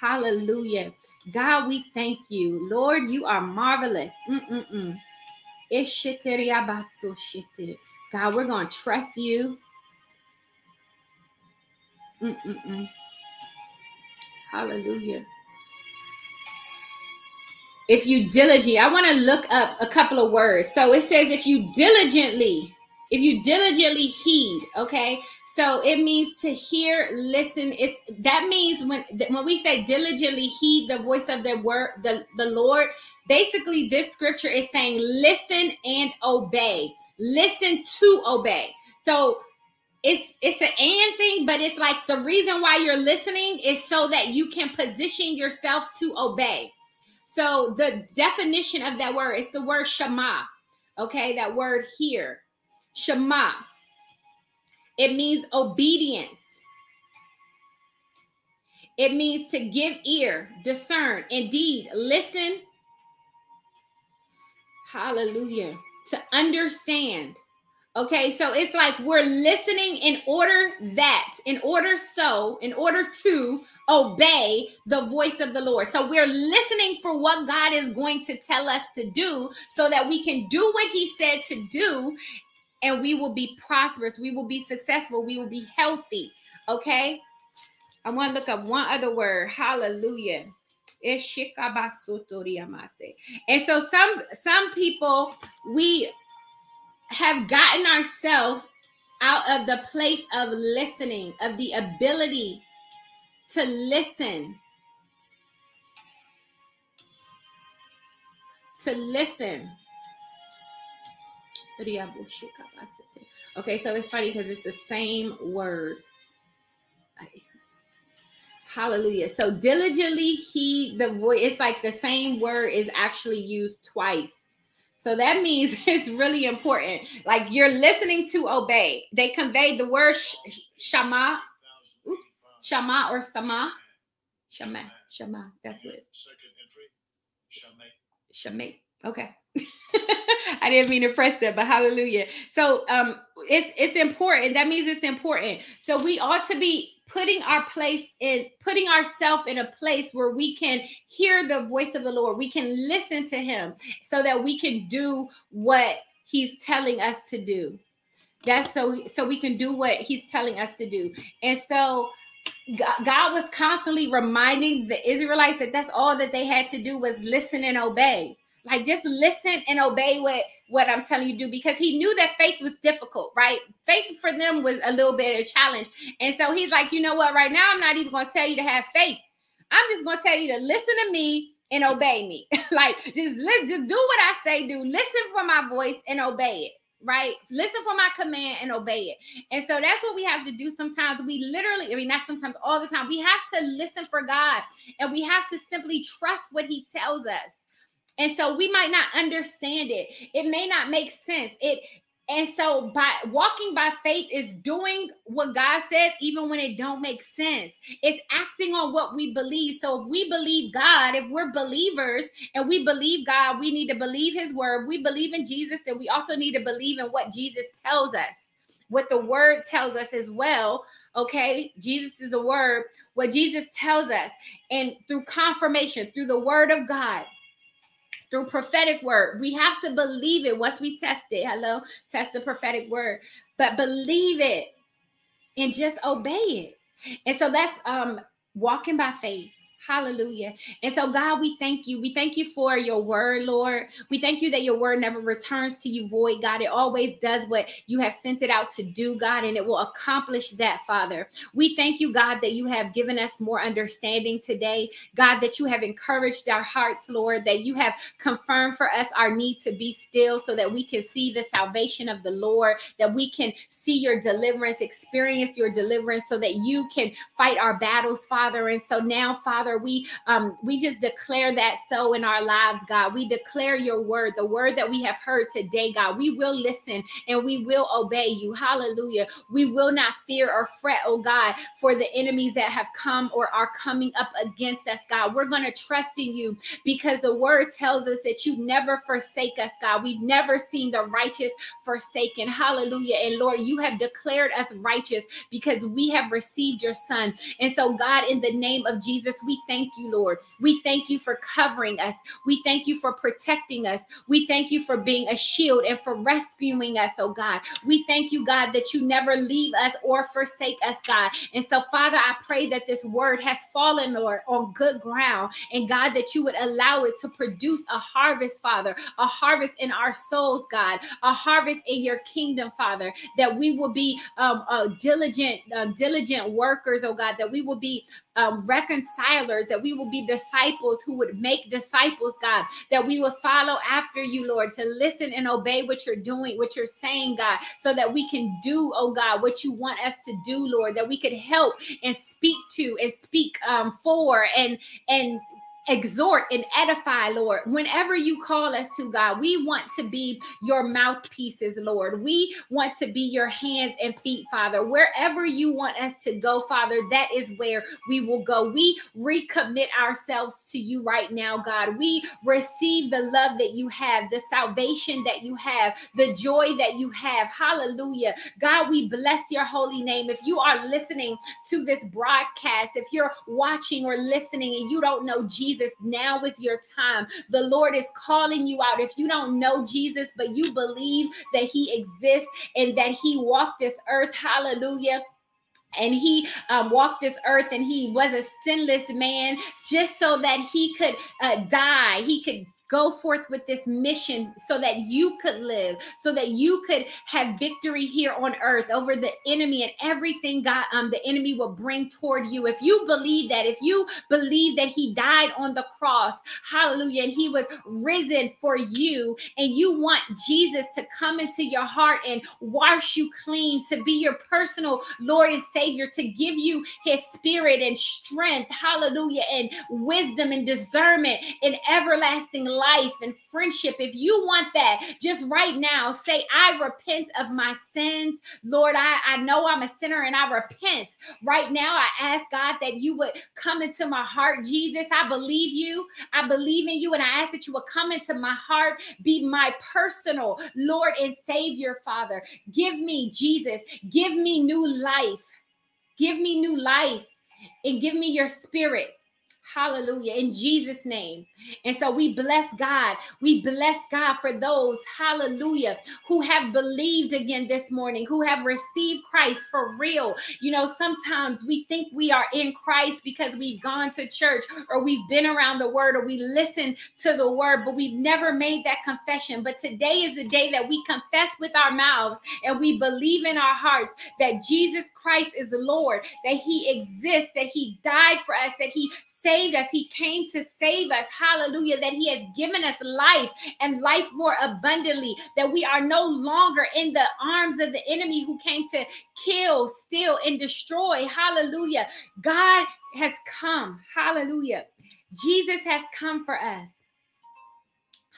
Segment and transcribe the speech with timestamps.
[0.00, 0.92] Hallelujah.
[1.32, 2.68] God, we thank you.
[2.70, 4.12] Lord, you are marvelous.
[4.28, 4.98] Mm-mm-mm.
[8.12, 9.58] God, we're going to trust you.
[12.22, 12.88] Mm-mm-mm.
[14.50, 15.24] Hallelujah.
[17.88, 20.68] If you diligently, I want to look up a couple of words.
[20.74, 22.74] So it says, if you diligently,
[23.10, 25.20] if you diligently heed, okay?
[25.56, 27.74] So it means to hear, listen.
[27.76, 32.24] It's that means when when we say diligently heed the voice of the word, the,
[32.38, 32.88] the Lord,
[33.28, 36.92] basically this scripture is saying listen and obey.
[37.18, 38.70] Listen to obey.
[39.04, 39.40] So
[40.02, 44.08] it's it's an and thing, but it's like the reason why you're listening is so
[44.08, 46.72] that you can position yourself to obey.
[47.34, 50.42] So the definition of that word is the word shema.
[50.98, 52.40] Okay, that word here.
[52.94, 53.52] Shema.
[55.00, 56.36] It means obedience.
[58.98, 62.58] It means to give ear, discern, indeed, listen.
[64.92, 65.74] Hallelujah.
[66.10, 67.36] To understand.
[67.96, 73.62] Okay, so it's like we're listening in order that, in order so, in order to
[73.88, 75.88] obey the voice of the Lord.
[75.88, 80.06] So we're listening for what God is going to tell us to do so that
[80.06, 82.14] we can do what He said to do
[82.82, 84.18] and we will be prosperous.
[84.18, 85.24] We will be successful.
[85.24, 86.32] We will be healthy.
[86.68, 87.20] Okay.
[88.04, 89.50] I want to look up one other word.
[89.50, 90.46] Hallelujah.
[91.02, 91.22] And
[93.66, 95.34] so some some people
[95.74, 96.10] we
[97.08, 98.62] have gotten ourselves
[99.22, 102.62] out of the place of listening, of the ability
[103.52, 104.54] to listen.
[108.84, 109.68] To listen.
[113.56, 115.96] Okay, so it's funny because it's the same word.
[118.72, 119.28] Hallelujah.
[119.28, 121.40] So diligently heed the voice.
[121.42, 124.30] It's like the same word is actually used twice.
[124.96, 127.02] So that means it's really important.
[127.26, 129.06] Like you're listening to obey.
[129.12, 130.36] They convey the word sh-
[130.78, 131.40] shama,
[132.08, 132.20] oops,
[132.62, 133.72] shama or sama.
[134.50, 135.52] Shama, shama.
[135.64, 135.94] That's what.
[136.12, 136.84] Second entry.
[138.32, 138.72] Shama.
[139.04, 139.30] Okay.
[140.62, 142.26] I didn't mean to press that, but hallelujah.
[142.54, 143.16] So um
[143.48, 144.54] it's it's important.
[144.54, 145.60] That means it's important.
[145.80, 150.30] So we ought to be putting our place in putting ourselves in a place where
[150.30, 152.38] we can hear the voice of the Lord.
[152.38, 153.74] We can listen to him
[154.08, 157.78] so that we can do what he's telling us to do.
[158.44, 161.12] That's so so we can do what he's telling us to do.
[161.42, 162.10] And so
[162.78, 167.16] God was constantly reminding the Israelites that that's all that they had to do was
[167.20, 168.36] listen and obey.
[168.64, 172.14] Like just listen and obey what what I'm telling you to do because he knew
[172.16, 173.58] that faith was difficult, right?
[173.86, 175.88] Faith for them was a little bit of a challenge.
[176.20, 177.34] And so he's like, you know what?
[177.34, 179.18] Right now, I'm not even going to tell you to have faith.
[179.70, 182.48] I'm just going to tell you to listen to me and obey me.
[182.70, 184.84] like just listen, just do what I say, do.
[184.84, 186.72] Listen for my voice and obey it
[187.04, 187.34] right?
[187.50, 189.18] Listen for my command and obey it.
[189.50, 191.20] And so that's what we have to do sometimes.
[191.26, 194.62] We literally, I mean, not sometimes, all the time, we have to listen for God
[194.98, 197.50] and we have to simply trust what He tells us.
[198.20, 200.08] And so we might not understand it.
[200.34, 201.52] It may not make sense.
[201.60, 201.80] It
[202.28, 207.02] and so by walking by faith is doing what God says even when it don't
[207.02, 207.72] make sense.
[208.02, 209.80] It's acting on what we believe.
[209.82, 213.98] So if we believe God, if we're believers and we believe God, we need to
[213.98, 214.86] believe his word.
[214.86, 218.36] We believe in Jesus and we also need to believe in what Jesus tells us.
[218.90, 220.84] What the word tells us as well.
[221.16, 222.84] Okay, Jesus is the word.
[223.14, 224.30] What Jesus tells us
[224.70, 227.24] and through confirmation, through the word of God,
[228.30, 229.40] through prophetic word.
[229.40, 231.46] We have to believe it once we test it.
[231.46, 233.20] Hello, test the prophetic word,
[233.58, 234.68] but believe it
[235.56, 236.78] and just obey it.
[237.26, 238.20] And so that's um
[238.54, 239.50] walking by faith.
[239.86, 240.52] Hallelujah.
[240.82, 242.02] And so, God, we thank you.
[242.02, 243.86] We thank you for your word, Lord.
[244.10, 246.60] We thank you that your word never returns to you void, God.
[246.60, 249.78] It always does what you have sent it out to do, God, and it will
[249.78, 251.28] accomplish that, Father.
[251.54, 255.64] We thank you, God, that you have given us more understanding today, God, that you
[255.64, 259.94] have encouraged our hearts, Lord, that you have confirmed for us our need to be
[259.94, 263.96] still so that we can see the salvation of the Lord, that we can see
[263.96, 268.68] your deliverance, experience your deliverance, so that you can fight our battles, Father.
[268.68, 272.80] And so now, Father, Father, we um we just declare that so in our lives,
[272.88, 273.14] God.
[273.14, 276.18] We declare your word, the word that we have heard today, God.
[276.18, 278.52] We will listen and we will obey you.
[278.52, 279.26] Hallelujah.
[279.50, 283.52] We will not fear or fret, oh God, for the enemies that have come or
[283.54, 285.34] are coming up against us, God.
[285.34, 289.58] We're going to trust in you because the word tells us that you never forsake
[289.58, 290.02] us, God.
[290.02, 291.52] We've never seen the righteous
[291.84, 292.48] forsaken.
[292.48, 293.16] Hallelujah.
[293.16, 297.34] And Lord, you have declared us righteous because we have received your son.
[297.60, 300.38] And so, God, in the name of Jesus, we thank you, Lord.
[300.60, 302.14] We thank you for covering us.
[302.46, 304.02] We thank you for protecting us.
[304.28, 307.60] We thank you for being a shield and for rescuing us, oh God.
[307.84, 311.30] We thank you, God, that you never leave us or forsake us, God.
[311.54, 315.52] And so, Father, I pray that this word has fallen, Lord, on good ground.
[315.72, 319.92] And God, that you would allow it to produce a harvest, Father, a harvest in
[319.92, 324.88] our souls, God, a harvest in your kingdom, Father, that we will be um, uh,
[325.00, 328.04] diligent, uh, diligent workers, oh God, that we will be
[328.40, 333.36] um, reconcilers, that we will be disciples who would make disciples, God, that we will
[333.42, 337.58] follow after you, Lord, to listen and obey what you're doing, what you're saying, God,
[337.82, 341.06] so that we can do, oh God, what you want us to do, Lord, that
[341.06, 344.78] we could help and speak to and speak um, for and
[345.08, 345.40] and
[345.90, 347.62] exhort and edify, Lord.
[347.66, 352.22] Whenever you call us to God, we want to be your mouthpieces, Lord.
[352.22, 354.84] We want to be your hands and feet, Father.
[354.84, 358.70] Wherever you want us to go, Father, that is where we will go.
[358.70, 361.98] We recommit ourselves to you right now, God.
[361.98, 366.94] We receive the love that you have, the salvation that you have, the joy that
[366.94, 367.48] you have.
[367.48, 368.34] Hallelujah.
[368.60, 370.30] God, we bless your holy name.
[370.30, 371.36] If you are listening
[371.70, 376.42] to this broadcast, if you're watching or listening and you don't know Jesus, Jesus, now
[376.44, 377.26] is your time.
[377.50, 379.00] The Lord is calling you out.
[379.00, 383.80] If you don't know Jesus, but you believe that he exists and that he walked
[383.80, 385.22] this earth, hallelujah
[385.98, 389.56] and he um, walked this earth and he was a sinless man
[389.88, 394.78] just so that he could uh, die he could go forth with this mission so
[394.78, 399.30] that you could live, so that you could have victory here on earth over the
[399.46, 402.66] enemy and everything God um the enemy will bring toward you.
[402.66, 406.34] If you believe that, if you believe that he died on the cross,
[406.68, 411.84] hallelujah, and he was risen for you, and you want Jesus to come into your
[411.84, 416.84] heart and wash you clean, to be your personal Lord and Savior, to give you
[417.04, 422.79] his spirit and strength, hallelujah, and wisdom and discernment and everlasting life
[423.22, 428.38] and friendship, if you want that, just right now say, I repent of my sins.
[428.64, 431.08] Lord, I, I know I'm a sinner and I repent.
[431.44, 435.06] Right now, I ask God that you would come into my heart, Jesus.
[435.12, 436.06] I believe you.
[436.32, 437.14] I believe in you.
[437.14, 441.36] And I ask that you would come into my heart, be my personal Lord and
[441.46, 442.42] Savior, Father.
[442.72, 445.40] Give me, Jesus, give me new life.
[446.18, 447.24] Give me new life
[447.84, 449.08] and give me your spirit.
[449.72, 450.34] Hallelujah.
[450.34, 451.46] In Jesus' name.
[451.84, 453.16] And so we bless God.
[453.40, 459.24] We bless God for those, hallelujah, who have believed again this morning, who have received
[459.30, 460.34] Christ for real.
[460.60, 465.04] You know, sometimes we think we are in Christ because we've gone to church or
[465.04, 468.84] we've been around the word or we listen to the word, but we've never made
[468.84, 469.62] that confession.
[469.62, 473.56] But today is the day that we confess with our mouths and we believe in
[473.56, 474.10] our hearts
[474.40, 478.88] that Jesus Christ is the Lord, that he exists, that he died for us, that
[478.88, 479.10] he
[479.42, 479.86] saved us.
[479.90, 481.24] He came to save us.
[481.36, 482.00] Hallelujah.
[482.00, 485.36] That He has given us life and life more abundantly.
[485.56, 489.04] That we are no longer in the arms of the enemy who came to
[489.44, 491.26] kill, steal, and destroy.
[491.26, 492.06] Hallelujah.
[492.42, 492.86] God
[493.16, 494.00] has come.
[494.14, 494.84] Hallelujah.
[495.42, 496.88] Jesus has come for us.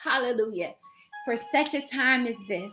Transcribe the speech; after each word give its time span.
Hallelujah. 0.02 0.74
For 1.24 1.36
such 1.52 1.74
a 1.74 1.86
time 1.86 2.26
as 2.26 2.36
this. 2.48 2.72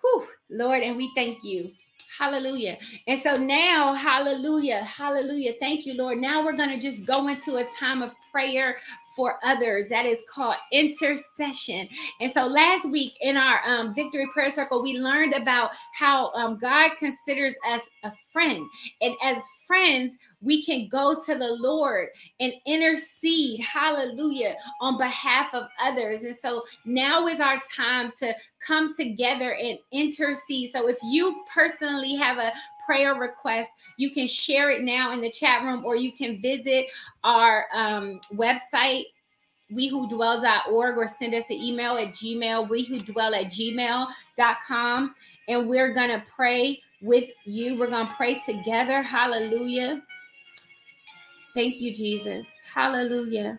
Whew, 0.00 0.26
Lord, 0.50 0.82
and 0.82 0.96
we 0.96 1.10
thank 1.14 1.42
you. 1.42 1.70
Hallelujah. 2.18 2.78
And 3.06 3.22
so 3.22 3.36
now, 3.36 3.94
hallelujah, 3.94 4.82
hallelujah. 4.82 5.54
Thank 5.60 5.86
you, 5.86 5.94
Lord. 5.94 6.18
Now 6.18 6.44
we're 6.44 6.56
going 6.56 6.70
to 6.70 6.78
just 6.78 7.06
go 7.06 7.28
into 7.28 7.56
a 7.56 7.64
time 7.78 8.02
of 8.02 8.12
prayer 8.30 8.76
for 9.16 9.38
others. 9.44 9.88
That 9.88 10.06
is 10.06 10.18
called 10.32 10.56
intercession. 10.72 11.88
And 12.20 12.32
so 12.32 12.46
last 12.46 12.88
week 12.90 13.14
in 13.20 13.36
our 13.36 13.60
um, 13.64 13.94
victory 13.94 14.26
prayer 14.32 14.52
circle, 14.52 14.82
we 14.82 14.98
learned 14.98 15.34
about 15.34 15.70
how 15.94 16.32
um, 16.32 16.58
God 16.58 16.92
considers 16.98 17.54
us 17.68 17.82
a 18.02 18.12
friend. 18.32 18.66
And 19.00 19.14
as 19.22 19.38
friends, 19.70 20.16
we 20.42 20.64
can 20.64 20.88
go 20.88 21.22
to 21.24 21.38
the 21.38 21.56
Lord 21.60 22.08
and 22.40 22.52
intercede, 22.66 23.60
hallelujah, 23.60 24.56
on 24.80 24.98
behalf 24.98 25.54
of 25.54 25.68
others. 25.80 26.24
And 26.24 26.34
so 26.34 26.64
now 26.84 27.28
is 27.28 27.38
our 27.38 27.62
time 27.76 28.10
to 28.18 28.34
come 28.58 28.96
together 28.96 29.54
and 29.54 29.78
intercede. 29.92 30.72
So 30.72 30.88
if 30.88 30.98
you 31.04 31.44
personally 31.54 32.16
have 32.16 32.38
a 32.38 32.52
prayer 32.84 33.14
request, 33.14 33.68
you 33.96 34.10
can 34.10 34.26
share 34.26 34.72
it 34.72 34.82
now 34.82 35.12
in 35.12 35.20
the 35.20 35.30
chat 35.30 35.62
room 35.62 35.84
or 35.84 35.94
you 35.94 36.10
can 36.10 36.42
visit 36.42 36.86
our 37.22 37.66
um, 37.72 38.18
website 38.34 39.04
we 39.72 39.86
who 39.86 40.08
dwell.org 40.08 40.96
or 40.98 41.06
send 41.06 41.32
us 41.32 41.44
an 41.48 41.54
email 41.54 41.96
at 41.96 42.08
gmail 42.08 42.68
we 42.68 42.84
who 42.84 43.00
dwell 43.00 43.32
at 43.36 43.52
gmail.com 43.52 45.14
and 45.46 45.68
we're 45.68 45.94
gonna 45.94 46.24
pray 46.34 46.82
with 47.02 47.30
you. 47.44 47.78
We're 47.78 47.90
going 47.90 48.06
to 48.06 48.14
pray 48.14 48.40
together. 48.40 49.02
Hallelujah. 49.02 50.02
Thank 51.54 51.80
you, 51.80 51.94
Jesus. 51.94 52.46
Hallelujah. 52.72 53.58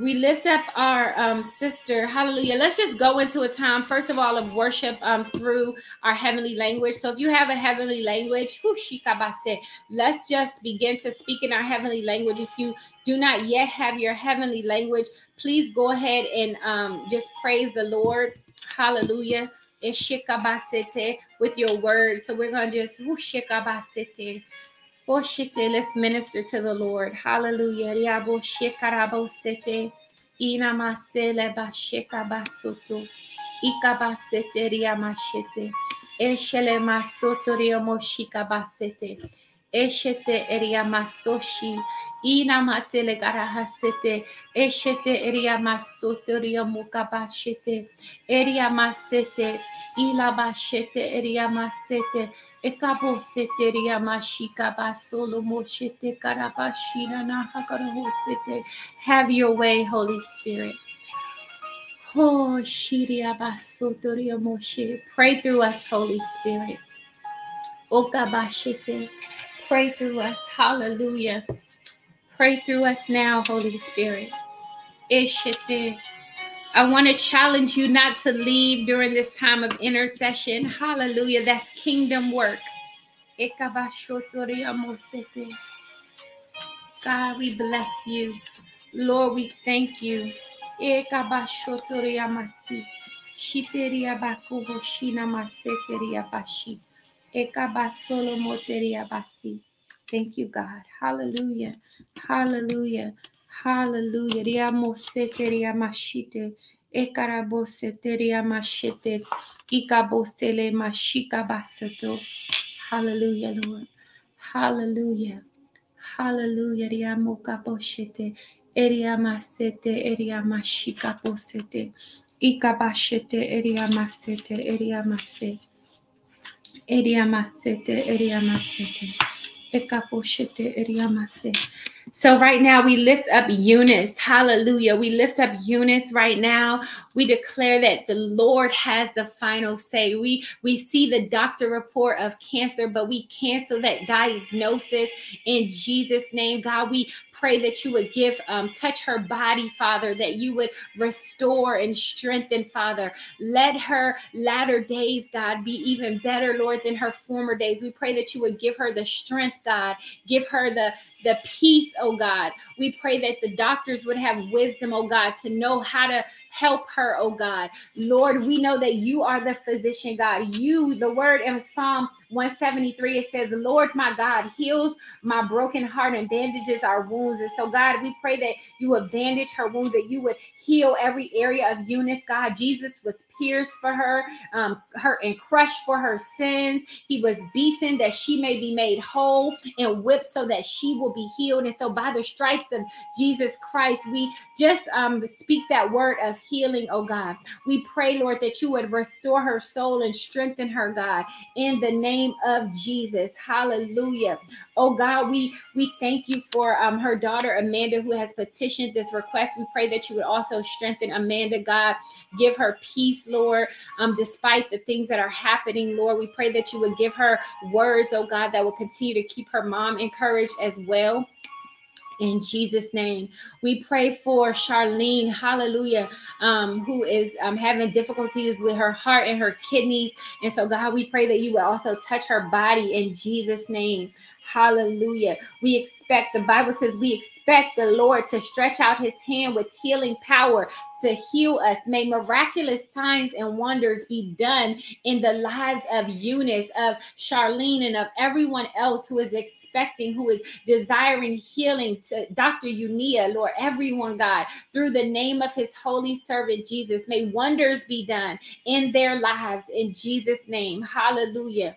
We 0.00 0.14
lift 0.14 0.46
up 0.46 0.64
our 0.74 1.16
um, 1.20 1.44
sister. 1.44 2.06
Hallelujah. 2.06 2.56
Let's 2.56 2.78
just 2.78 2.98
go 2.98 3.18
into 3.18 3.42
a 3.42 3.48
time, 3.48 3.84
first 3.84 4.08
of 4.08 4.18
all, 4.18 4.38
of 4.38 4.54
worship 4.54 4.98
um, 5.02 5.30
through 5.36 5.76
our 6.02 6.14
heavenly 6.14 6.56
language. 6.56 6.96
So 6.96 7.12
if 7.12 7.18
you 7.18 7.28
have 7.28 7.50
a 7.50 7.54
heavenly 7.54 8.02
language, 8.02 8.60
let's 9.90 10.28
just 10.28 10.62
begin 10.62 10.98
to 11.00 11.12
speak 11.12 11.42
in 11.42 11.52
our 11.52 11.62
heavenly 11.62 12.02
language. 12.02 12.38
If 12.40 12.48
you 12.56 12.74
do 13.04 13.18
not 13.18 13.44
yet 13.44 13.68
have 13.68 13.98
your 13.98 14.14
heavenly 14.14 14.62
language, 14.62 15.06
please 15.36 15.74
go 15.74 15.92
ahead 15.92 16.24
and 16.24 16.56
um, 16.64 17.06
just 17.10 17.26
praise 17.42 17.72
the 17.74 17.84
Lord. 17.84 18.32
Hallelujah 18.74 19.52
with 21.40 21.58
your 21.58 21.76
words. 21.78 22.26
So 22.26 22.34
we're 22.34 22.50
going 22.50 22.70
to 22.70 22.86
just, 22.86 23.00
oh, 25.08 25.22
let's 25.56 25.96
minister 25.96 26.42
to 26.42 26.60
the 26.62 26.74
Lord. 26.74 27.14
Hallelujah. 27.14 27.94
Ina 30.40 30.74
masele 30.74 31.54
basheka 31.54 32.24
basoto. 32.28 33.06
Ika 33.62 33.96
basete 33.98 34.70
ria 34.70 34.96
mashete. 34.96 35.72
Eshele 36.20 36.78
masoto 36.80 37.56
ria 37.58 37.78
moshika 37.78 38.48
basete. 38.48 39.18
Eshete 39.74 40.46
eria 40.50 40.84
masoshi. 40.84 41.78
Ina 42.24 42.62
matele 42.62 43.18
garahasete. 43.20 44.24
Eshete 44.56 45.12
eria 45.26 45.58
masoto 45.58 46.40
ria 46.40 46.64
mukabashete. 46.64 47.88
Eria 48.28 48.68
masete. 48.70 49.58
Ila 49.98 50.32
bashete 50.32 51.00
eria 51.16 51.48
masete. 51.48 52.30
Ekabo 52.64 53.20
sete 53.34 53.72
ria 53.72 53.98
mashika 53.98 54.76
basolo 54.76 55.42
moshete 55.42 56.18
karabashina 56.20 57.24
nahakarahosete. 57.26 58.64
Have 58.98 59.30
your 59.30 59.54
way, 59.56 59.84
Holy 59.84 60.20
Spirit. 60.40 60.76
Oh, 62.14 62.60
Shiria 62.62 63.36
Basotoria 63.38 64.38
Moshe. 64.38 65.00
Pray 65.14 65.40
through 65.40 65.62
us, 65.62 65.88
Holy 65.88 66.20
Spirit. 66.40 66.78
Okabashete. 67.90 69.08
Pray 69.72 69.92
through 69.92 70.20
us. 70.20 70.36
Hallelujah. 70.54 71.46
Pray 72.36 72.60
through 72.66 72.84
us 72.84 73.08
now, 73.08 73.42
Holy 73.46 73.78
Spirit. 73.78 74.28
Ishite. 75.10 75.96
I 76.74 76.84
want 76.84 77.06
to 77.06 77.14
challenge 77.14 77.74
you 77.74 77.88
not 77.88 78.20
to 78.24 78.32
leave 78.32 78.86
during 78.86 79.14
this 79.14 79.30
time 79.30 79.64
of 79.64 79.72
intercession. 79.80 80.66
Hallelujah. 80.66 81.42
That's 81.42 81.70
kingdom 81.72 82.32
work. 82.32 82.58
God, 87.02 87.38
we 87.38 87.54
bless 87.54 87.88
you. 88.06 88.34
Lord, 88.92 89.32
we 89.32 89.54
thank 89.64 90.02
you. 90.02 90.34
Shiteria 93.34 94.18
bakubo 94.20 94.82
maseteria 95.26 96.30
bashi. 96.30 96.78
Thank 97.34 97.56
you, 100.38 100.48
God. 100.48 100.82
Hallelujah. 101.00 101.76
Hallelujah. 102.28 103.14
Hallelujah. 103.64 104.44
Riamo 104.44 104.96
seteria 104.96 105.74
mashite. 105.74 106.54
Ekarabo 106.94 107.66
seteria 107.68 108.42
mashite. 108.42 109.22
Ikabosele 109.72 110.72
mashika 110.72 111.44
basato. 111.48 112.20
Hallelujah, 112.90 113.54
Lord. 113.66 113.88
Hallelujah. 114.54 115.42
Hallelujah. 116.18 116.90
Riamo 116.90 117.36
kaboshete. 117.42 118.36
Eriamasete. 118.76 119.92
Eriamashika 120.12 121.20
posete. 121.22 121.92
Ikabashete. 122.42 123.40
Eriamasete. 123.58 124.56
Eriamasete. 124.72 125.60
So 132.12 132.38
right 132.38 132.60
now 132.60 132.82
we 132.84 132.96
lift 132.98 133.28
up 133.30 133.46
Eunice. 133.48 134.18
Hallelujah. 134.18 134.96
We 134.96 135.10
lift 135.10 135.38
up 135.38 135.54
Eunice 135.62 136.12
right 136.12 136.38
now. 136.38 136.82
We 137.14 137.26
declare 137.26 137.80
that 137.80 138.06
the 138.06 138.14
Lord 138.14 138.72
has 138.72 139.10
the 139.14 139.26
final 139.26 139.76
say. 139.76 140.14
We 140.14 140.46
we 140.62 140.76
see 140.76 141.10
the 141.10 141.28
doctor 141.28 141.70
report 141.70 142.20
of 142.20 142.38
cancer, 142.38 142.88
but 142.88 143.08
we 143.08 143.24
cancel 143.26 143.80
that 143.82 144.06
diagnosis 144.06 145.10
in 145.46 145.68
Jesus 145.68 146.24
name. 146.32 146.60
God, 146.60 146.90
we 146.90 147.12
pray 147.42 147.60
that 147.60 147.84
you 147.84 147.90
would 147.90 148.12
give, 148.12 148.40
um, 148.46 148.72
touch 148.72 149.02
her 149.02 149.18
body, 149.18 149.68
Father, 149.76 150.14
that 150.14 150.34
you 150.34 150.54
would 150.54 150.70
restore 150.96 151.74
and 151.74 151.94
strengthen, 151.94 152.64
Father. 152.66 153.10
Let 153.40 153.76
her 153.80 154.16
latter 154.32 154.80
days, 154.80 155.26
God, 155.32 155.64
be 155.64 155.72
even 155.72 156.20
better, 156.22 156.54
Lord, 156.56 156.82
than 156.84 156.94
her 156.94 157.10
former 157.10 157.56
days. 157.56 157.82
We 157.82 157.90
pray 157.90 158.14
that 158.14 158.32
you 158.32 158.40
would 158.42 158.60
give 158.60 158.76
her 158.76 158.94
the 158.94 159.04
strength, 159.04 159.56
God, 159.64 159.96
give 160.28 160.46
her 160.46 160.72
the 160.72 160.92
the 161.24 161.38
peace, 161.44 161.92
oh 162.00 162.16
God. 162.16 162.52
We 162.78 162.92
pray 162.92 163.20
that 163.20 163.40
the 163.40 163.56
doctors 163.56 164.04
would 164.04 164.18
have 164.18 164.50
wisdom, 164.50 164.92
oh 164.92 165.08
God, 165.08 165.34
to 165.42 165.50
know 165.50 165.80
how 165.80 166.06
to 166.08 166.24
help 166.50 166.88
her 166.90 167.01
her, 167.02 167.16
oh 167.18 167.30
God. 167.30 167.70
Lord, 167.96 168.44
we 168.44 168.60
know 168.60 168.78
that 168.78 168.94
you 168.94 169.22
are 169.22 169.42
the 169.42 169.54
physician, 169.54 170.16
God. 170.16 170.54
You, 170.54 170.94
the 170.94 171.12
word 171.12 171.40
in 171.40 171.62
Psalm 171.62 172.08
173, 172.32 173.18
it 173.18 173.30
says, 173.30 173.50
Lord, 173.52 173.90
my 173.94 174.14
God, 174.16 174.50
heals 174.56 174.96
my 175.22 175.42
broken 175.46 175.84
heart 175.84 176.14
and 176.14 176.28
bandages 176.28 176.82
our 176.82 177.02
wounds. 177.02 177.40
And 177.40 177.50
so, 177.56 177.70
God, 177.70 178.02
we 178.02 178.14
pray 178.20 178.36
that 178.38 178.54
you 178.80 178.90
would 178.90 179.10
bandage 179.10 179.52
her 179.52 179.68
wounds, 179.68 179.92
that 179.92 180.10
you 180.10 180.22
would 180.22 180.36
heal 180.64 180.96
every 181.00 181.30
area 181.34 181.70
of 181.72 181.88
Eunice, 181.88 182.22
God. 182.26 182.56
Jesus 182.56 182.92
was 183.04 183.14
pierced 183.38 183.72
for 183.80 183.94
her, 183.94 184.24
um, 184.54 184.82
her 184.94 185.18
and 185.22 185.38
crushed 185.40 185.84
for 185.86 185.98
her 185.98 186.18
sins. 186.36 186.82
He 187.08 187.20
was 187.22 187.38
beaten 187.52 187.98
that 187.98 188.14
she 188.14 188.40
may 188.40 188.58
be 188.58 188.74
made 188.74 189.00
whole 189.00 189.56
and 189.78 190.02
whipped 190.04 190.32
so 190.32 190.46
that 190.48 190.64
she 190.64 190.96
will 190.98 191.12
be 191.12 191.28
healed. 191.36 191.64
And 191.66 191.76
so, 191.78 191.90
by 191.90 192.12
the 192.12 192.24
stripes 192.24 192.72
of 192.72 192.82
Jesus 193.18 193.52
Christ, 193.70 194.02
we 194.10 194.32
just 194.58 194.86
um, 194.88 195.22
speak 195.40 195.62
that 195.70 195.90
word 195.90 196.16
of 196.22 196.38
healing, 196.38 196.86
oh 196.90 197.04
God. 197.04 197.36
We 197.66 197.86
pray, 197.92 198.18
Lord, 198.18 198.38
that 198.40 198.62
you 198.62 198.70
would 198.72 198.92
restore 198.92 199.42
her 199.42 199.60
soul 199.60 200.02
and 200.02 200.14
strengthen 200.14 200.68
her, 200.68 200.92
God, 200.92 201.24
in 201.56 201.80
the 201.80 201.90
name 201.90 202.21
name 202.22 202.34
of 202.46 202.72
Jesus. 202.76 203.30
Hallelujah. 203.36 204.38
Oh 204.76 204.94
God, 204.94 205.30
we 205.30 205.54
we 205.74 205.92
thank 206.00 206.28
you 206.28 206.40
for 206.52 206.80
um 206.82 206.98
her 206.98 207.16
daughter 207.16 207.56
Amanda 207.56 208.02
who 208.02 208.12
has 208.12 208.32
petitioned 208.34 208.94
this 208.94 209.12
request. 209.12 209.52
We 209.58 209.66
pray 209.72 209.88
that 209.88 210.08
you 210.08 210.16
would 210.16 210.24
also 210.24 210.62
strengthen 210.62 211.12
Amanda, 211.12 211.62
God. 211.62 211.96
Give 212.38 212.56
her 212.56 212.78
peace, 212.82 213.26
Lord. 213.26 213.68
Um, 213.98 214.16
despite 214.16 214.70
the 214.70 214.78
things 214.78 215.08
that 215.08 215.18
are 215.18 215.28
happening, 215.28 215.96
Lord, 215.96 216.18
we 216.18 216.28
pray 216.28 216.52
that 216.52 216.72
you 216.72 216.80
would 216.80 216.96
give 216.96 217.14
her 217.14 217.38
words, 217.72 218.10
oh 218.12 218.26
God, 218.26 218.50
that 218.52 218.64
will 218.64 218.72
continue 218.72 219.14
to 219.14 219.22
keep 219.24 219.48
her 219.50 219.64
mom 219.64 219.98
encouraged 219.98 220.54
as 220.60 220.72
well 220.86 221.26
in 222.22 222.40
Jesus' 222.40 222.94
name. 222.94 223.28
We 223.62 223.82
pray 223.82 224.14
for 224.22 224.52
Charlene, 224.52 225.32
hallelujah, 225.32 226.08
um, 226.40 226.84
who 226.84 227.02
is 227.02 227.32
um, 227.42 227.56
having 227.56 227.90
difficulties 227.90 228.56
with 228.60 228.76
her 228.76 228.92
heart 228.92 229.26
and 229.26 229.40
her 229.40 229.56
kidneys. 229.68 230.12
And 230.42 230.52
so, 230.52 230.68
God, 230.68 230.94
we 230.94 231.10
pray 231.10 231.26
that 231.26 231.40
you 231.40 231.54
will 231.54 231.62
also 231.62 231.96
touch 231.96 232.26
her 232.26 232.48
body 232.48 232.94
in 232.94 233.14
Jesus' 233.14 233.68
name. 233.68 234.12
Hallelujah. 234.44 235.36
We 235.62 235.76
expect, 235.76 236.34
the 236.34 236.40
Bible 236.40 236.74
says, 236.78 236.94
we 236.96 237.14
expect 237.14 237.76
the 237.76 237.86
Lord 237.86 238.28
to 238.28 238.40
stretch 238.40 238.80
out 238.80 239.00
his 239.00 239.14
hand 239.26 239.54
with 239.54 239.68
healing 239.82 240.16
power 240.22 240.68
to 241.02 241.14
heal 241.32 241.58
us. 241.58 241.78
May 241.86 242.08
miraculous 242.08 242.82
signs 242.92 243.32
and 243.34 243.56
wonders 243.56 244.04
be 244.08 244.34
done 244.38 244.80
in 245.04 245.22
the 245.22 245.32
lives 245.32 245.84
of 245.92 246.08
Eunice, 246.08 246.70
of 246.78 246.96
Charlene, 247.16 247.86
and 247.86 247.96
of 247.96 248.08
everyone 248.18 248.66
else 248.76 249.08
who 249.08 249.18
is 249.20 249.32
expecting 249.32 249.61
expecting, 249.72 250.14
who 250.14 250.30
is 250.30 250.40
desiring 250.66 251.36
healing 251.36 252.00
to 252.08 252.26
Dr. 252.34 252.66
Unia, 252.66 253.34
Lord, 253.34 253.52
everyone, 253.58 254.18
God, 254.18 254.46
through 254.72 254.90
the 254.90 255.04
name 255.04 255.42
of 255.42 255.52
his 255.54 255.70
holy 255.74 256.14
servant 256.14 256.66
Jesus. 256.66 257.08
May 257.08 257.26
wonders 257.26 257.84
be 257.84 258.04
done 258.06 258.38
in 258.66 258.92
their 258.92 259.20
lives 259.20 259.64
in 259.72 259.94
Jesus' 259.94 260.46
name. 260.46 260.82
Hallelujah. 260.82 261.76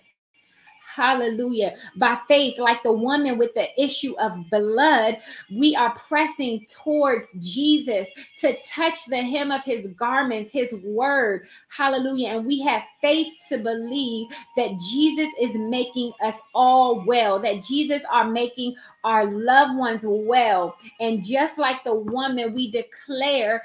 Hallelujah. 0.95 1.75
By 1.97 2.17
faith, 2.25 2.57
like 2.57 2.81
the 2.81 2.91
woman 2.93 3.37
with 3.37 3.53
the 3.53 3.67
issue 3.81 4.15
of 4.17 4.49
blood, 4.49 5.17
we 5.51 5.75
are 5.75 5.93
pressing 5.93 6.65
towards 6.69 7.33
Jesus 7.33 8.07
to 8.39 8.55
touch 8.61 9.05
the 9.07 9.21
hem 9.21 9.51
of 9.51 9.61
his 9.65 9.87
garments, 9.87 10.53
his 10.53 10.71
word. 10.85 11.47
Hallelujah. 11.67 12.29
And 12.29 12.45
we 12.45 12.61
have 12.61 12.81
faith 13.01 13.33
to 13.49 13.57
believe 13.57 14.29
that 14.55 14.71
Jesus 14.89 15.29
is 15.41 15.53
making 15.55 16.13
us 16.23 16.35
all 16.53 17.03
well, 17.05 17.39
that 17.39 17.61
Jesus 17.61 18.03
are 18.09 18.29
making 18.31 18.75
our 19.03 19.25
loved 19.25 19.77
ones 19.77 20.03
well. 20.05 20.77
And 21.01 21.25
just 21.25 21.57
like 21.57 21.83
the 21.83 21.95
woman, 21.95 22.53
we 22.53 22.71
declare 22.71 23.63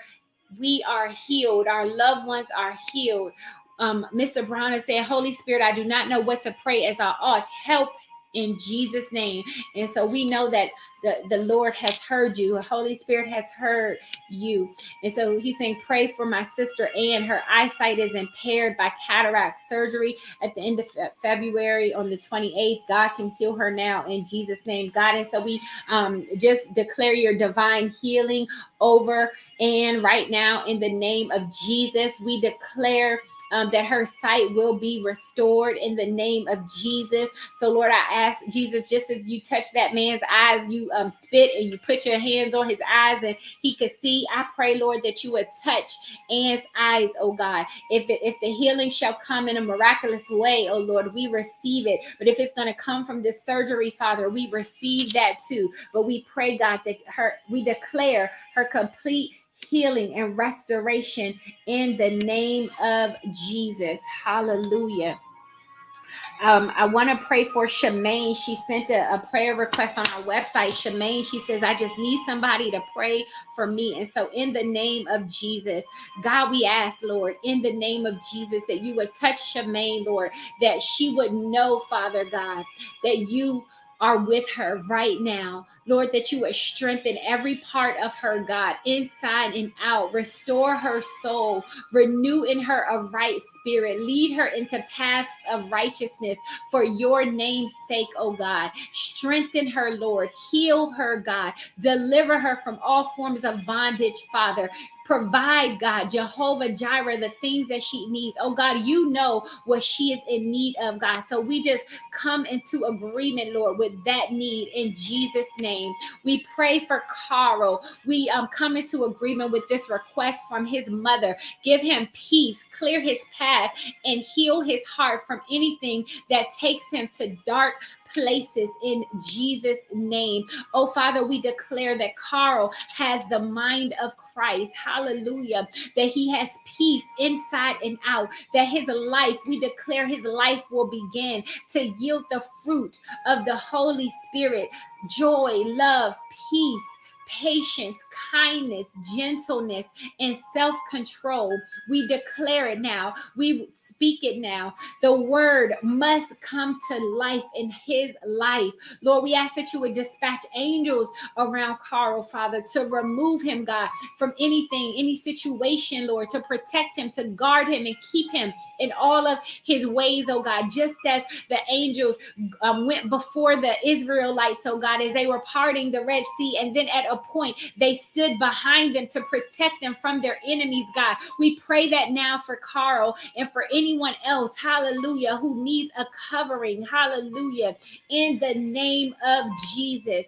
we 0.59 0.85
are 0.89 1.11
healed. 1.11 1.69
Our 1.69 1.87
loved 1.87 2.27
ones 2.27 2.49
are 2.57 2.77
healed 2.93 3.33
um, 3.81 4.07
Mr. 4.15 4.47
Brown 4.47 4.73
is 4.73 4.85
saying, 4.85 5.05
Holy 5.05 5.33
Spirit, 5.33 5.63
I 5.63 5.75
do 5.75 5.85
not 5.85 6.09
know 6.09 6.21
what 6.21 6.43
to 6.43 6.55
pray 6.63 6.87
as 6.87 7.01
I 7.01 7.15
ought. 7.21 7.47
Help 7.65 7.91
in 8.35 8.59
Jesus' 8.59 9.11
name. 9.13 9.45
And 9.75 9.89
so 9.91 10.07
we 10.07 10.25
know 10.27 10.51
that 10.51 10.71
the, 11.03 11.17
the 11.31 11.39
Lord 11.39 11.75
has 11.75 11.97
heard 11.97 12.39
you. 12.39 12.55
The 12.55 12.63
Holy 12.63 12.99
Spirit 12.99 13.29
has 13.29 13.45
heard 13.57 13.99
you. 14.29 14.75
And 15.03 15.13
so 15.13 15.39
he's 15.39 15.59
saying, 15.59 15.81
pray 15.87 16.13
for 16.13 16.27
my 16.27 16.45
sister 16.45 16.91
Anne. 16.97 17.25
Her 17.25 17.41
eyesight 17.51 17.99
is 17.99 18.15
impaired 18.15 18.77
by 18.77 18.93
cataract 19.07 19.63
surgery 19.69 20.17
at 20.43 20.55
the 20.55 20.61
end 20.61 20.81
of 20.81 20.87
February 21.23 21.95
on 21.95 22.11
the 22.11 22.19
28th. 22.19 22.87
God 22.89 23.09
can 23.17 23.31
heal 23.31 23.55
her 23.55 23.71
now 23.71 24.07
in 24.07 24.25
Jesus' 24.27 24.65
name. 24.67 24.93
God. 24.95 25.17
And 25.17 25.29
so 25.31 25.43
we 25.43 25.61
um, 25.89 26.27
just 26.37 26.73
declare 26.75 27.15
your 27.15 27.37
divine 27.37 27.89
healing 28.01 28.47
over 28.81 29.33
Ann 29.59 30.03
right 30.03 30.31
now 30.31 30.65
in 30.67 30.79
the 30.79 30.93
name 30.93 31.31
of 31.31 31.51
Jesus. 31.53 32.13
We 32.21 32.41
declare 32.41 33.21
um, 33.51 33.71
that 33.73 33.87
her 33.87 34.07
sight 34.07 34.53
will 34.55 34.79
be 34.79 35.03
restored 35.05 35.77
in 35.77 35.97
the 35.97 36.07
name 36.07 36.49
of 36.49 36.59
Jesus. 36.75 37.31
So, 37.59 37.71
Lord, 37.71 37.91
I 37.91 38.15
ask 38.15 38.41
Jesus, 38.51 38.89
just 38.89 39.11
as 39.11 39.27
you 39.27 39.41
touch 39.41 39.73
that 39.75 39.95
man's 39.95 40.23
eyes, 40.31 40.67
you 40.69 40.91
um, 40.93 41.11
spit 41.11 41.51
and 41.57 41.71
you 41.73 41.79
put 41.79 42.07
your 42.07 42.19
hands 42.19 42.55
on 42.55 42.69
his 42.69 42.81
eyes 42.89 43.21
and 43.23 43.37
he 43.63 43.75
could 43.77 43.93
see. 44.01 44.27
I 44.35 44.47
pray, 44.55 44.79
Lord, 44.79 45.01
that 45.05 45.25
you 45.25 45.33
would 45.33 45.49
touch 45.65 45.93
Anne's 46.31 46.63
eyes, 46.77 47.11
oh 47.21 47.33
God. 47.33 47.67
If 47.91 48.05
if 48.09 48.37
the 48.41 48.53
healing 48.53 48.91
shall 48.91 49.19
come 49.25 49.49
in 49.49 49.57
a 49.57 49.61
miraculous 49.61 50.25
way, 50.31 50.69
oh 50.71 50.79
Lord, 50.79 51.13
we 51.13 51.27
receive 51.29 51.87
it. 51.87 52.01
But 52.19 52.29
if 52.29 52.39
it's 52.39 52.55
going 52.55 52.73
to 52.73 52.79
come 52.79 53.05
from 53.05 53.23
this 53.23 53.45
surgery, 53.45 53.95
Father, 53.99 54.29
we 54.29 54.49
receive 54.51 55.13
that 55.13 55.39
too. 55.49 55.73
But 55.93 56.03
we 56.03 56.27
pray, 56.33 56.59
God, 56.59 56.81
that 56.87 56.99
her 57.07 57.35
we 57.49 57.65
declare 57.65 58.31
her 58.55 58.65
complete 58.65 59.33
healing 59.69 60.15
and 60.15 60.37
restoration 60.37 61.39
in 61.67 61.97
the 61.97 62.17
name 62.25 62.71
of 62.81 63.13
Jesus. 63.49 63.99
Hallelujah. 64.25 65.19
Um, 66.43 66.73
I 66.75 66.87
want 66.87 67.11
to 67.11 67.27
pray 67.27 67.45
for 67.51 67.67
Shemaine. 67.67 68.35
She 68.35 68.59
sent 68.67 68.89
a, 68.89 69.15
a, 69.15 69.19
prayer 69.31 69.55
request 69.55 69.99
on 69.99 70.07
our 70.09 70.23
website. 70.23 70.71
Shemaine, 70.71 71.25
she 71.25 71.41
says, 71.41 71.63
I 71.63 71.75
just 71.75 71.97
need 71.99 72.19
somebody 72.27 72.71
to 72.71 72.83
pray 72.95 73.27
for 73.55 73.67
me. 73.67 74.01
And 74.01 74.11
so, 74.15 74.31
in 74.33 74.55
the 74.55 74.63
name 74.63 75.07
of 75.09 75.29
Jesus, 75.29 75.85
God, 76.23 76.51
we 76.51 76.65
ask, 76.65 77.03
Lord, 77.03 77.37
in 77.45 77.61
the 77.61 77.73
name 77.73 78.07
of 78.07 78.15
Jesus, 78.33 78.63
that 78.69 78.81
you 78.81 78.97
would 78.97 79.15
touch 79.15 79.53
Shemaine, 79.55 80.07
Lord, 80.07 80.31
that 80.63 80.81
she 80.81 81.15
would 81.15 81.33
know, 81.33 81.81
Father 81.91 82.25
God, 82.25 82.65
that 83.05 83.19
you 83.19 83.65
are 84.01 84.19
with 84.19 84.49
her 84.51 84.83
right 84.89 85.21
now. 85.21 85.67
Lord, 85.87 86.11
that 86.13 86.31
you 86.31 86.41
would 86.41 86.55
strengthen 86.55 87.19
every 87.27 87.57
part 87.57 87.97
of 88.03 88.15
her, 88.15 88.45
God, 88.47 88.77
inside 88.85 89.55
and 89.55 89.73
out. 89.83 90.13
Restore 90.13 90.77
her 90.77 91.03
soul. 91.23 91.65
Renew 91.93 92.45
in 92.45 92.61
her 92.61 92.85
a 92.85 93.05
right 93.05 93.41
spirit. 93.59 94.01
Lead 94.01 94.35
her 94.37 94.47
into 94.47 94.85
paths 94.95 95.29
of 95.51 95.71
righteousness 95.71 96.39
for 96.71 96.85
your 96.85 97.25
name's 97.25 97.73
sake, 97.89 98.07
oh 98.17 98.33
God. 98.33 98.71
Strengthen 98.93 99.69
her, 99.69 99.93
Lord. 99.93 100.31
Heal 100.51 100.91
her, 100.93 101.21
God. 101.21 101.55
Deliver 101.81 102.39
her 102.39 102.61
from 102.63 102.79
all 102.83 103.13
forms 103.17 103.45
of 103.45 103.65
bondage, 103.67 104.17
Father. 104.31 104.71
Provide, 105.11 105.81
God, 105.81 106.09
Jehovah 106.09 106.73
Jireh, 106.73 107.19
the 107.19 107.33
things 107.41 107.67
that 107.69 107.83
she 107.83 108.07
needs. 108.07 108.37
Oh, 108.41 108.55
God, 108.55 108.87
you 108.87 109.11
know 109.11 109.45
what 109.65 109.83
she 109.83 110.13
is 110.13 110.21
in 110.29 110.53
need 110.53 110.77
of, 110.81 111.01
God. 111.01 111.25
So 111.29 111.41
we 111.41 111.61
just 111.61 111.85
come 112.13 112.47
into 112.47 112.85
agreement, 112.85 113.53
Lord, 113.53 113.77
with 113.77 113.93
that 114.05 114.31
need 114.31 114.69
in 114.69 114.95
Jesus' 114.95 115.49
name. 115.61 115.93
We 116.23 116.47
pray 116.55 116.87
for 116.87 117.03
Carl. 117.11 117.83
We 118.07 118.31
um, 118.31 118.47
come 118.57 118.77
into 118.77 119.03
agreement 119.03 119.51
with 119.51 119.67
this 119.69 119.91
request 119.91 120.45
from 120.49 120.65
his 120.65 120.87
mother. 120.87 121.37
Give 121.65 121.81
him 121.81 122.09
peace, 122.13 122.59
clear 122.71 123.01
his 123.01 123.19
path, 123.37 123.77
and 124.05 124.21
heal 124.21 124.61
his 124.61 124.85
heart 124.85 125.27
from 125.27 125.41
anything 125.51 126.05
that 126.31 126.47
takes 126.61 126.85
him 126.93 127.09
to 127.17 127.35
dark 127.47 127.75
places 128.15 128.69
in 128.83 129.05
Jesus' 129.27 129.79
name. 129.93 130.45
Oh, 130.75 130.87
Father, 130.87 131.27
we 131.27 131.41
declare 131.41 131.99
that 131.99 132.17
Carl 132.17 132.73
has 132.95 133.23
the 133.29 133.39
mind 133.39 133.95
of 134.01 134.17
Christ. 134.17 134.30
Hallelujah. 134.75 135.69
That 135.97 136.07
he 136.07 136.31
has 136.31 136.49
peace 136.65 137.03
inside 137.19 137.77
and 137.83 137.99
out. 138.07 138.29
That 138.55 138.65
his 138.65 138.87
life, 138.89 139.37
we 139.47 139.61
declare 139.61 140.07
his 140.07 140.23
life 140.25 140.63
will 140.71 140.87
begin 140.87 141.45
to 141.73 141.89
yield 141.99 142.25
the 142.31 142.43
fruit 142.63 142.99
of 143.27 143.45
the 143.45 143.57
Holy 143.57 144.13
Spirit 144.29 144.71
joy, 145.09 145.63
love, 145.67 146.15
peace 146.51 146.83
patience, 147.41 147.99
kindness, 148.33 148.87
gentleness, 149.17 149.87
and 150.19 150.39
self 150.53 150.75
control. 150.91 151.57
We 151.89 152.07
declare 152.07 152.67
it 152.69 152.81
now. 152.81 153.15
We 153.37 153.69
speak 153.83 154.25
it 154.25 154.39
now. 154.39 154.75
The 155.03 155.13
word 155.13 155.75
must 155.83 156.41
come 156.41 156.79
to 156.91 156.99
life 156.99 157.45
in 157.55 157.71
his 157.71 158.15
life. 158.27 158.73
Lord, 159.03 159.25
we 159.25 159.35
ask 159.35 159.55
that 159.55 159.73
you 159.73 159.81
would 159.81 159.95
dispatch 159.95 160.45
angels 160.57 161.09
around 161.37 161.79
Carl, 161.79 162.23
Father, 162.23 162.63
to 162.73 162.87
remove 162.87 163.43
him, 163.43 163.65
God, 163.65 163.89
from 164.17 164.33
anything, 164.39 164.95
any 164.97 165.17
situation, 165.17 166.07
Lord, 166.07 166.31
to 166.31 166.41
protect 166.41 166.97
him, 166.97 167.11
to 167.13 167.25
guard 167.25 167.69
him, 167.69 167.87
and 167.87 167.97
keep 168.13 168.31
him 168.31 168.53
in 168.79 168.93
all 168.93 169.27
of 169.27 169.39
his 169.65 169.87
ways, 169.87 170.27
oh 170.29 170.43
God, 170.43 170.71
just 170.71 170.95
as 171.07 171.23
the 171.49 171.59
angels 171.69 172.17
um, 172.63 172.87
went 172.87 173.11
before 173.11 173.61
the 173.61 173.75
Israelites, 173.87 174.63
oh 174.67 174.79
God, 174.79 175.01
as 175.03 175.13
they 175.13 175.27
were 175.27 175.41
parting 175.41 175.91
the 175.91 176.05
Red 176.05 176.25
Sea, 176.39 176.59
and 176.61 176.75
then 176.75 176.89
at 176.89 177.07
a 177.11 177.20
point, 177.21 177.57
they 177.79 177.97
stood 177.97 178.39
behind 178.39 178.95
them 178.95 179.07
to 179.09 179.21
protect 179.23 179.75
them 179.81 179.97
from 180.01 180.21
their 180.21 180.39
enemies, 180.47 180.87
God. 180.95 181.17
We 181.39 181.59
pray 181.61 181.89
that 181.91 182.11
now 182.11 182.39
for 182.45 182.57
Carl 182.57 183.17
and 183.37 183.51
for 183.53 183.65
anyone 183.73 184.15
else, 184.25 184.57
hallelujah, 184.57 185.37
who 185.37 185.63
needs 185.63 185.93
a 185.97 186.05
covering, 186.31 186.85
hallelujah, 186.85 187.77
in 188.09 188.39
the 188.39 188.55
name 188.55 189.15
of 189.25 189.47
Jesus. 189.75 190.27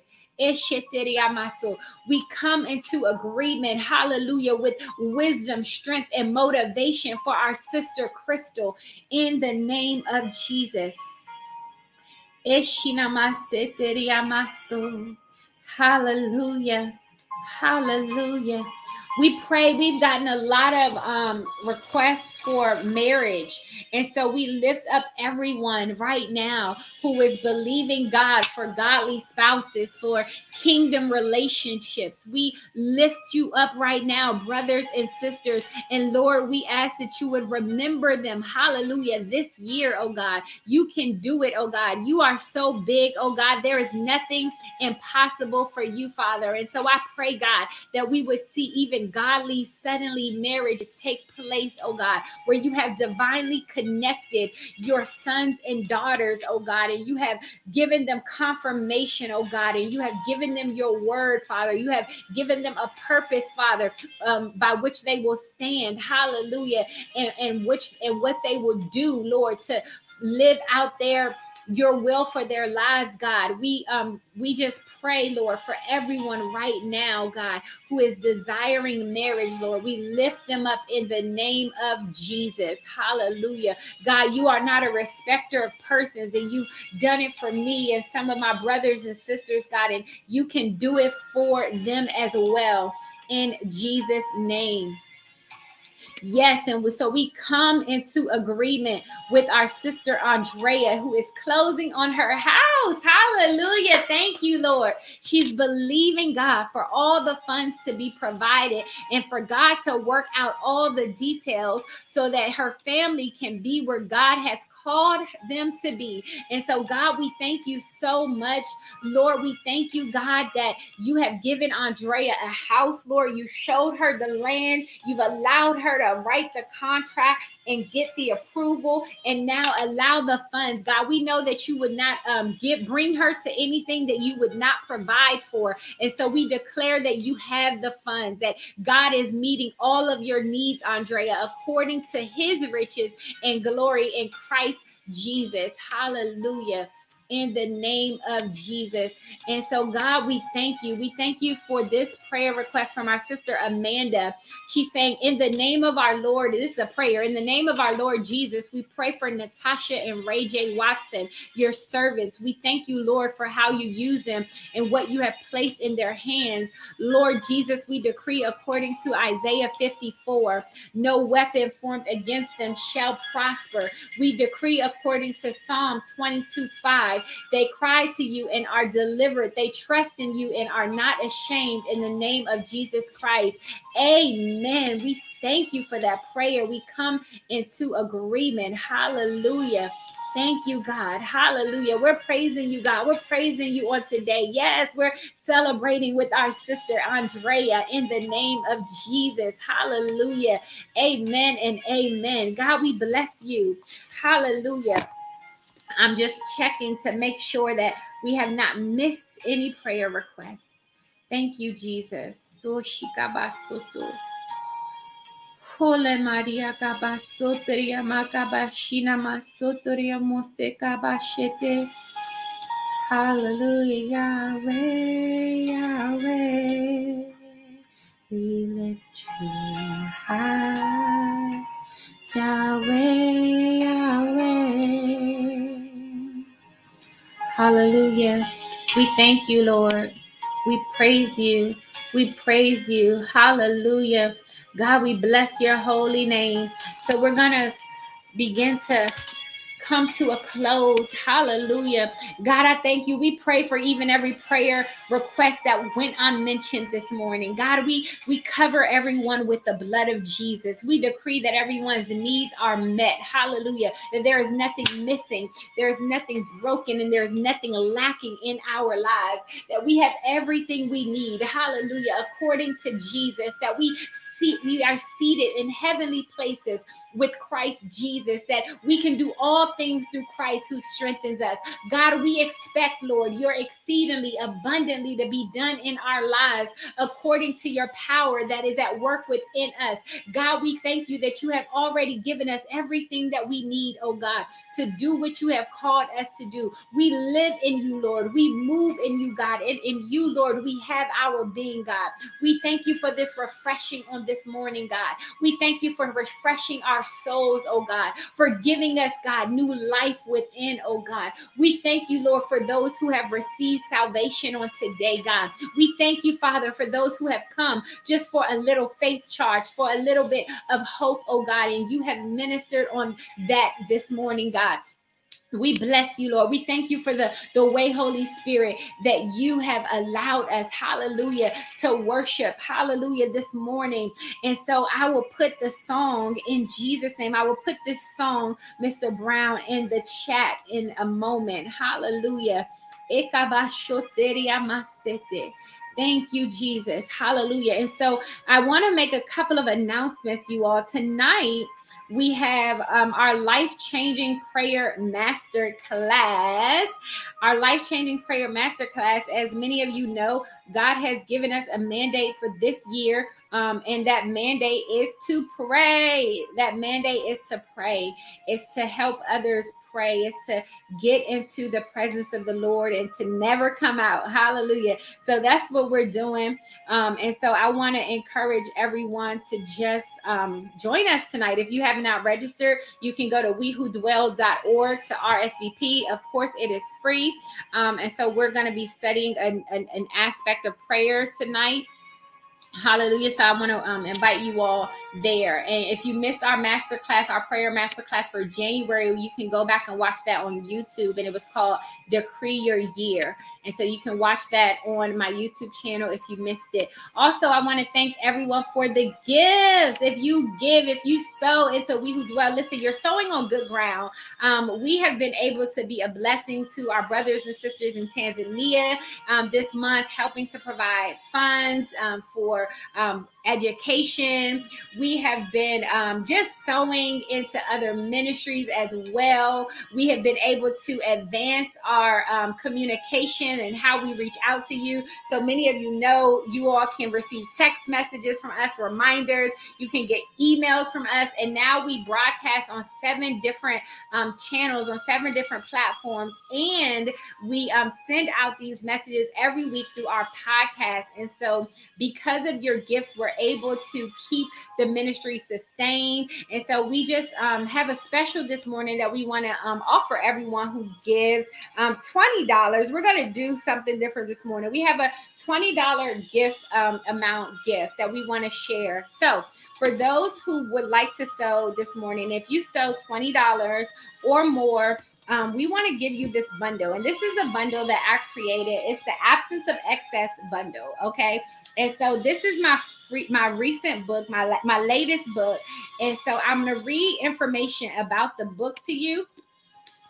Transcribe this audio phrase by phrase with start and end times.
[2.08, 8.76] We come into agreement, hallelujah, with wisdom, strength, and motivation for our sister Crystal
[9.10, 10.96] in the name of Jesus.
[15.76, 16.92] Hallelujah.
[17.60, 18.64] Hallelujah.
[19.18, 19.74] We pray.
[19.74, 23.86] We've gotten a lot of um, requests for marriage.
[23.92, 29.90] And so we lift up everyone right now who is believing God for godly spouses,
[30.00, 32.26] for kingdom relationships.
[32.26, 35.62] We lift you up right now, brothers and sisters.
[35.90, 38.40] And Lord, we ask that you would remember them.
[38.42, 39.24] Hallelujah.
[39.24, 42.06] This year, oh God, you can do it, oh God.
[42.06, 43.62] You are so big, oh God.
[43.62, 44.50] There is nothing
[44.80, 46.54] impossible for you, Father.
[46.54, 51.72] And so I pray, God, that we would see even godly, suddenly marriages take place,
[51.82, 57.16] oh God where you have divinely connected your sons and daughters, oh God, and you
[57.16, 57.38] have
[57.72, 61.72] given them confirmation, oh God, and you have given them your word, Father.
[61.72, 63.92] You have given them a purpose, Father,
[64.24, 66.84] um, by which they will stand, hallelujah,
[67.16, 69.82] and, and which and what they will do, Lord, to
[70.20, 71.34] live out their
[71.68, 73.58] your will for their lives, God.
[73.58, 79.52] We um we just pray, Lord, for everyone right now, God, who is desiring marriage,
[79.60, 79.82] Lord.
[79.82, 82.78] We lift them up in the name of Jesus.
[82.96, 83.76] Hallelujah.
[84.04, 86.68] God, you are not a respecter of persons, and you've
[87.00, 90.76] done it for me and some of my brothers and sisters, God, and you can
[90.76, 92.92] do it for them as well
[93.28, 94.96] in Jesus' name.
[96.22, 102.12] Yes, and so we come into agreement with our sister Andrea, who is closing on
[102.12, 103.02] her house.
[103.02, 104.04] Hallelujah.
[104.06, 104.94] Thank you, Lord.
[105.20, 110.26] She's believing God for all the funds to be provided and for God to work
[110.36, 115.72] out all the details so that her family can be where God has called them
[115.82, 116.24] to be.
[116.50, 118.64] And so, God, we thank you so much.
[119.02, 123.36] Lord, we thank you, God, that you have given Andrea a house, Lord.
[123.36, 128.30] You showed her the land, you've allowed her to write the contract and get the
[128.30, 130.82] approval and now allow the funds.
[130.82, 134.36] God we know that you would not um get bring her to anything that you
[134.36, 135.76] would not provide for.
[136.00, 140.22] And so we declare that you have the funds that god is meeting all of
[140.22, 143.10] your needs andrea according to his riches
[143.42, 144.78] and glory in christ
[145.10, 145.72] Jesus.
[145.92, 146.88] Hallelujah
[147.32, 149.10] in the name of Jesus.
[149.48, 150.96] And so, God, we thank you.
[150.96, 154.34] We thank you for this prayer request from our sister Amanda.
[154.68, 157.22] She's saying, In the name of our Lord, this is a prayer.
[157.22, 160.76] In the name of our Lord Jesus, we pray for Natasha and Ray J.
[160.76, 162.40] Watson, your servants.
[162.40, 165.96] We thank you, Lord, for how you use them and what you have placed in
[165.96, 166.70] their hands.
[166.98, 170.64] Lord Jesus, we decree according to Isaiah 54
[170.94, 173.90] no weapon formed against them shall prosper.
[174.18, 179.52] We decree according to Psalm 22 5 they cry to you and are delivered.
[179.56, 183.58] They trust in you and are not ashamed in the name of Jesus Christ.
[184.00, 185.00] Amen.
[185.02, 186.66] We thank you for that prayer.
[186.66, 188.76] We come into agreement.
[188.76, 189.90] Hallelujah.
[190.34, 191.20] Thank you, God.
[191.20, 191.98] Hallelujah.
[191.98, 193.06] We're praising you, God.
[193.06, 194.48] We're praising you on today.
[194.50, 195.12] Yes, we're
[195.44, 199.54] celebrating with our sister Andrea in the name of Jesus.
[199.66, 200.60] Hallelujah.
[200.96, 202.54] Amen and amen.
[202.54, 203.76] God, we bless you.
[204.22, 205.08] Hallelujah.
[205.98, 210.68] I'm just checking to make sure that we have not missed any prayer requests.
[211.30, 212.60] Thank you, Jesus.
[215.78, 221.90] Holy Maria Kabasotria Makabashina Masotria Mose Kabashete.
[223.08, 227.32] Hallelujah, Yahweh, Yahweh.
[228.30, 229.48] We lift you
[230.26, 231.64] high.
[232.34, 235.31] Yahweh, Yahweh.
[237.62, 238.44] Hallelujah.
[238.96, 240.12] We thank you, Lord.
[240.66, 241.76] We praise you.
[242.12, 243.24] We praise you.
[243.32, 244.34] Hallelujah.
[244.76, 246.72] God, we bless your holy name.
[247.08, 247.72] So we're going to
[248.36, 249.08] begin to
[249.82, 251.12] come to a close.
[251.12, 252.12] Hallelujah.
[252.44, 253.18] God, I thank you.
[253.18, 257.54] We pray for even every prayer request that went unmentioned this morning.
[257.54, 260.84] God, we we cover everyone with the blood of Jesus.
[260.84, 263.18] We decree that everyone's needs are met.
[263.20, 263.90] Hallelujah.
[264.12, 268.58] That there is nothing missing, there is nothing broken, and there is nothing lacking in
[268.72, 269.42] our lives.
[269.68, 271.42] That we have everything we need.
[271.42, 272.26] Hallelujah.
[272.34, 273.96] According to Jesus, that we
[274.38, 276.80] see we are seated in heavenly places
[277.14, 281.58] with Christ Jesus, that we can do all things through Christ who strengthens us.
[281.90, 287.68] God, we expect, Lord, your exceedingly abundantly to be done in our lives according to
[287.68, 289.98] your power that is at work within us.
[290.32, 294.14] God, we thank you that you have already given us everything that we need, oh
[294.14, 294.44] God,
[294.76, 296.72] to do what you have called us to do.
[296.94, 298.32] We live in you, Lord.
[298.32, 299.60] We move in you, God.
[299.60, 302.10] And in you, Lord, we have our being, God.
[302.40, 305.16] We thank you for this refreshing on this morning, God.
[305.40, 310.18] We thank you for refreshing our souls, oh God, for giving us, God, new life
[310.26, 311.32] within, oh God.
[311.58, 315.50] We thank you, Lord, for those who have received salvation on today, God.
[315.76, 319.68] We thank you, Father, for those who have come just for a little faith charge,
[319.76, 321.70] for a little bit of hope, oh God.
[321.70, 323.16] And you have ministered on
[323.48, 324.78] that this morning, God.
[325.52, 326.50] We bless you, Lord.
[326.50, 331.52] We thank you for the, the way, Holy Spirit, that you have allowed us, hallelujah,
[331.80, 334.10] to worship, hallelujah, this morning.
[334.44, 337.34] And so I will put the song in Jesus' name.
[337.34, 339.16] I will put this song, Mr.
[339.16, 341.68] Brown, in the chat in a moment.
[341.68, 342.66] Hallelujah.
[345.96, 347.04] Thank you, Jesus.
[347.10, 347.74] Hallelujah.
[347.74, 350.82] And so I want to make a couple of announcements, you all.
[350.84, 351.64] Tonight,
[352.12, 356.86] we have um, our life changing prayer master class.
[357.42, 360.44] Our life changing prayer master class, as many of you know,
[360.74, 363.28] God has given us a mandate for this year.
[363.52, 366.44] Um, and that mandate is to pray.
[366.56, 368.14] That mandate is to pray,
[368.48, 370.62] is to help others pray is to
[371.00, 374.30] get into the presence of the Lord and to never come out.
[374.30, 374.96] Hallelujah.
[375.26, 376.58] So that's what we're doing.
[376.88, 381.58] Um, and so I want to encourage everyone to just um, join us tonight.
[381.58, 386.10] If you have not registered, you can go to wewhodwell.org to RSVP.
[386.10, 387.32] Of course, it is free.
[387.74, 391.84] Um, and so we're going to be studying an, an, an aspect of prayer tonight.
[392.74, 393.34] Hallelujah.
[393.36, 394.88] So I want to um, invite you all
[395.22, 395.58] there.
[395.66, 399.50] And if you missed our master class, our prayer master class for January, you can
[399.50, 401.18] go back and watch that on YouTube.
[401.18, 401.78] And it was called
[402.10, 403.36] Decree Your Year.
[403.66, 406.88] And so you can watch that on my YouTube channel if you missed it.
[407.14, 410.00] Also, I want to thank everyone for the gifts.
[410.00, 413.68] If you give, if you sow into We Who Dwell, listen, you're sowing on good
[413.68, 414.10] ground.
[414.40, 418.08] Um, we have been able to be a blessing to our brothers and sisters in
[418.08, 418.96] Tanzania
[419.28, 422.22] um, this month, helping to provide funds um,
[422.96, 424.64] um, education.
[424.98, 429.68] We have been um, just sowing into other ministries as well.
[429.94, 434.74] We have been able to advance our um, communication and how we reach out to
[434.74, 435.02] you.
[435.28, 439.50] So many of you know you all can receive text messages from us, reminders.
[439.78, 441.28] You can get emails from us.
[441.40, 443.82] And now we broadcast on seven different
[444.12, 446.32] um, channels, on seven different platforms.
[446.52, 447.10] And
[447.44, 451.06] we um, send out these messages every week through our podcast.
[451.18, 454.48] And so because of your gifts, we're able to keep
[454.78, 456.30] the ministry sustained.
[456.50, 459.82] And so we just um, have a special this morning that we want to um,
[459.86, 461.46] offer everyone who gives
[461.78, 462.92] um, $20.
[462.92, 464.70] We're going to do something different this morning.
[464.70, 465.10] We have a
[465.46, 469.06] $20 gift um, amount gift that we want to share.
[469.20, 469.44] So
[469.78, 473.86] for those who would like to sow this morning, if you sow $20
[474.24, 474.98] or more,
[475.32, 476.92] um, we want to give you this bundle.
[476.92, 478.82] And this is a bundle that I created.
[478.84, 480.90] It's the absence of excess bundle.
[481.02, 481.40] Okay.
[481.78, 482.78] And so this is my
[483.08, 485.58] free, my recent book, my my latest book.
[486.00, 489.26] And so I'm going to read information about the book to you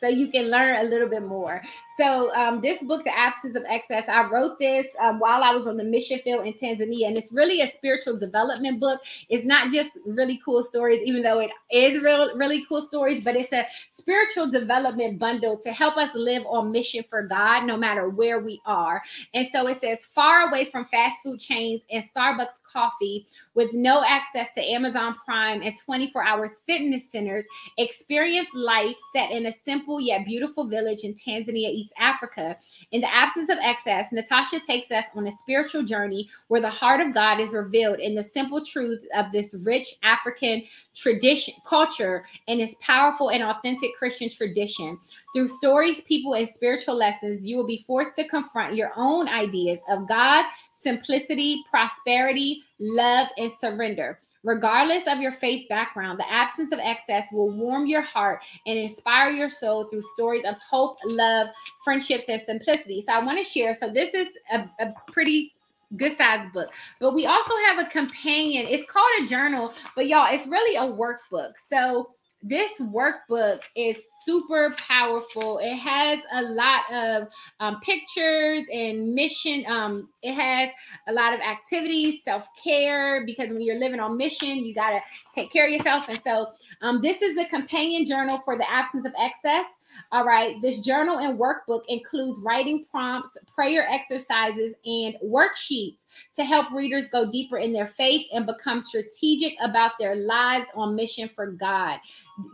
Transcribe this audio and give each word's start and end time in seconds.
so 0.02 0.08
you 0.08 0.28
can 0.28 0.50
learn 0.50 0.84
a 0.84 0.88
little 0.88 1.08
bit 1.08 1.22
more. 1.22 1.62
So, 1.98 2.34
um, 2.34 2.60
this 2.60 2.82
book, 2.82 3.04
The 3.04 3.16
Absence 3.16 3.54
of 3.54 3.64
Excess, 3.68 4.04
I 4.08 4.24
wrote 4.28 4.58
this 4.58 4.86
um, 5.00 5.20
while 5.20 5.44
I 5.44 5.54
was 5.54 5.66
on 5.66 5.76
the 5.76 5.84
mission 5.84 6.18
field 6.24 6.46
in 6.46 6.54
Tanzania, 6.54 7.06
and 7.06 7.16
it's 7.16 7.32
really 7.32 7.60
a 7.60 7.70
spiritual 7.70 8.18
development 8.18 8.80
book. 8.80 9.00
It's 9.28 9.46
not 9.46 9.70
just 9.70 9.90
really 10.04 10.40
cool 10.44 10.62
stories, 10.62 11.02
even 11.04 11.22
though 11.22 11.38
it 11.38 11.50
is 11.70 12.02
real, 12.02 12.36
really 12.36 12.64
cool 12.68 12.82
stories, 12.82 13.22
but 13.22 13.36
it's 13.36 13.52
a 13.52 13.66
spiritual 13.90 14.50
development 14.50 15.18
bundle 15.18 15.56
to 15.58 15.72
help 15.72 15.96
us 15.96 16.14
live 16.14 16.42
on 16.46 16.72
mission 16.72 17.04
for 17.08 17.22
God, 17.22 17.64
no 17.64 17.76
matter 17.76 18.08
where 18.08 18.40
we 18.40 18.60
are. 18.66 19.02
And 19.34 19.48
so 19.52 19.68
it 19.68 19.80
says, 19.80 19.98
far 20.14 20.48
away 20.48 20.64
from 20.64 20.86
fast 20.86 21.16
food 21.22 21.38
chains 21.38 21.82
and 21.90 22.04
Starbucks 22.14 22.61
coffee, 22.72 23.26
with 23.54 23.72
no 23.72 24.04
access 24.04 24.48
to 24.54 24.62
Amazon 24.62 25.14
Prime 25.24 25.62
and 25.62 25.78
24 25.78 26.24
hours 26.24 26.50
fitness 26.66 27.04
centers, 27.10 27.44
experience 27.78 28.48
life 28.54 28.96
set 29.14 29.30
in 29.30 29.46
a 29.46 29.52
simple 29.64 30.00
yet 30.00 30.24
beautiful 30.24 30.68
village 30.68 31.00
in 31.00 31.14
Tanzania, 31.14 31.70
East 31.70 31.92
Africa. 31.98 32.56
In 32.92 33.00
the 33.00 33.14
absence 33.14 33.50
of 33.50 33.58
excess, 33.62 34.10
Natasha 34.12 34.60
takes 34.60 34.90
us 34.90 35.04
on 35.14 35.26
a 35.26 35.32
spiritual 35.40 35.82
journey 35.82 36.28
where 36.48 36.60
the 36.60 36.70
heart 36.70 37.00
of 37.00 37.14
God 37.14 37.40
is 37.40 37.50
revealed 37.50 38.00
in 38.00 38.14
the 38.14 38.22
simple 38.22 38.64
truths 38.64 39.06
of 39.16 39.32
this 39.32 39.54
rich 39.64 39.96
African 40.02 40.62
tradition, 40.94 41.54
culture, 41.66 42.24
and 42.48 42.60
its 42.60 42.74
powerful 42.80 43.30
and 43.30 43.42
authentic 43.42 43.90
Christian 43.98 44.30
tradition. 44.30 44.98
Through 45.34 45.48
stories, 45.48 46.00
people, 46.02 46.34
and 46.34 46.48
spiritual 46.54 46.94
lessons, 46.94 47.46
you 47.46 47.56
will 47.56 47.66
be 47.66 47.84
forced 47.86 48.16
to 48.16 48.28
confront 48.28 48.76
your 48.76 48.92
own 48.96 49.28
ideas 49.28 49.80
of 49.88 50.08
God, 50.08 50.44
simplicity, 50.82 51.62
prosperity, 51.70 52.62
love, 52.78 53.28
and 53.38 53.52
surrender. 53.60 54.20
Regardless 54.44 55.04
of 55.06 55.20
your 55.20 55.32
faith 55.32 55.68
background, 55.68 56.18
the 56.18 56.30
absence 56.30 56.72
of 56.72 56.80
excess 56.80 57.28
will 57.32 57.50
warm 57.50 57.86
your 57.86 58.02
heart 58.02 58.40
and 58.66 58.76
inspire 58.76 59.30
your 59.30 59.48
soul 59.48 59.84
through 59.84 60.02
stories 60.14 60.44
of 60.44 60.56
hope, 60.68 60.98
love, 61.04 61.48
friendships, 61.84 62.24
and 62.28 62.42
simplicity. 62.44 63.04
So, 63.06 63.12
I 63.12 63.24
want 63.24 63.38
to 63.38 63.44
share. 63.44 63.74
So, 63.74 63.88
this 63.88 64.12
is 64.14 64.28
a, 64.52 64.68
a 64.80 64.92
pretty 65.12 65.52
good 65.96 66.16
sized 66.16 66.52
book. 66.52 66.72
But 67.00 67.14
we 67.14 67.26
also 67.26 67.52
have 67.66 67.78
a 67.78 67.90
companion. 67.90 68.66
It's 68.68 68.90
called 68.90 69.10
a 69.22 69.26
journal, 69.26 69.72
but 69.94 70.06
y'all, 70.06 70.32
it's 70.32 70.46
really 70.46 70.76
a 70.76 70.92
workbook. 70.92 71.52
So 71.68 72.14
this 72.42 72.70
workbook 72.80 73.60
is 73.76 73.96
super 74.24 74.74
powerful. 74.76 75.58
It 75.62 75.76
has 75.76 76.18
a 76.32 76.42
lot 76.42 76.92
of 76.92 77.28
um, 77.60 77.80
pictures 77.80 78.64
and 78.72 79.14
mission. 79.14 79.64
Um, 79.66 80.08
it 80.22 80.34
has 80.34 80.70
a 81.08 81.12
lot 81.12 81.34
of 81.34 81.40
activities, 81.40 82.20
self 82.24 82.46
care, 82.62 83.24
because 83.24 83.50
when 83.50 83.62
you're 83.62 83.78
living 83.78 84.00
on 84.00 84.16
mission, 84.16 84.64
you 84.64 84.74
got 84.74 84.90
to 84.90 85.00
take 85.34 85.52
care 85.52 85.66
of 85.66 85.72
yourself. 85.72 86.08
And 86.08 86.20
so, 86.24 86.48
um, 86.80 87.00
this 87.00 87.22
is 87.22 87.38
a 87.38 87.44
companion 87.46 88.06
journal 88.06 88.40
for 88.44 88.58
the 88.58 88.68
absence 88.70 89.06
of 89.06 89.12
excess. 89.18 89.66
All 90.10 90.24
right. 90.24 90.60
This 90.60 90.80
journal 90.80 91.18
and 91.18 91.38
workbook 91.38 91.82
includes 91.88 92.40
writing 92.40 92.84
prompts, 92.90 93.36
prayer 93.54 93.88
exercises, 93.88 94.74
and 94.84 95.14
worksheets 95.24 95.98
to 96.36 96.44
help 96.44 96.70
readers 96.72 97.06
go 97.10 97.30
deeper 97.30 97.58
in 97.58 97.72
their 97.72 97.92
faith 97.96 98.26
and 98.32 98.46
become 98.46 98.80
strategic 98.80 99.54
about 99.62 99.92
their 99.98 100.16
lives 100.16 100.66
on 100.74 100.94
mission 100.94 101.30
for 101.34 101.52
God. 101.52 101.98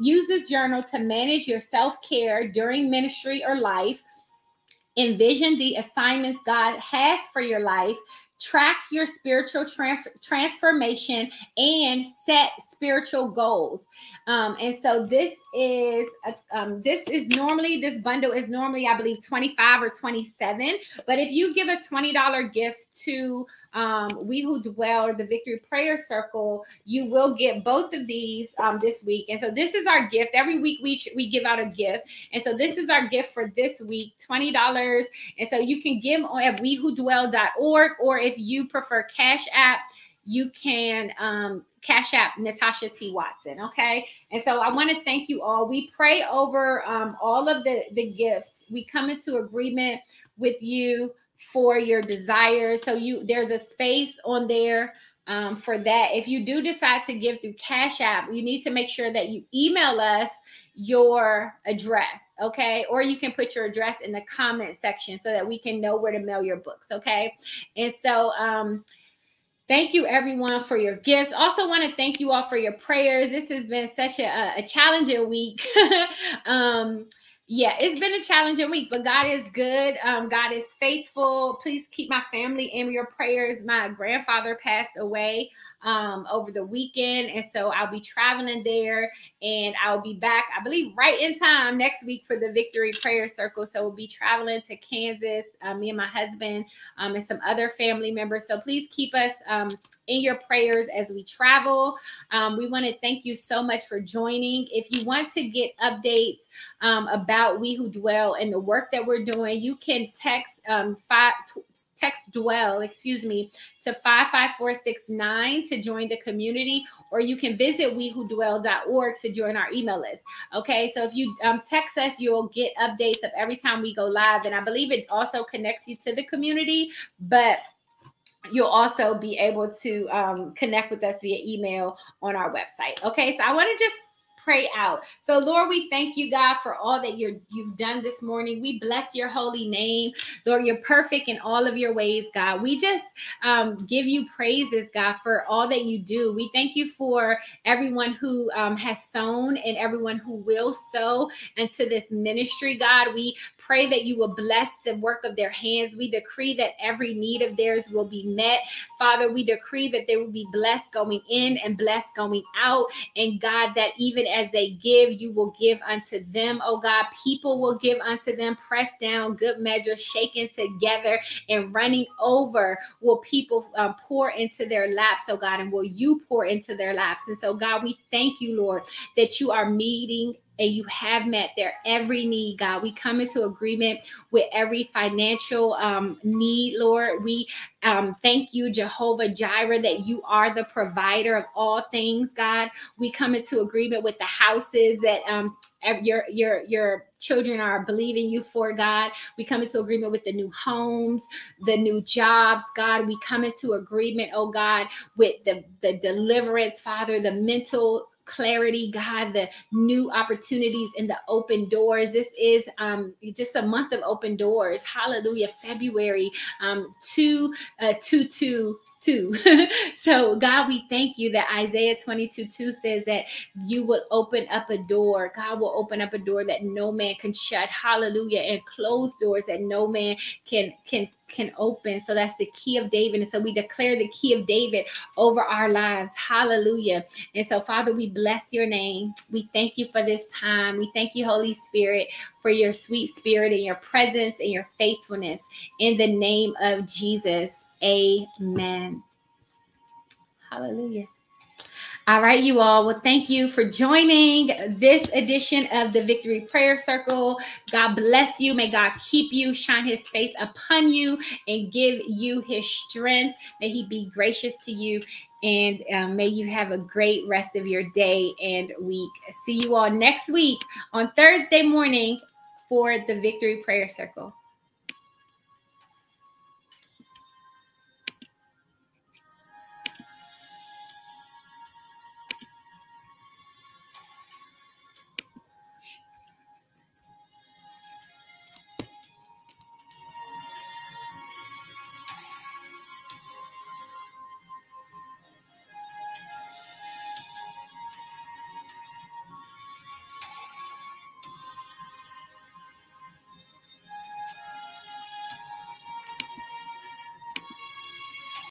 Use 0.00 0.26
this 0.28 0.48
journal 0.48 0.82
to 0.84 0.98
manage 0.98 1.46
your 1.46 1.60
self 1.60 1.96
care 2.08 2.48
during 2.48 2.90
ministry 2.90 3.44
or 3.44 3.58
life. 3.58 4.02
Envision 4.96 5.58
the 5.58 5.76
assignments 5.76 6.40
God 6.44 6.76
has 6.78 7.20
for 7.32 7.40
your 7.40 7.60
life 7.60 7.96
track 8.40 8.76
your 8.90 9.06
spiritual 9.06 9.66
transformation 10.22 11.30
and 11.56 12.04
set 12.24 12.50
spiritual 12.78 13.28
goals. 13.28 13.84
Um, 14.28 14.56
and 14.60 14.78
so 14.80 15.04
this 15.04 15.34
is 15.52 16.06
a, 16.24 16.34
um, 16.56 16.80
this 16.82 17.02
is 17.08 17.26
normally 17.28 17.80
this 17.80 18.00
bundle 18.02 18.32
is 18.32 18.48
normally 18.48 18.86
i 18.86 18.94
believe 18.94 19.24
25 19.24 19.82
or 19.82 19.88
27 19.88 20.74
but 21.06 21.18
if 21.18 21.30
you 21.30 21.54
give 21.54 21.68
a 21.68 21.76
$20 21.76 22.52
gift 22.52 22.86
to 22.94 23.46
um, 23.74 24.08
we 24.22 24.42
who 24.42 24.62
dwell 24.62 25.06
or 25.06 25.14
the 25.14 25.24
victory 25.24 25.60
prayer 25.68 25.96
circle 25.96 26.64
you 26.84 27.06
will 27.06 27.34
get 27.34 27.64
both 27.64 27.94
of 27.94 28.06
these 28.06 28.50
um, 28.58 28.78
this 28.80 29.04
week. 29.04 29.26
And 29.28 29.38
so 29.38 29.50
this 29.50 29.74
is 29.74 29.86
our 29.86 30.08
gift. 30.08 30.30
Every 30.34 30.58
week 30.58 30.80
we 30.82 31.02
we 31.14 31.28
give 31.28 31.44
out 31.44 31.58
a 31.58 31.66
gift. 31.66 32.08
And 32.32 32.42
so 32.42 32.56
this 32.56 32.76
is 32.76 32.88
our 32.88 33.06
gift 33.08 33.34
for 33.34 33.52
this 33.56 33.80
week 33.80 34.14
$20 34.28 35.04
and 35.38 35.48
so 35.50 35.58
you 35.58 35.82
can 35.82 36.00
give 36.00 36.24
on 36.24 36.42
at 36.42 36.60
wewhodwell.org 36.60 37.92
or 38.00 38.18
if 38.18 38.34
you 38.38 38.68
prefer 38.68 39.06
cash 39.14 39.44
app 39.52 39.80
you 40.28 40.50
can 40.50 41.10
um, 41.18 41.64
cash 41.80 42.12
app 42.12 42.36
natasha 42.38 42.88
t 42.88 43.10
watson 43.12 43.60
okay 43.60 44.06
and 44.30 44.42
so 44.44 44.60
i 44.60 44.68
want 44.70 44.90
to 44.90 45.02
thank 45.04 45.28
you 45.28 45.40
all 45.42 45.66
we 45.68 45.90
pray 45.90 46.24
over 46.30 46.84
um, 46.86 47.16
all 47.22 47.48
of 47.48 47.64
the 47.64 47.84
the 47.92 48.10
gifts 48.10 48.64
we 48.70 48.84
come 48.84 49.08
into 49.10 49.36
agreement 49.36 50.00
with 50.36 50.60
you 50.60 51.12
for 51.52 51.78
your 51.78 52.02
desires. 52.02 52.80
So 52.84 52.94
you 52.94 53.24
there's 53.26 53.50
a 53.50 53.64
space 53.64 54.18
on 54.24 54.48
there 54.48 54.94
um, 55.26 55.56
for 55.56 55.78
that. 55.78 56.08
If 56.12 56.26
you 56.26 56.44
do 56.44 56.62
decide 56.62 57.04
to 57.06 57.14
give 57.14 57.40
through 57.40 57.54
Cash 57.54 58.00
App, 58.00 58.28
you 58.32 58.42
need 58.42 58.62
to 58.62 58.70
make 58.70 58.88
sure 58.88 59.12
that 59.12 59.28
you 59.28 59.44
email 59.54 60.00
us 60.00 60.30
your 60.74 61.54
address, 61.66 62.20
okay? 62.40 62.86
Or 62.88 63.02
you 63.02 63.18
can 63.18 63.32
put 63.32 63.54
your 63.54 63.66
address 63.66 63.96
in 64.02 64.12
the 64.12 64.22
comment 64.34 64.78
section 64.80 65.20
so 65.22 65.30
that 65.30 65.46
we 65.46 65.58
can 65.58 65.80
know 65.80 65.96
where 65.96 66.12
to 66.12 66.18
mail 66.18 66.42
your 66.42 66.56
books, 66.56 66.88
okay? 66.90 67.34
And 67.76 67.92
so 68.02 68.30
um 68.30 68.84
Thank 69.68 69.92
you, 69.92 70.06
everyone, 70.06 70.64
for 70.64 70.78
your 70.78 70.96
gifts. 70.96 71.32
Also, 71.36 71.68
want 71.68 71.84
to 71.84 71.94
thank 71.94 72.20
you 72.20 72.32
all 72.32 72.48
for 72.48 72.56
your 72.56 72.72
prayers. 72.72 73.28
This 73.28 73.50
has 73.50 73.66
been 73.66 73.90
such 73.94 74.18
a, 74.18 74.54
a 74.56 74.62
challenging 74.66 75.28
week. 75.28 75.66
um, 76.46 77.06
yeah, 77.50 77.78
it's 77.80 77.98
been 77.98 78.12
a 78.12 78.20
challenging 78.20 78.70
week, 78.70 78.90
but 78.92 79.04
God 79.04 79.26
is 79.26 79.42
good. 79.54 79.96
Um, 80.04 80.28
God 80.28 80.52
is 80.52 80.64
faithful. 80.78 81.58
Please 81.62 81.86
keep 81.86 82.10
my 82.10 82.22
family 82.30 82.66
in 82.66 82.92
your 82.92 83.06
prayers. 83.06 83.64
My 83.64 83.88
grandfather 83.88 84.58
passed 84.62 84.98
away 84.98 85.50
um, 85.80 86.26
over 86.30 86.52
the 86.52 86.62
weekend. 86.62 87.30
And 87.30 87.46
so 87.54 87.70
I'll 87.70 87.90
be 87.90 88.00
traveling 88.00 88.62
there 88.64 89.10
and 89.40 89.74
I'll 89.82 90.02
be 90.02 90.12
back, 90.12 90.44
I 90.58 90.62
believe, 90.62 90.92
right 90.94 91.18
in 91.18 91.38
time 91.38 91.78
next 91.78 92.04
week 92.04 92.24
for 92.26 92.38
the 92.38 92.52
Victory 92.52 92.92
Prayer 93.00 93.26
Circle. 93.26 93.64
So 93.72 93.80
we'll 93.80 93.92
be 93.92 94.06
traveling 94.08 94.60
to 94.68 94.76
Kansas, 94.76 95.46
uh, 95.62 95.72
me 95.72 95.88
and 95.88 95.96
my 95.96 96.06
husband, 96.06 96.66
um, 96.98 97.14
and 97.14 97.26
some 97.26 97.40
other 97.46 97.70
family 97.78 98.10
members. 98.10 98.46
So 98.46 98.60
please 98.60 98.90
keep 98.90 99.14
us 99.14 99.32
um, 99.48 99.70
in 100.08 100.20
your 100.20 100.36
prayers 100.46 100.86
as 100.94 101.08
we 101.08 101.22
travel. 101.22 101.96
Um, 102.30 102.56
we 102.56 102.68
want 102.68 102.84
to 102.84 102.98
thank 102.98 103.24
you 103.24 103.36
so 103.36 103.62
much 103.62 103.86
for 103.86 104.00
joining. 104.00 104.66
If 104.70 104.86
you 104.90 105.04
want 105.04 105.32
to 105.32 105.44
get 105.44 105.76
updates 105.78 106.40
um, 106.80 107.06
about 107.08 107.60
We 107.60 107.74
Who 107.74 107.88
Dwell 107.88 108.34
and 108.34 108.52
the 108.52 108.60
work 108.60 108.88
that 108.92 109.06
we're 109.06 109.24
doing, 109.24 109.60
you 109.60 109.76
can 109.76 110.06
text 110.20 110.54
um, 110.68 110.96
five 111.08 111.34
text 112.00 112.20
dwell, 112.30 112.80
excuse 112.80 113.24
me, 113.24 113.50
to 113.84 113.92
55469 114.04 115.64
to 115.68 115.82
join 115.82 116.08
the 116.08 116.16
community, 116.18 116.84
or 117.10 117.20
you 117.20 117.36
can 117.36 117.56
visit 117.56 117.94
wewhodwell.org 117.94 119.18
to 119.20 119.32
join 119.32 119.56
our 119.56 119.70
email 119.72 120.00
list. 120.00 120.22
Okay, 120.54 120.92
so 120.94 121.04
if 121.04 121.14
you 121.14 121.36
um, 121.42 121.60
text 121.68 121.98
us, 121.98 122.14
you'll 122.18 122.48
get 122.48 122.72
updates 122.76 123.24
of 123.24 123.30
every 123.36 123.56
time 123.56 123.82
we 123.82 123.94
go 123.94 124.04
live. 124.04 124.44
And 124.44 124.54
I 124.54 124.60
believe 124.60 124.92
it 124.92 125.06
also 125.10 125.44
connects 125.44 125.88
you 125.88 125.96
to 126.04 126.14
the 126.14 126.24
community, 126.24 126.90
but 127.20 127.58
you'll 128.50 128.66
also 128.66 129.14
be 129.14 129.36
able 129.38 129.70
to 129.82 130.08
um, 130.10 130.54
connect 130.54 130.90
with 130.90 131.02
us 131.04 131.20
via 131.20 131.38
email 131.44 131.96
on 132.22 132.36
our 132.36 132.52
website. 132.52 133.02
Okay, 133.04 133.36
so 133.36 133.44
I 133.44 133.52
want 133.52 133.68
to 133.76 133.84
just 133.84 133.96
pray 134.48 134.70
out. 134.74 135.04
So, 135.20 135.38
Lord, 135.38 135.68
we 135.68 135.90
thank 135.90 136.16
you, 136.16 136.30
God, 136.30 136.56
for 136.62 136.74
all 136.74 137.02
that 137.02 137.18
you're 137.18 137.34
you've 137.50 137.76
done 137.76 138.02
this 138.02 138.22
morning. 138.22 138.62
We 138.62 138.78
bless 138.78 139.14
your 139.14 139.28
holy 139.28 139.68
name. 139.68 140.12
Lord, 140.46 140.64
you're 140.64 140.78
perfect 140.78 141.28
in 141.28 141.38
all 141.40 141.66
of 141.66 141.76
your 141.76 141.92
ways, 141.92 142.24
God. 142.34 142.62
We 142.62 142.78
just 142.78 143.04
um, 143.42 143.84
give 143.84 144.06
you 144.06 144.24
praises, 144.34 144.88
God, 144.94 145.16
for 145.22 145.44
all 145.44 145.68
that 145.68 145.84
you 145.84 145.98
do. 145.98 146.32
We 146.32 146.48
thank 146.54 146.76
you 146.76 146.90
for 146.92 147.38
everyone 147.66 148.14
who 148.14 148.50
um, 148.52 148.74
has 148.78 149.04
sown 149.12 149.58
and 149.58 149.76
everyone 149.76 150.16
who 150.16 150.36
will 150.36 150.72
sow 150.72 151.30
into 151.58 151.86
this 151.86 152.04
ministry, 152.10 152.78
God. 152.78 153.12
We 153.12 153.36
pray 153.68 153.86
that 153.86 154.04
you 154.04 154.16
will 154.16 154.34
bless 154.34 154.70
the 154.86 154.94
work 154.94 155.24
of 155.24 155.36
their 155.36 155.50
hands. 155.50 155.94
We 155.94 156.10
decree 156.10 156.54
that 156.54 156.70
every 156.80 157.12
need 157.12 157.42
of 157.42 157.54
theirs 157.54 157.90
will 157.90 158.06
be 158.06 158.24
met. 158.24 158.60
Father, 158.98 159.30
we 159.30 159.44
decree 159.44 159.88
that 159.88 160.06
they 160.06 160.16
will 160.16 160.32
be 160.32 160.46
blessed 160.54 160.90
going 160.90 161.20
in 161.28 161.58
and 161.58 161.76
blessed 161.76 162.08
going 162.16 162.42
out. 162.58 162.86
And 163.14 163.38
God, 163.38 163.74
that 163.74 163.90
even 163.98 164.26
as 164.26 164.50
they 164.52 164.70
give, 164.70 165.20
you 165.20 165.32
will 165.32 165.54
give 165.60 165.78
unto 165.86 166.24
them. 166.32 166.62
Oh 166.64 166.78
God, 166.78 167.04
people 167.22 167.60
will 167.60 167.76
give 167.76 167.98
unto 168.00 168.34
them, 168.34 168.56
pressed 168.56 168.98
down, 169.02 169.34
good 169.34 169.58
measure, 169.58 169.98
shaken 169.98 170.48
together, 170.48 171.20
and 171.50 171.72
running 171.74 172.06
over. 172.18 172.78
Will 173.02 173.18
people 173.18 173.70
um, 173.76 173.96
pour 174.06 174.30
into 174.30 174.64
their 174.64 174.94
laps, 174.94 175.24
oh 175.28 175.36
God, 175.36 175.60
and 175.60 175.70
will 175.70 175.84
you 175.84 176.22
pour 176.26 176.46
into 176.46 176.74
their 176.74 176.94
laps? 176.94 177.20
And 177.28 177.38
so, 177.38 177.52
God, 177.52 177.82
we 177.82 177.98
thank 178.10 178.40
you, 178.40 178.56
Lord, 178.56 178.84
that 179.18 179.40
you 179.40 179.50
are 179.50 179.68
meeting 179.68 180.34
and 180.58 180.72
you 180.72 180.84
have 180.84 181.26
met 181.26 181.50
their 181.56 181.74
every 181.86 182.26
need, 182.26 182.58
God. 182.58 182.82
We 182.82 182.92
come 182.92 183.20
into 183.20 183.44
agreement 183.44 184.00
with 184.30 184.46
every 184.52 184.90
financial 184.92 185.74
um, 185.74 186.18
need, 186.24 186.78
Lord. 186.78 187.22
We 187.22 187.46
um, 187.84 188.16
thank 188.22 188.52
you, 188.52 188.70
Jehovah 188.70 189.28
Jireh, 189.32 189.80
that 189.82 190.06
you 190.06 190.22
are 190.24 190.52
the 190.52 190.64
provider 190.64 191.36
of 191.36 191.44
all 191.54 191.82
things, 191.90 192.30
God. 192.34 192.70
We 192.98 193.12
come 193.12 193.34
into 193.34 193.60
agreement 193.60 194.02
with 194.02 194.18
the 194.18 194.24
houses 194.24 194.98
that 195.02 195.20
um, 195.28 195.56
your 196.02 196.24
your 196.28 196.62
your 196.64 197.04
children 197.20 197.60
are 197.60 197.84
believing 197.84 198.28
you 198.28 198.42
for 198.42 198.72
God. 198.72 199.12
We 199.36 199.44
come 199.44 199.62
into 199.62 199.80
agreement 199.80 200.12
with 200.12 200.24
the 200.24 200.32
new 200.32 200.50
homes, 200.52 201.24
the 201.66 201.76
new 201.76 202.00
jobs, 202.02 202.64
God. 202.76 203.06
We 203.06 203.18
come 203.26 203.44
into 203.44 203.74
agreement, 203.74 204.30
oh 204.34 204.50
God, 204.50 204.88
with 205.16 205.36
the 205.44 205.64
the 205.82 205.98
deliverance, 205.98 206.80
Father, 206.80 207.20
the 207.20 207.32
mental 207.32 208.08
clarity, 208.28 208.90
God, 208.92 209.32
the 209.32 209.48
new 209.72 210.10
opportunities 210.12 210.90
and 210.96 211.08
the 211.10 211.16
open 211.26 211.68
doors. 211.68 212.12
This 212.12 212.28
is 212.38 212.62
um, 212.78 213.14
just 213.34 213.56
a 213.56 213.62
month 213.62 213.92
of 213.92 214.00
open 214.04 214.36
doors. 214.36 214.84
Hallelujah. 214.84 215.48
February 215.62 216.30
um, 216.60 216.94
2 217.14 217.54
uh, 217.80 217.94
2 218.00 218.28
2 218.28 218.78
2. 219.00 219.68
so, 220.00 220.36
God, 220.36 220.68
we 220.68 220.84
thank 220.88 221.18
you 221.18 221.30
that 221.32 221.48
Isaiah 221.56 221.96
22 222.02 222.46
2 222.46 222.72
says 222.72 223.04
that 223.06 223.26
you 223.66 223.84
will 223.84 224.04
open 224.10 224.46
up 224.50 224.70
a 224.70 224.78
door. 224.78 225.32
God 225.34 225.60
will 225.60 225.74
open 225.76 226.00
up 226.00 226.14
a 226.14 226.18
door 226.18 226.44
that 226.44 226.62
no 226.62 226.92
man 226.92 227.14
can 227.16 227.32
shut. 227.32 227.68
Hallelujah. 227.68 228.40
And 228.40 228.64
close 228.66 229.16
doors 229.20 229.44
that 229.48 229.60
no 229.60 229.86
man 229.86 230.16
can 230.48 230.72
can 230.86 231.08
can 231.28 231.52
open. 231.58 232.00
So 232.00 232.14
that's 232.14 232.36
the 232.38 232.50
key 232.54 232.78
of 232.78 232.90
David. 232.90 233.20
And 233.20 233.30
so 233.30 233.38
we 233.38 233.52
declare 233.52 233.96
the 233.96 234.08
key 234.08 234.34
of 234.34 234.46
David 234.46 234.86
over 235.16 235.42
our 235.42 235.68
lives. 235.68 236.10
Hallelujah. 236.16 237.04
And 237.34 237.46
so, 237.46 237.60
Father, 237.60 237.92
we 237.92 238.08
bless 238.08 238.44
your 238.50 238.66
name. 238.66 239.14
We 239.30 239.48
thank 239.52 239.76
you 239.76 239.88
for 239.92 240.02
this 240.02 240.22
time. 240.34 240.78
We 240.78 240.90
thank 240.94 241.14
you, 241.14 241.24
Holy 241.24 241.54
Spirit, 241.68 242.08
for 242.40 242.50
your 242.50 242.72
sweet 242.72 243.14
spirit 243.14 243.52
and 243.52 243.62
your 243.62 243.76
presence 243.76 244.40
and 244.40 244.50
your 244.50 244.68
faithfulness. 244.78 245.40
In 245.80 245.96
the 245.98 246.06
name 246.06 246.54
of 246.62 246.86
Jesus. 246.86 247.64
Amen. 247.82 249.02
Hallelujah. 250.50 251.06
All 252.08 252.22
right, 252.22 252.42
you 252.42 252.60
all. 252.60 252.86
Well, 252.86 253.00
thank 253.04 253.28
you 253.28 253.50
for 253.50 253.68
joining 253.68 254.78
this 254.78 255.06
edition 255.12 255.66
of 255.72 255.92
the 255.92 256.02
Victory 256.02 256.40
Prayer 256.50 256.78
Circle. 256.78 257.38
God 257.70 257.96
bless 257.96 258.40
you. 258.40 258.54
May 258.54 258.70
God 258.70 258.92
keep 259.10 259.30
you, 259.30 259.52
shine 259.52 259.84
his 259.84 260.00
face 260.08 260.32
upon 260.40 260.90
you, 260.90 261.18
and 261.48 261.70
give 261.70 262.00
you 262.08 262.40
his 262.40 262.66
strength. 262.66 263.38
May 263.60 263.68
he 263.68 263.84
be 263.84 264.10
gracious 264.14 264.54
to 264.64 264.72
you. 264.72 265.02
And 265.42 265.84
um, 265.92 266.16
may 266.16 266.28
you 266.28 266.50
have 266.50 266.72
a 266.72 266.78
great 266.78 267.28
rest 267.28 267.56
of 267.56 267.66
your 267.66 267.84
day 267.90 268.32
and 268.42 268.72
week. 268.80 269.10
See 269.44 269.62
you 269.62 269.76
all 269.76 269.90
next 269.90 270.28
week 270.30 270.58
on 270.94 271.12
Thursday 271.14 271.62
morning 271.62 272.18
for 272.70 272.96
the 273.06 273.20
Victory 273.20 273.58
Prayer 273.64 273.88
Circle. 273.88 274.34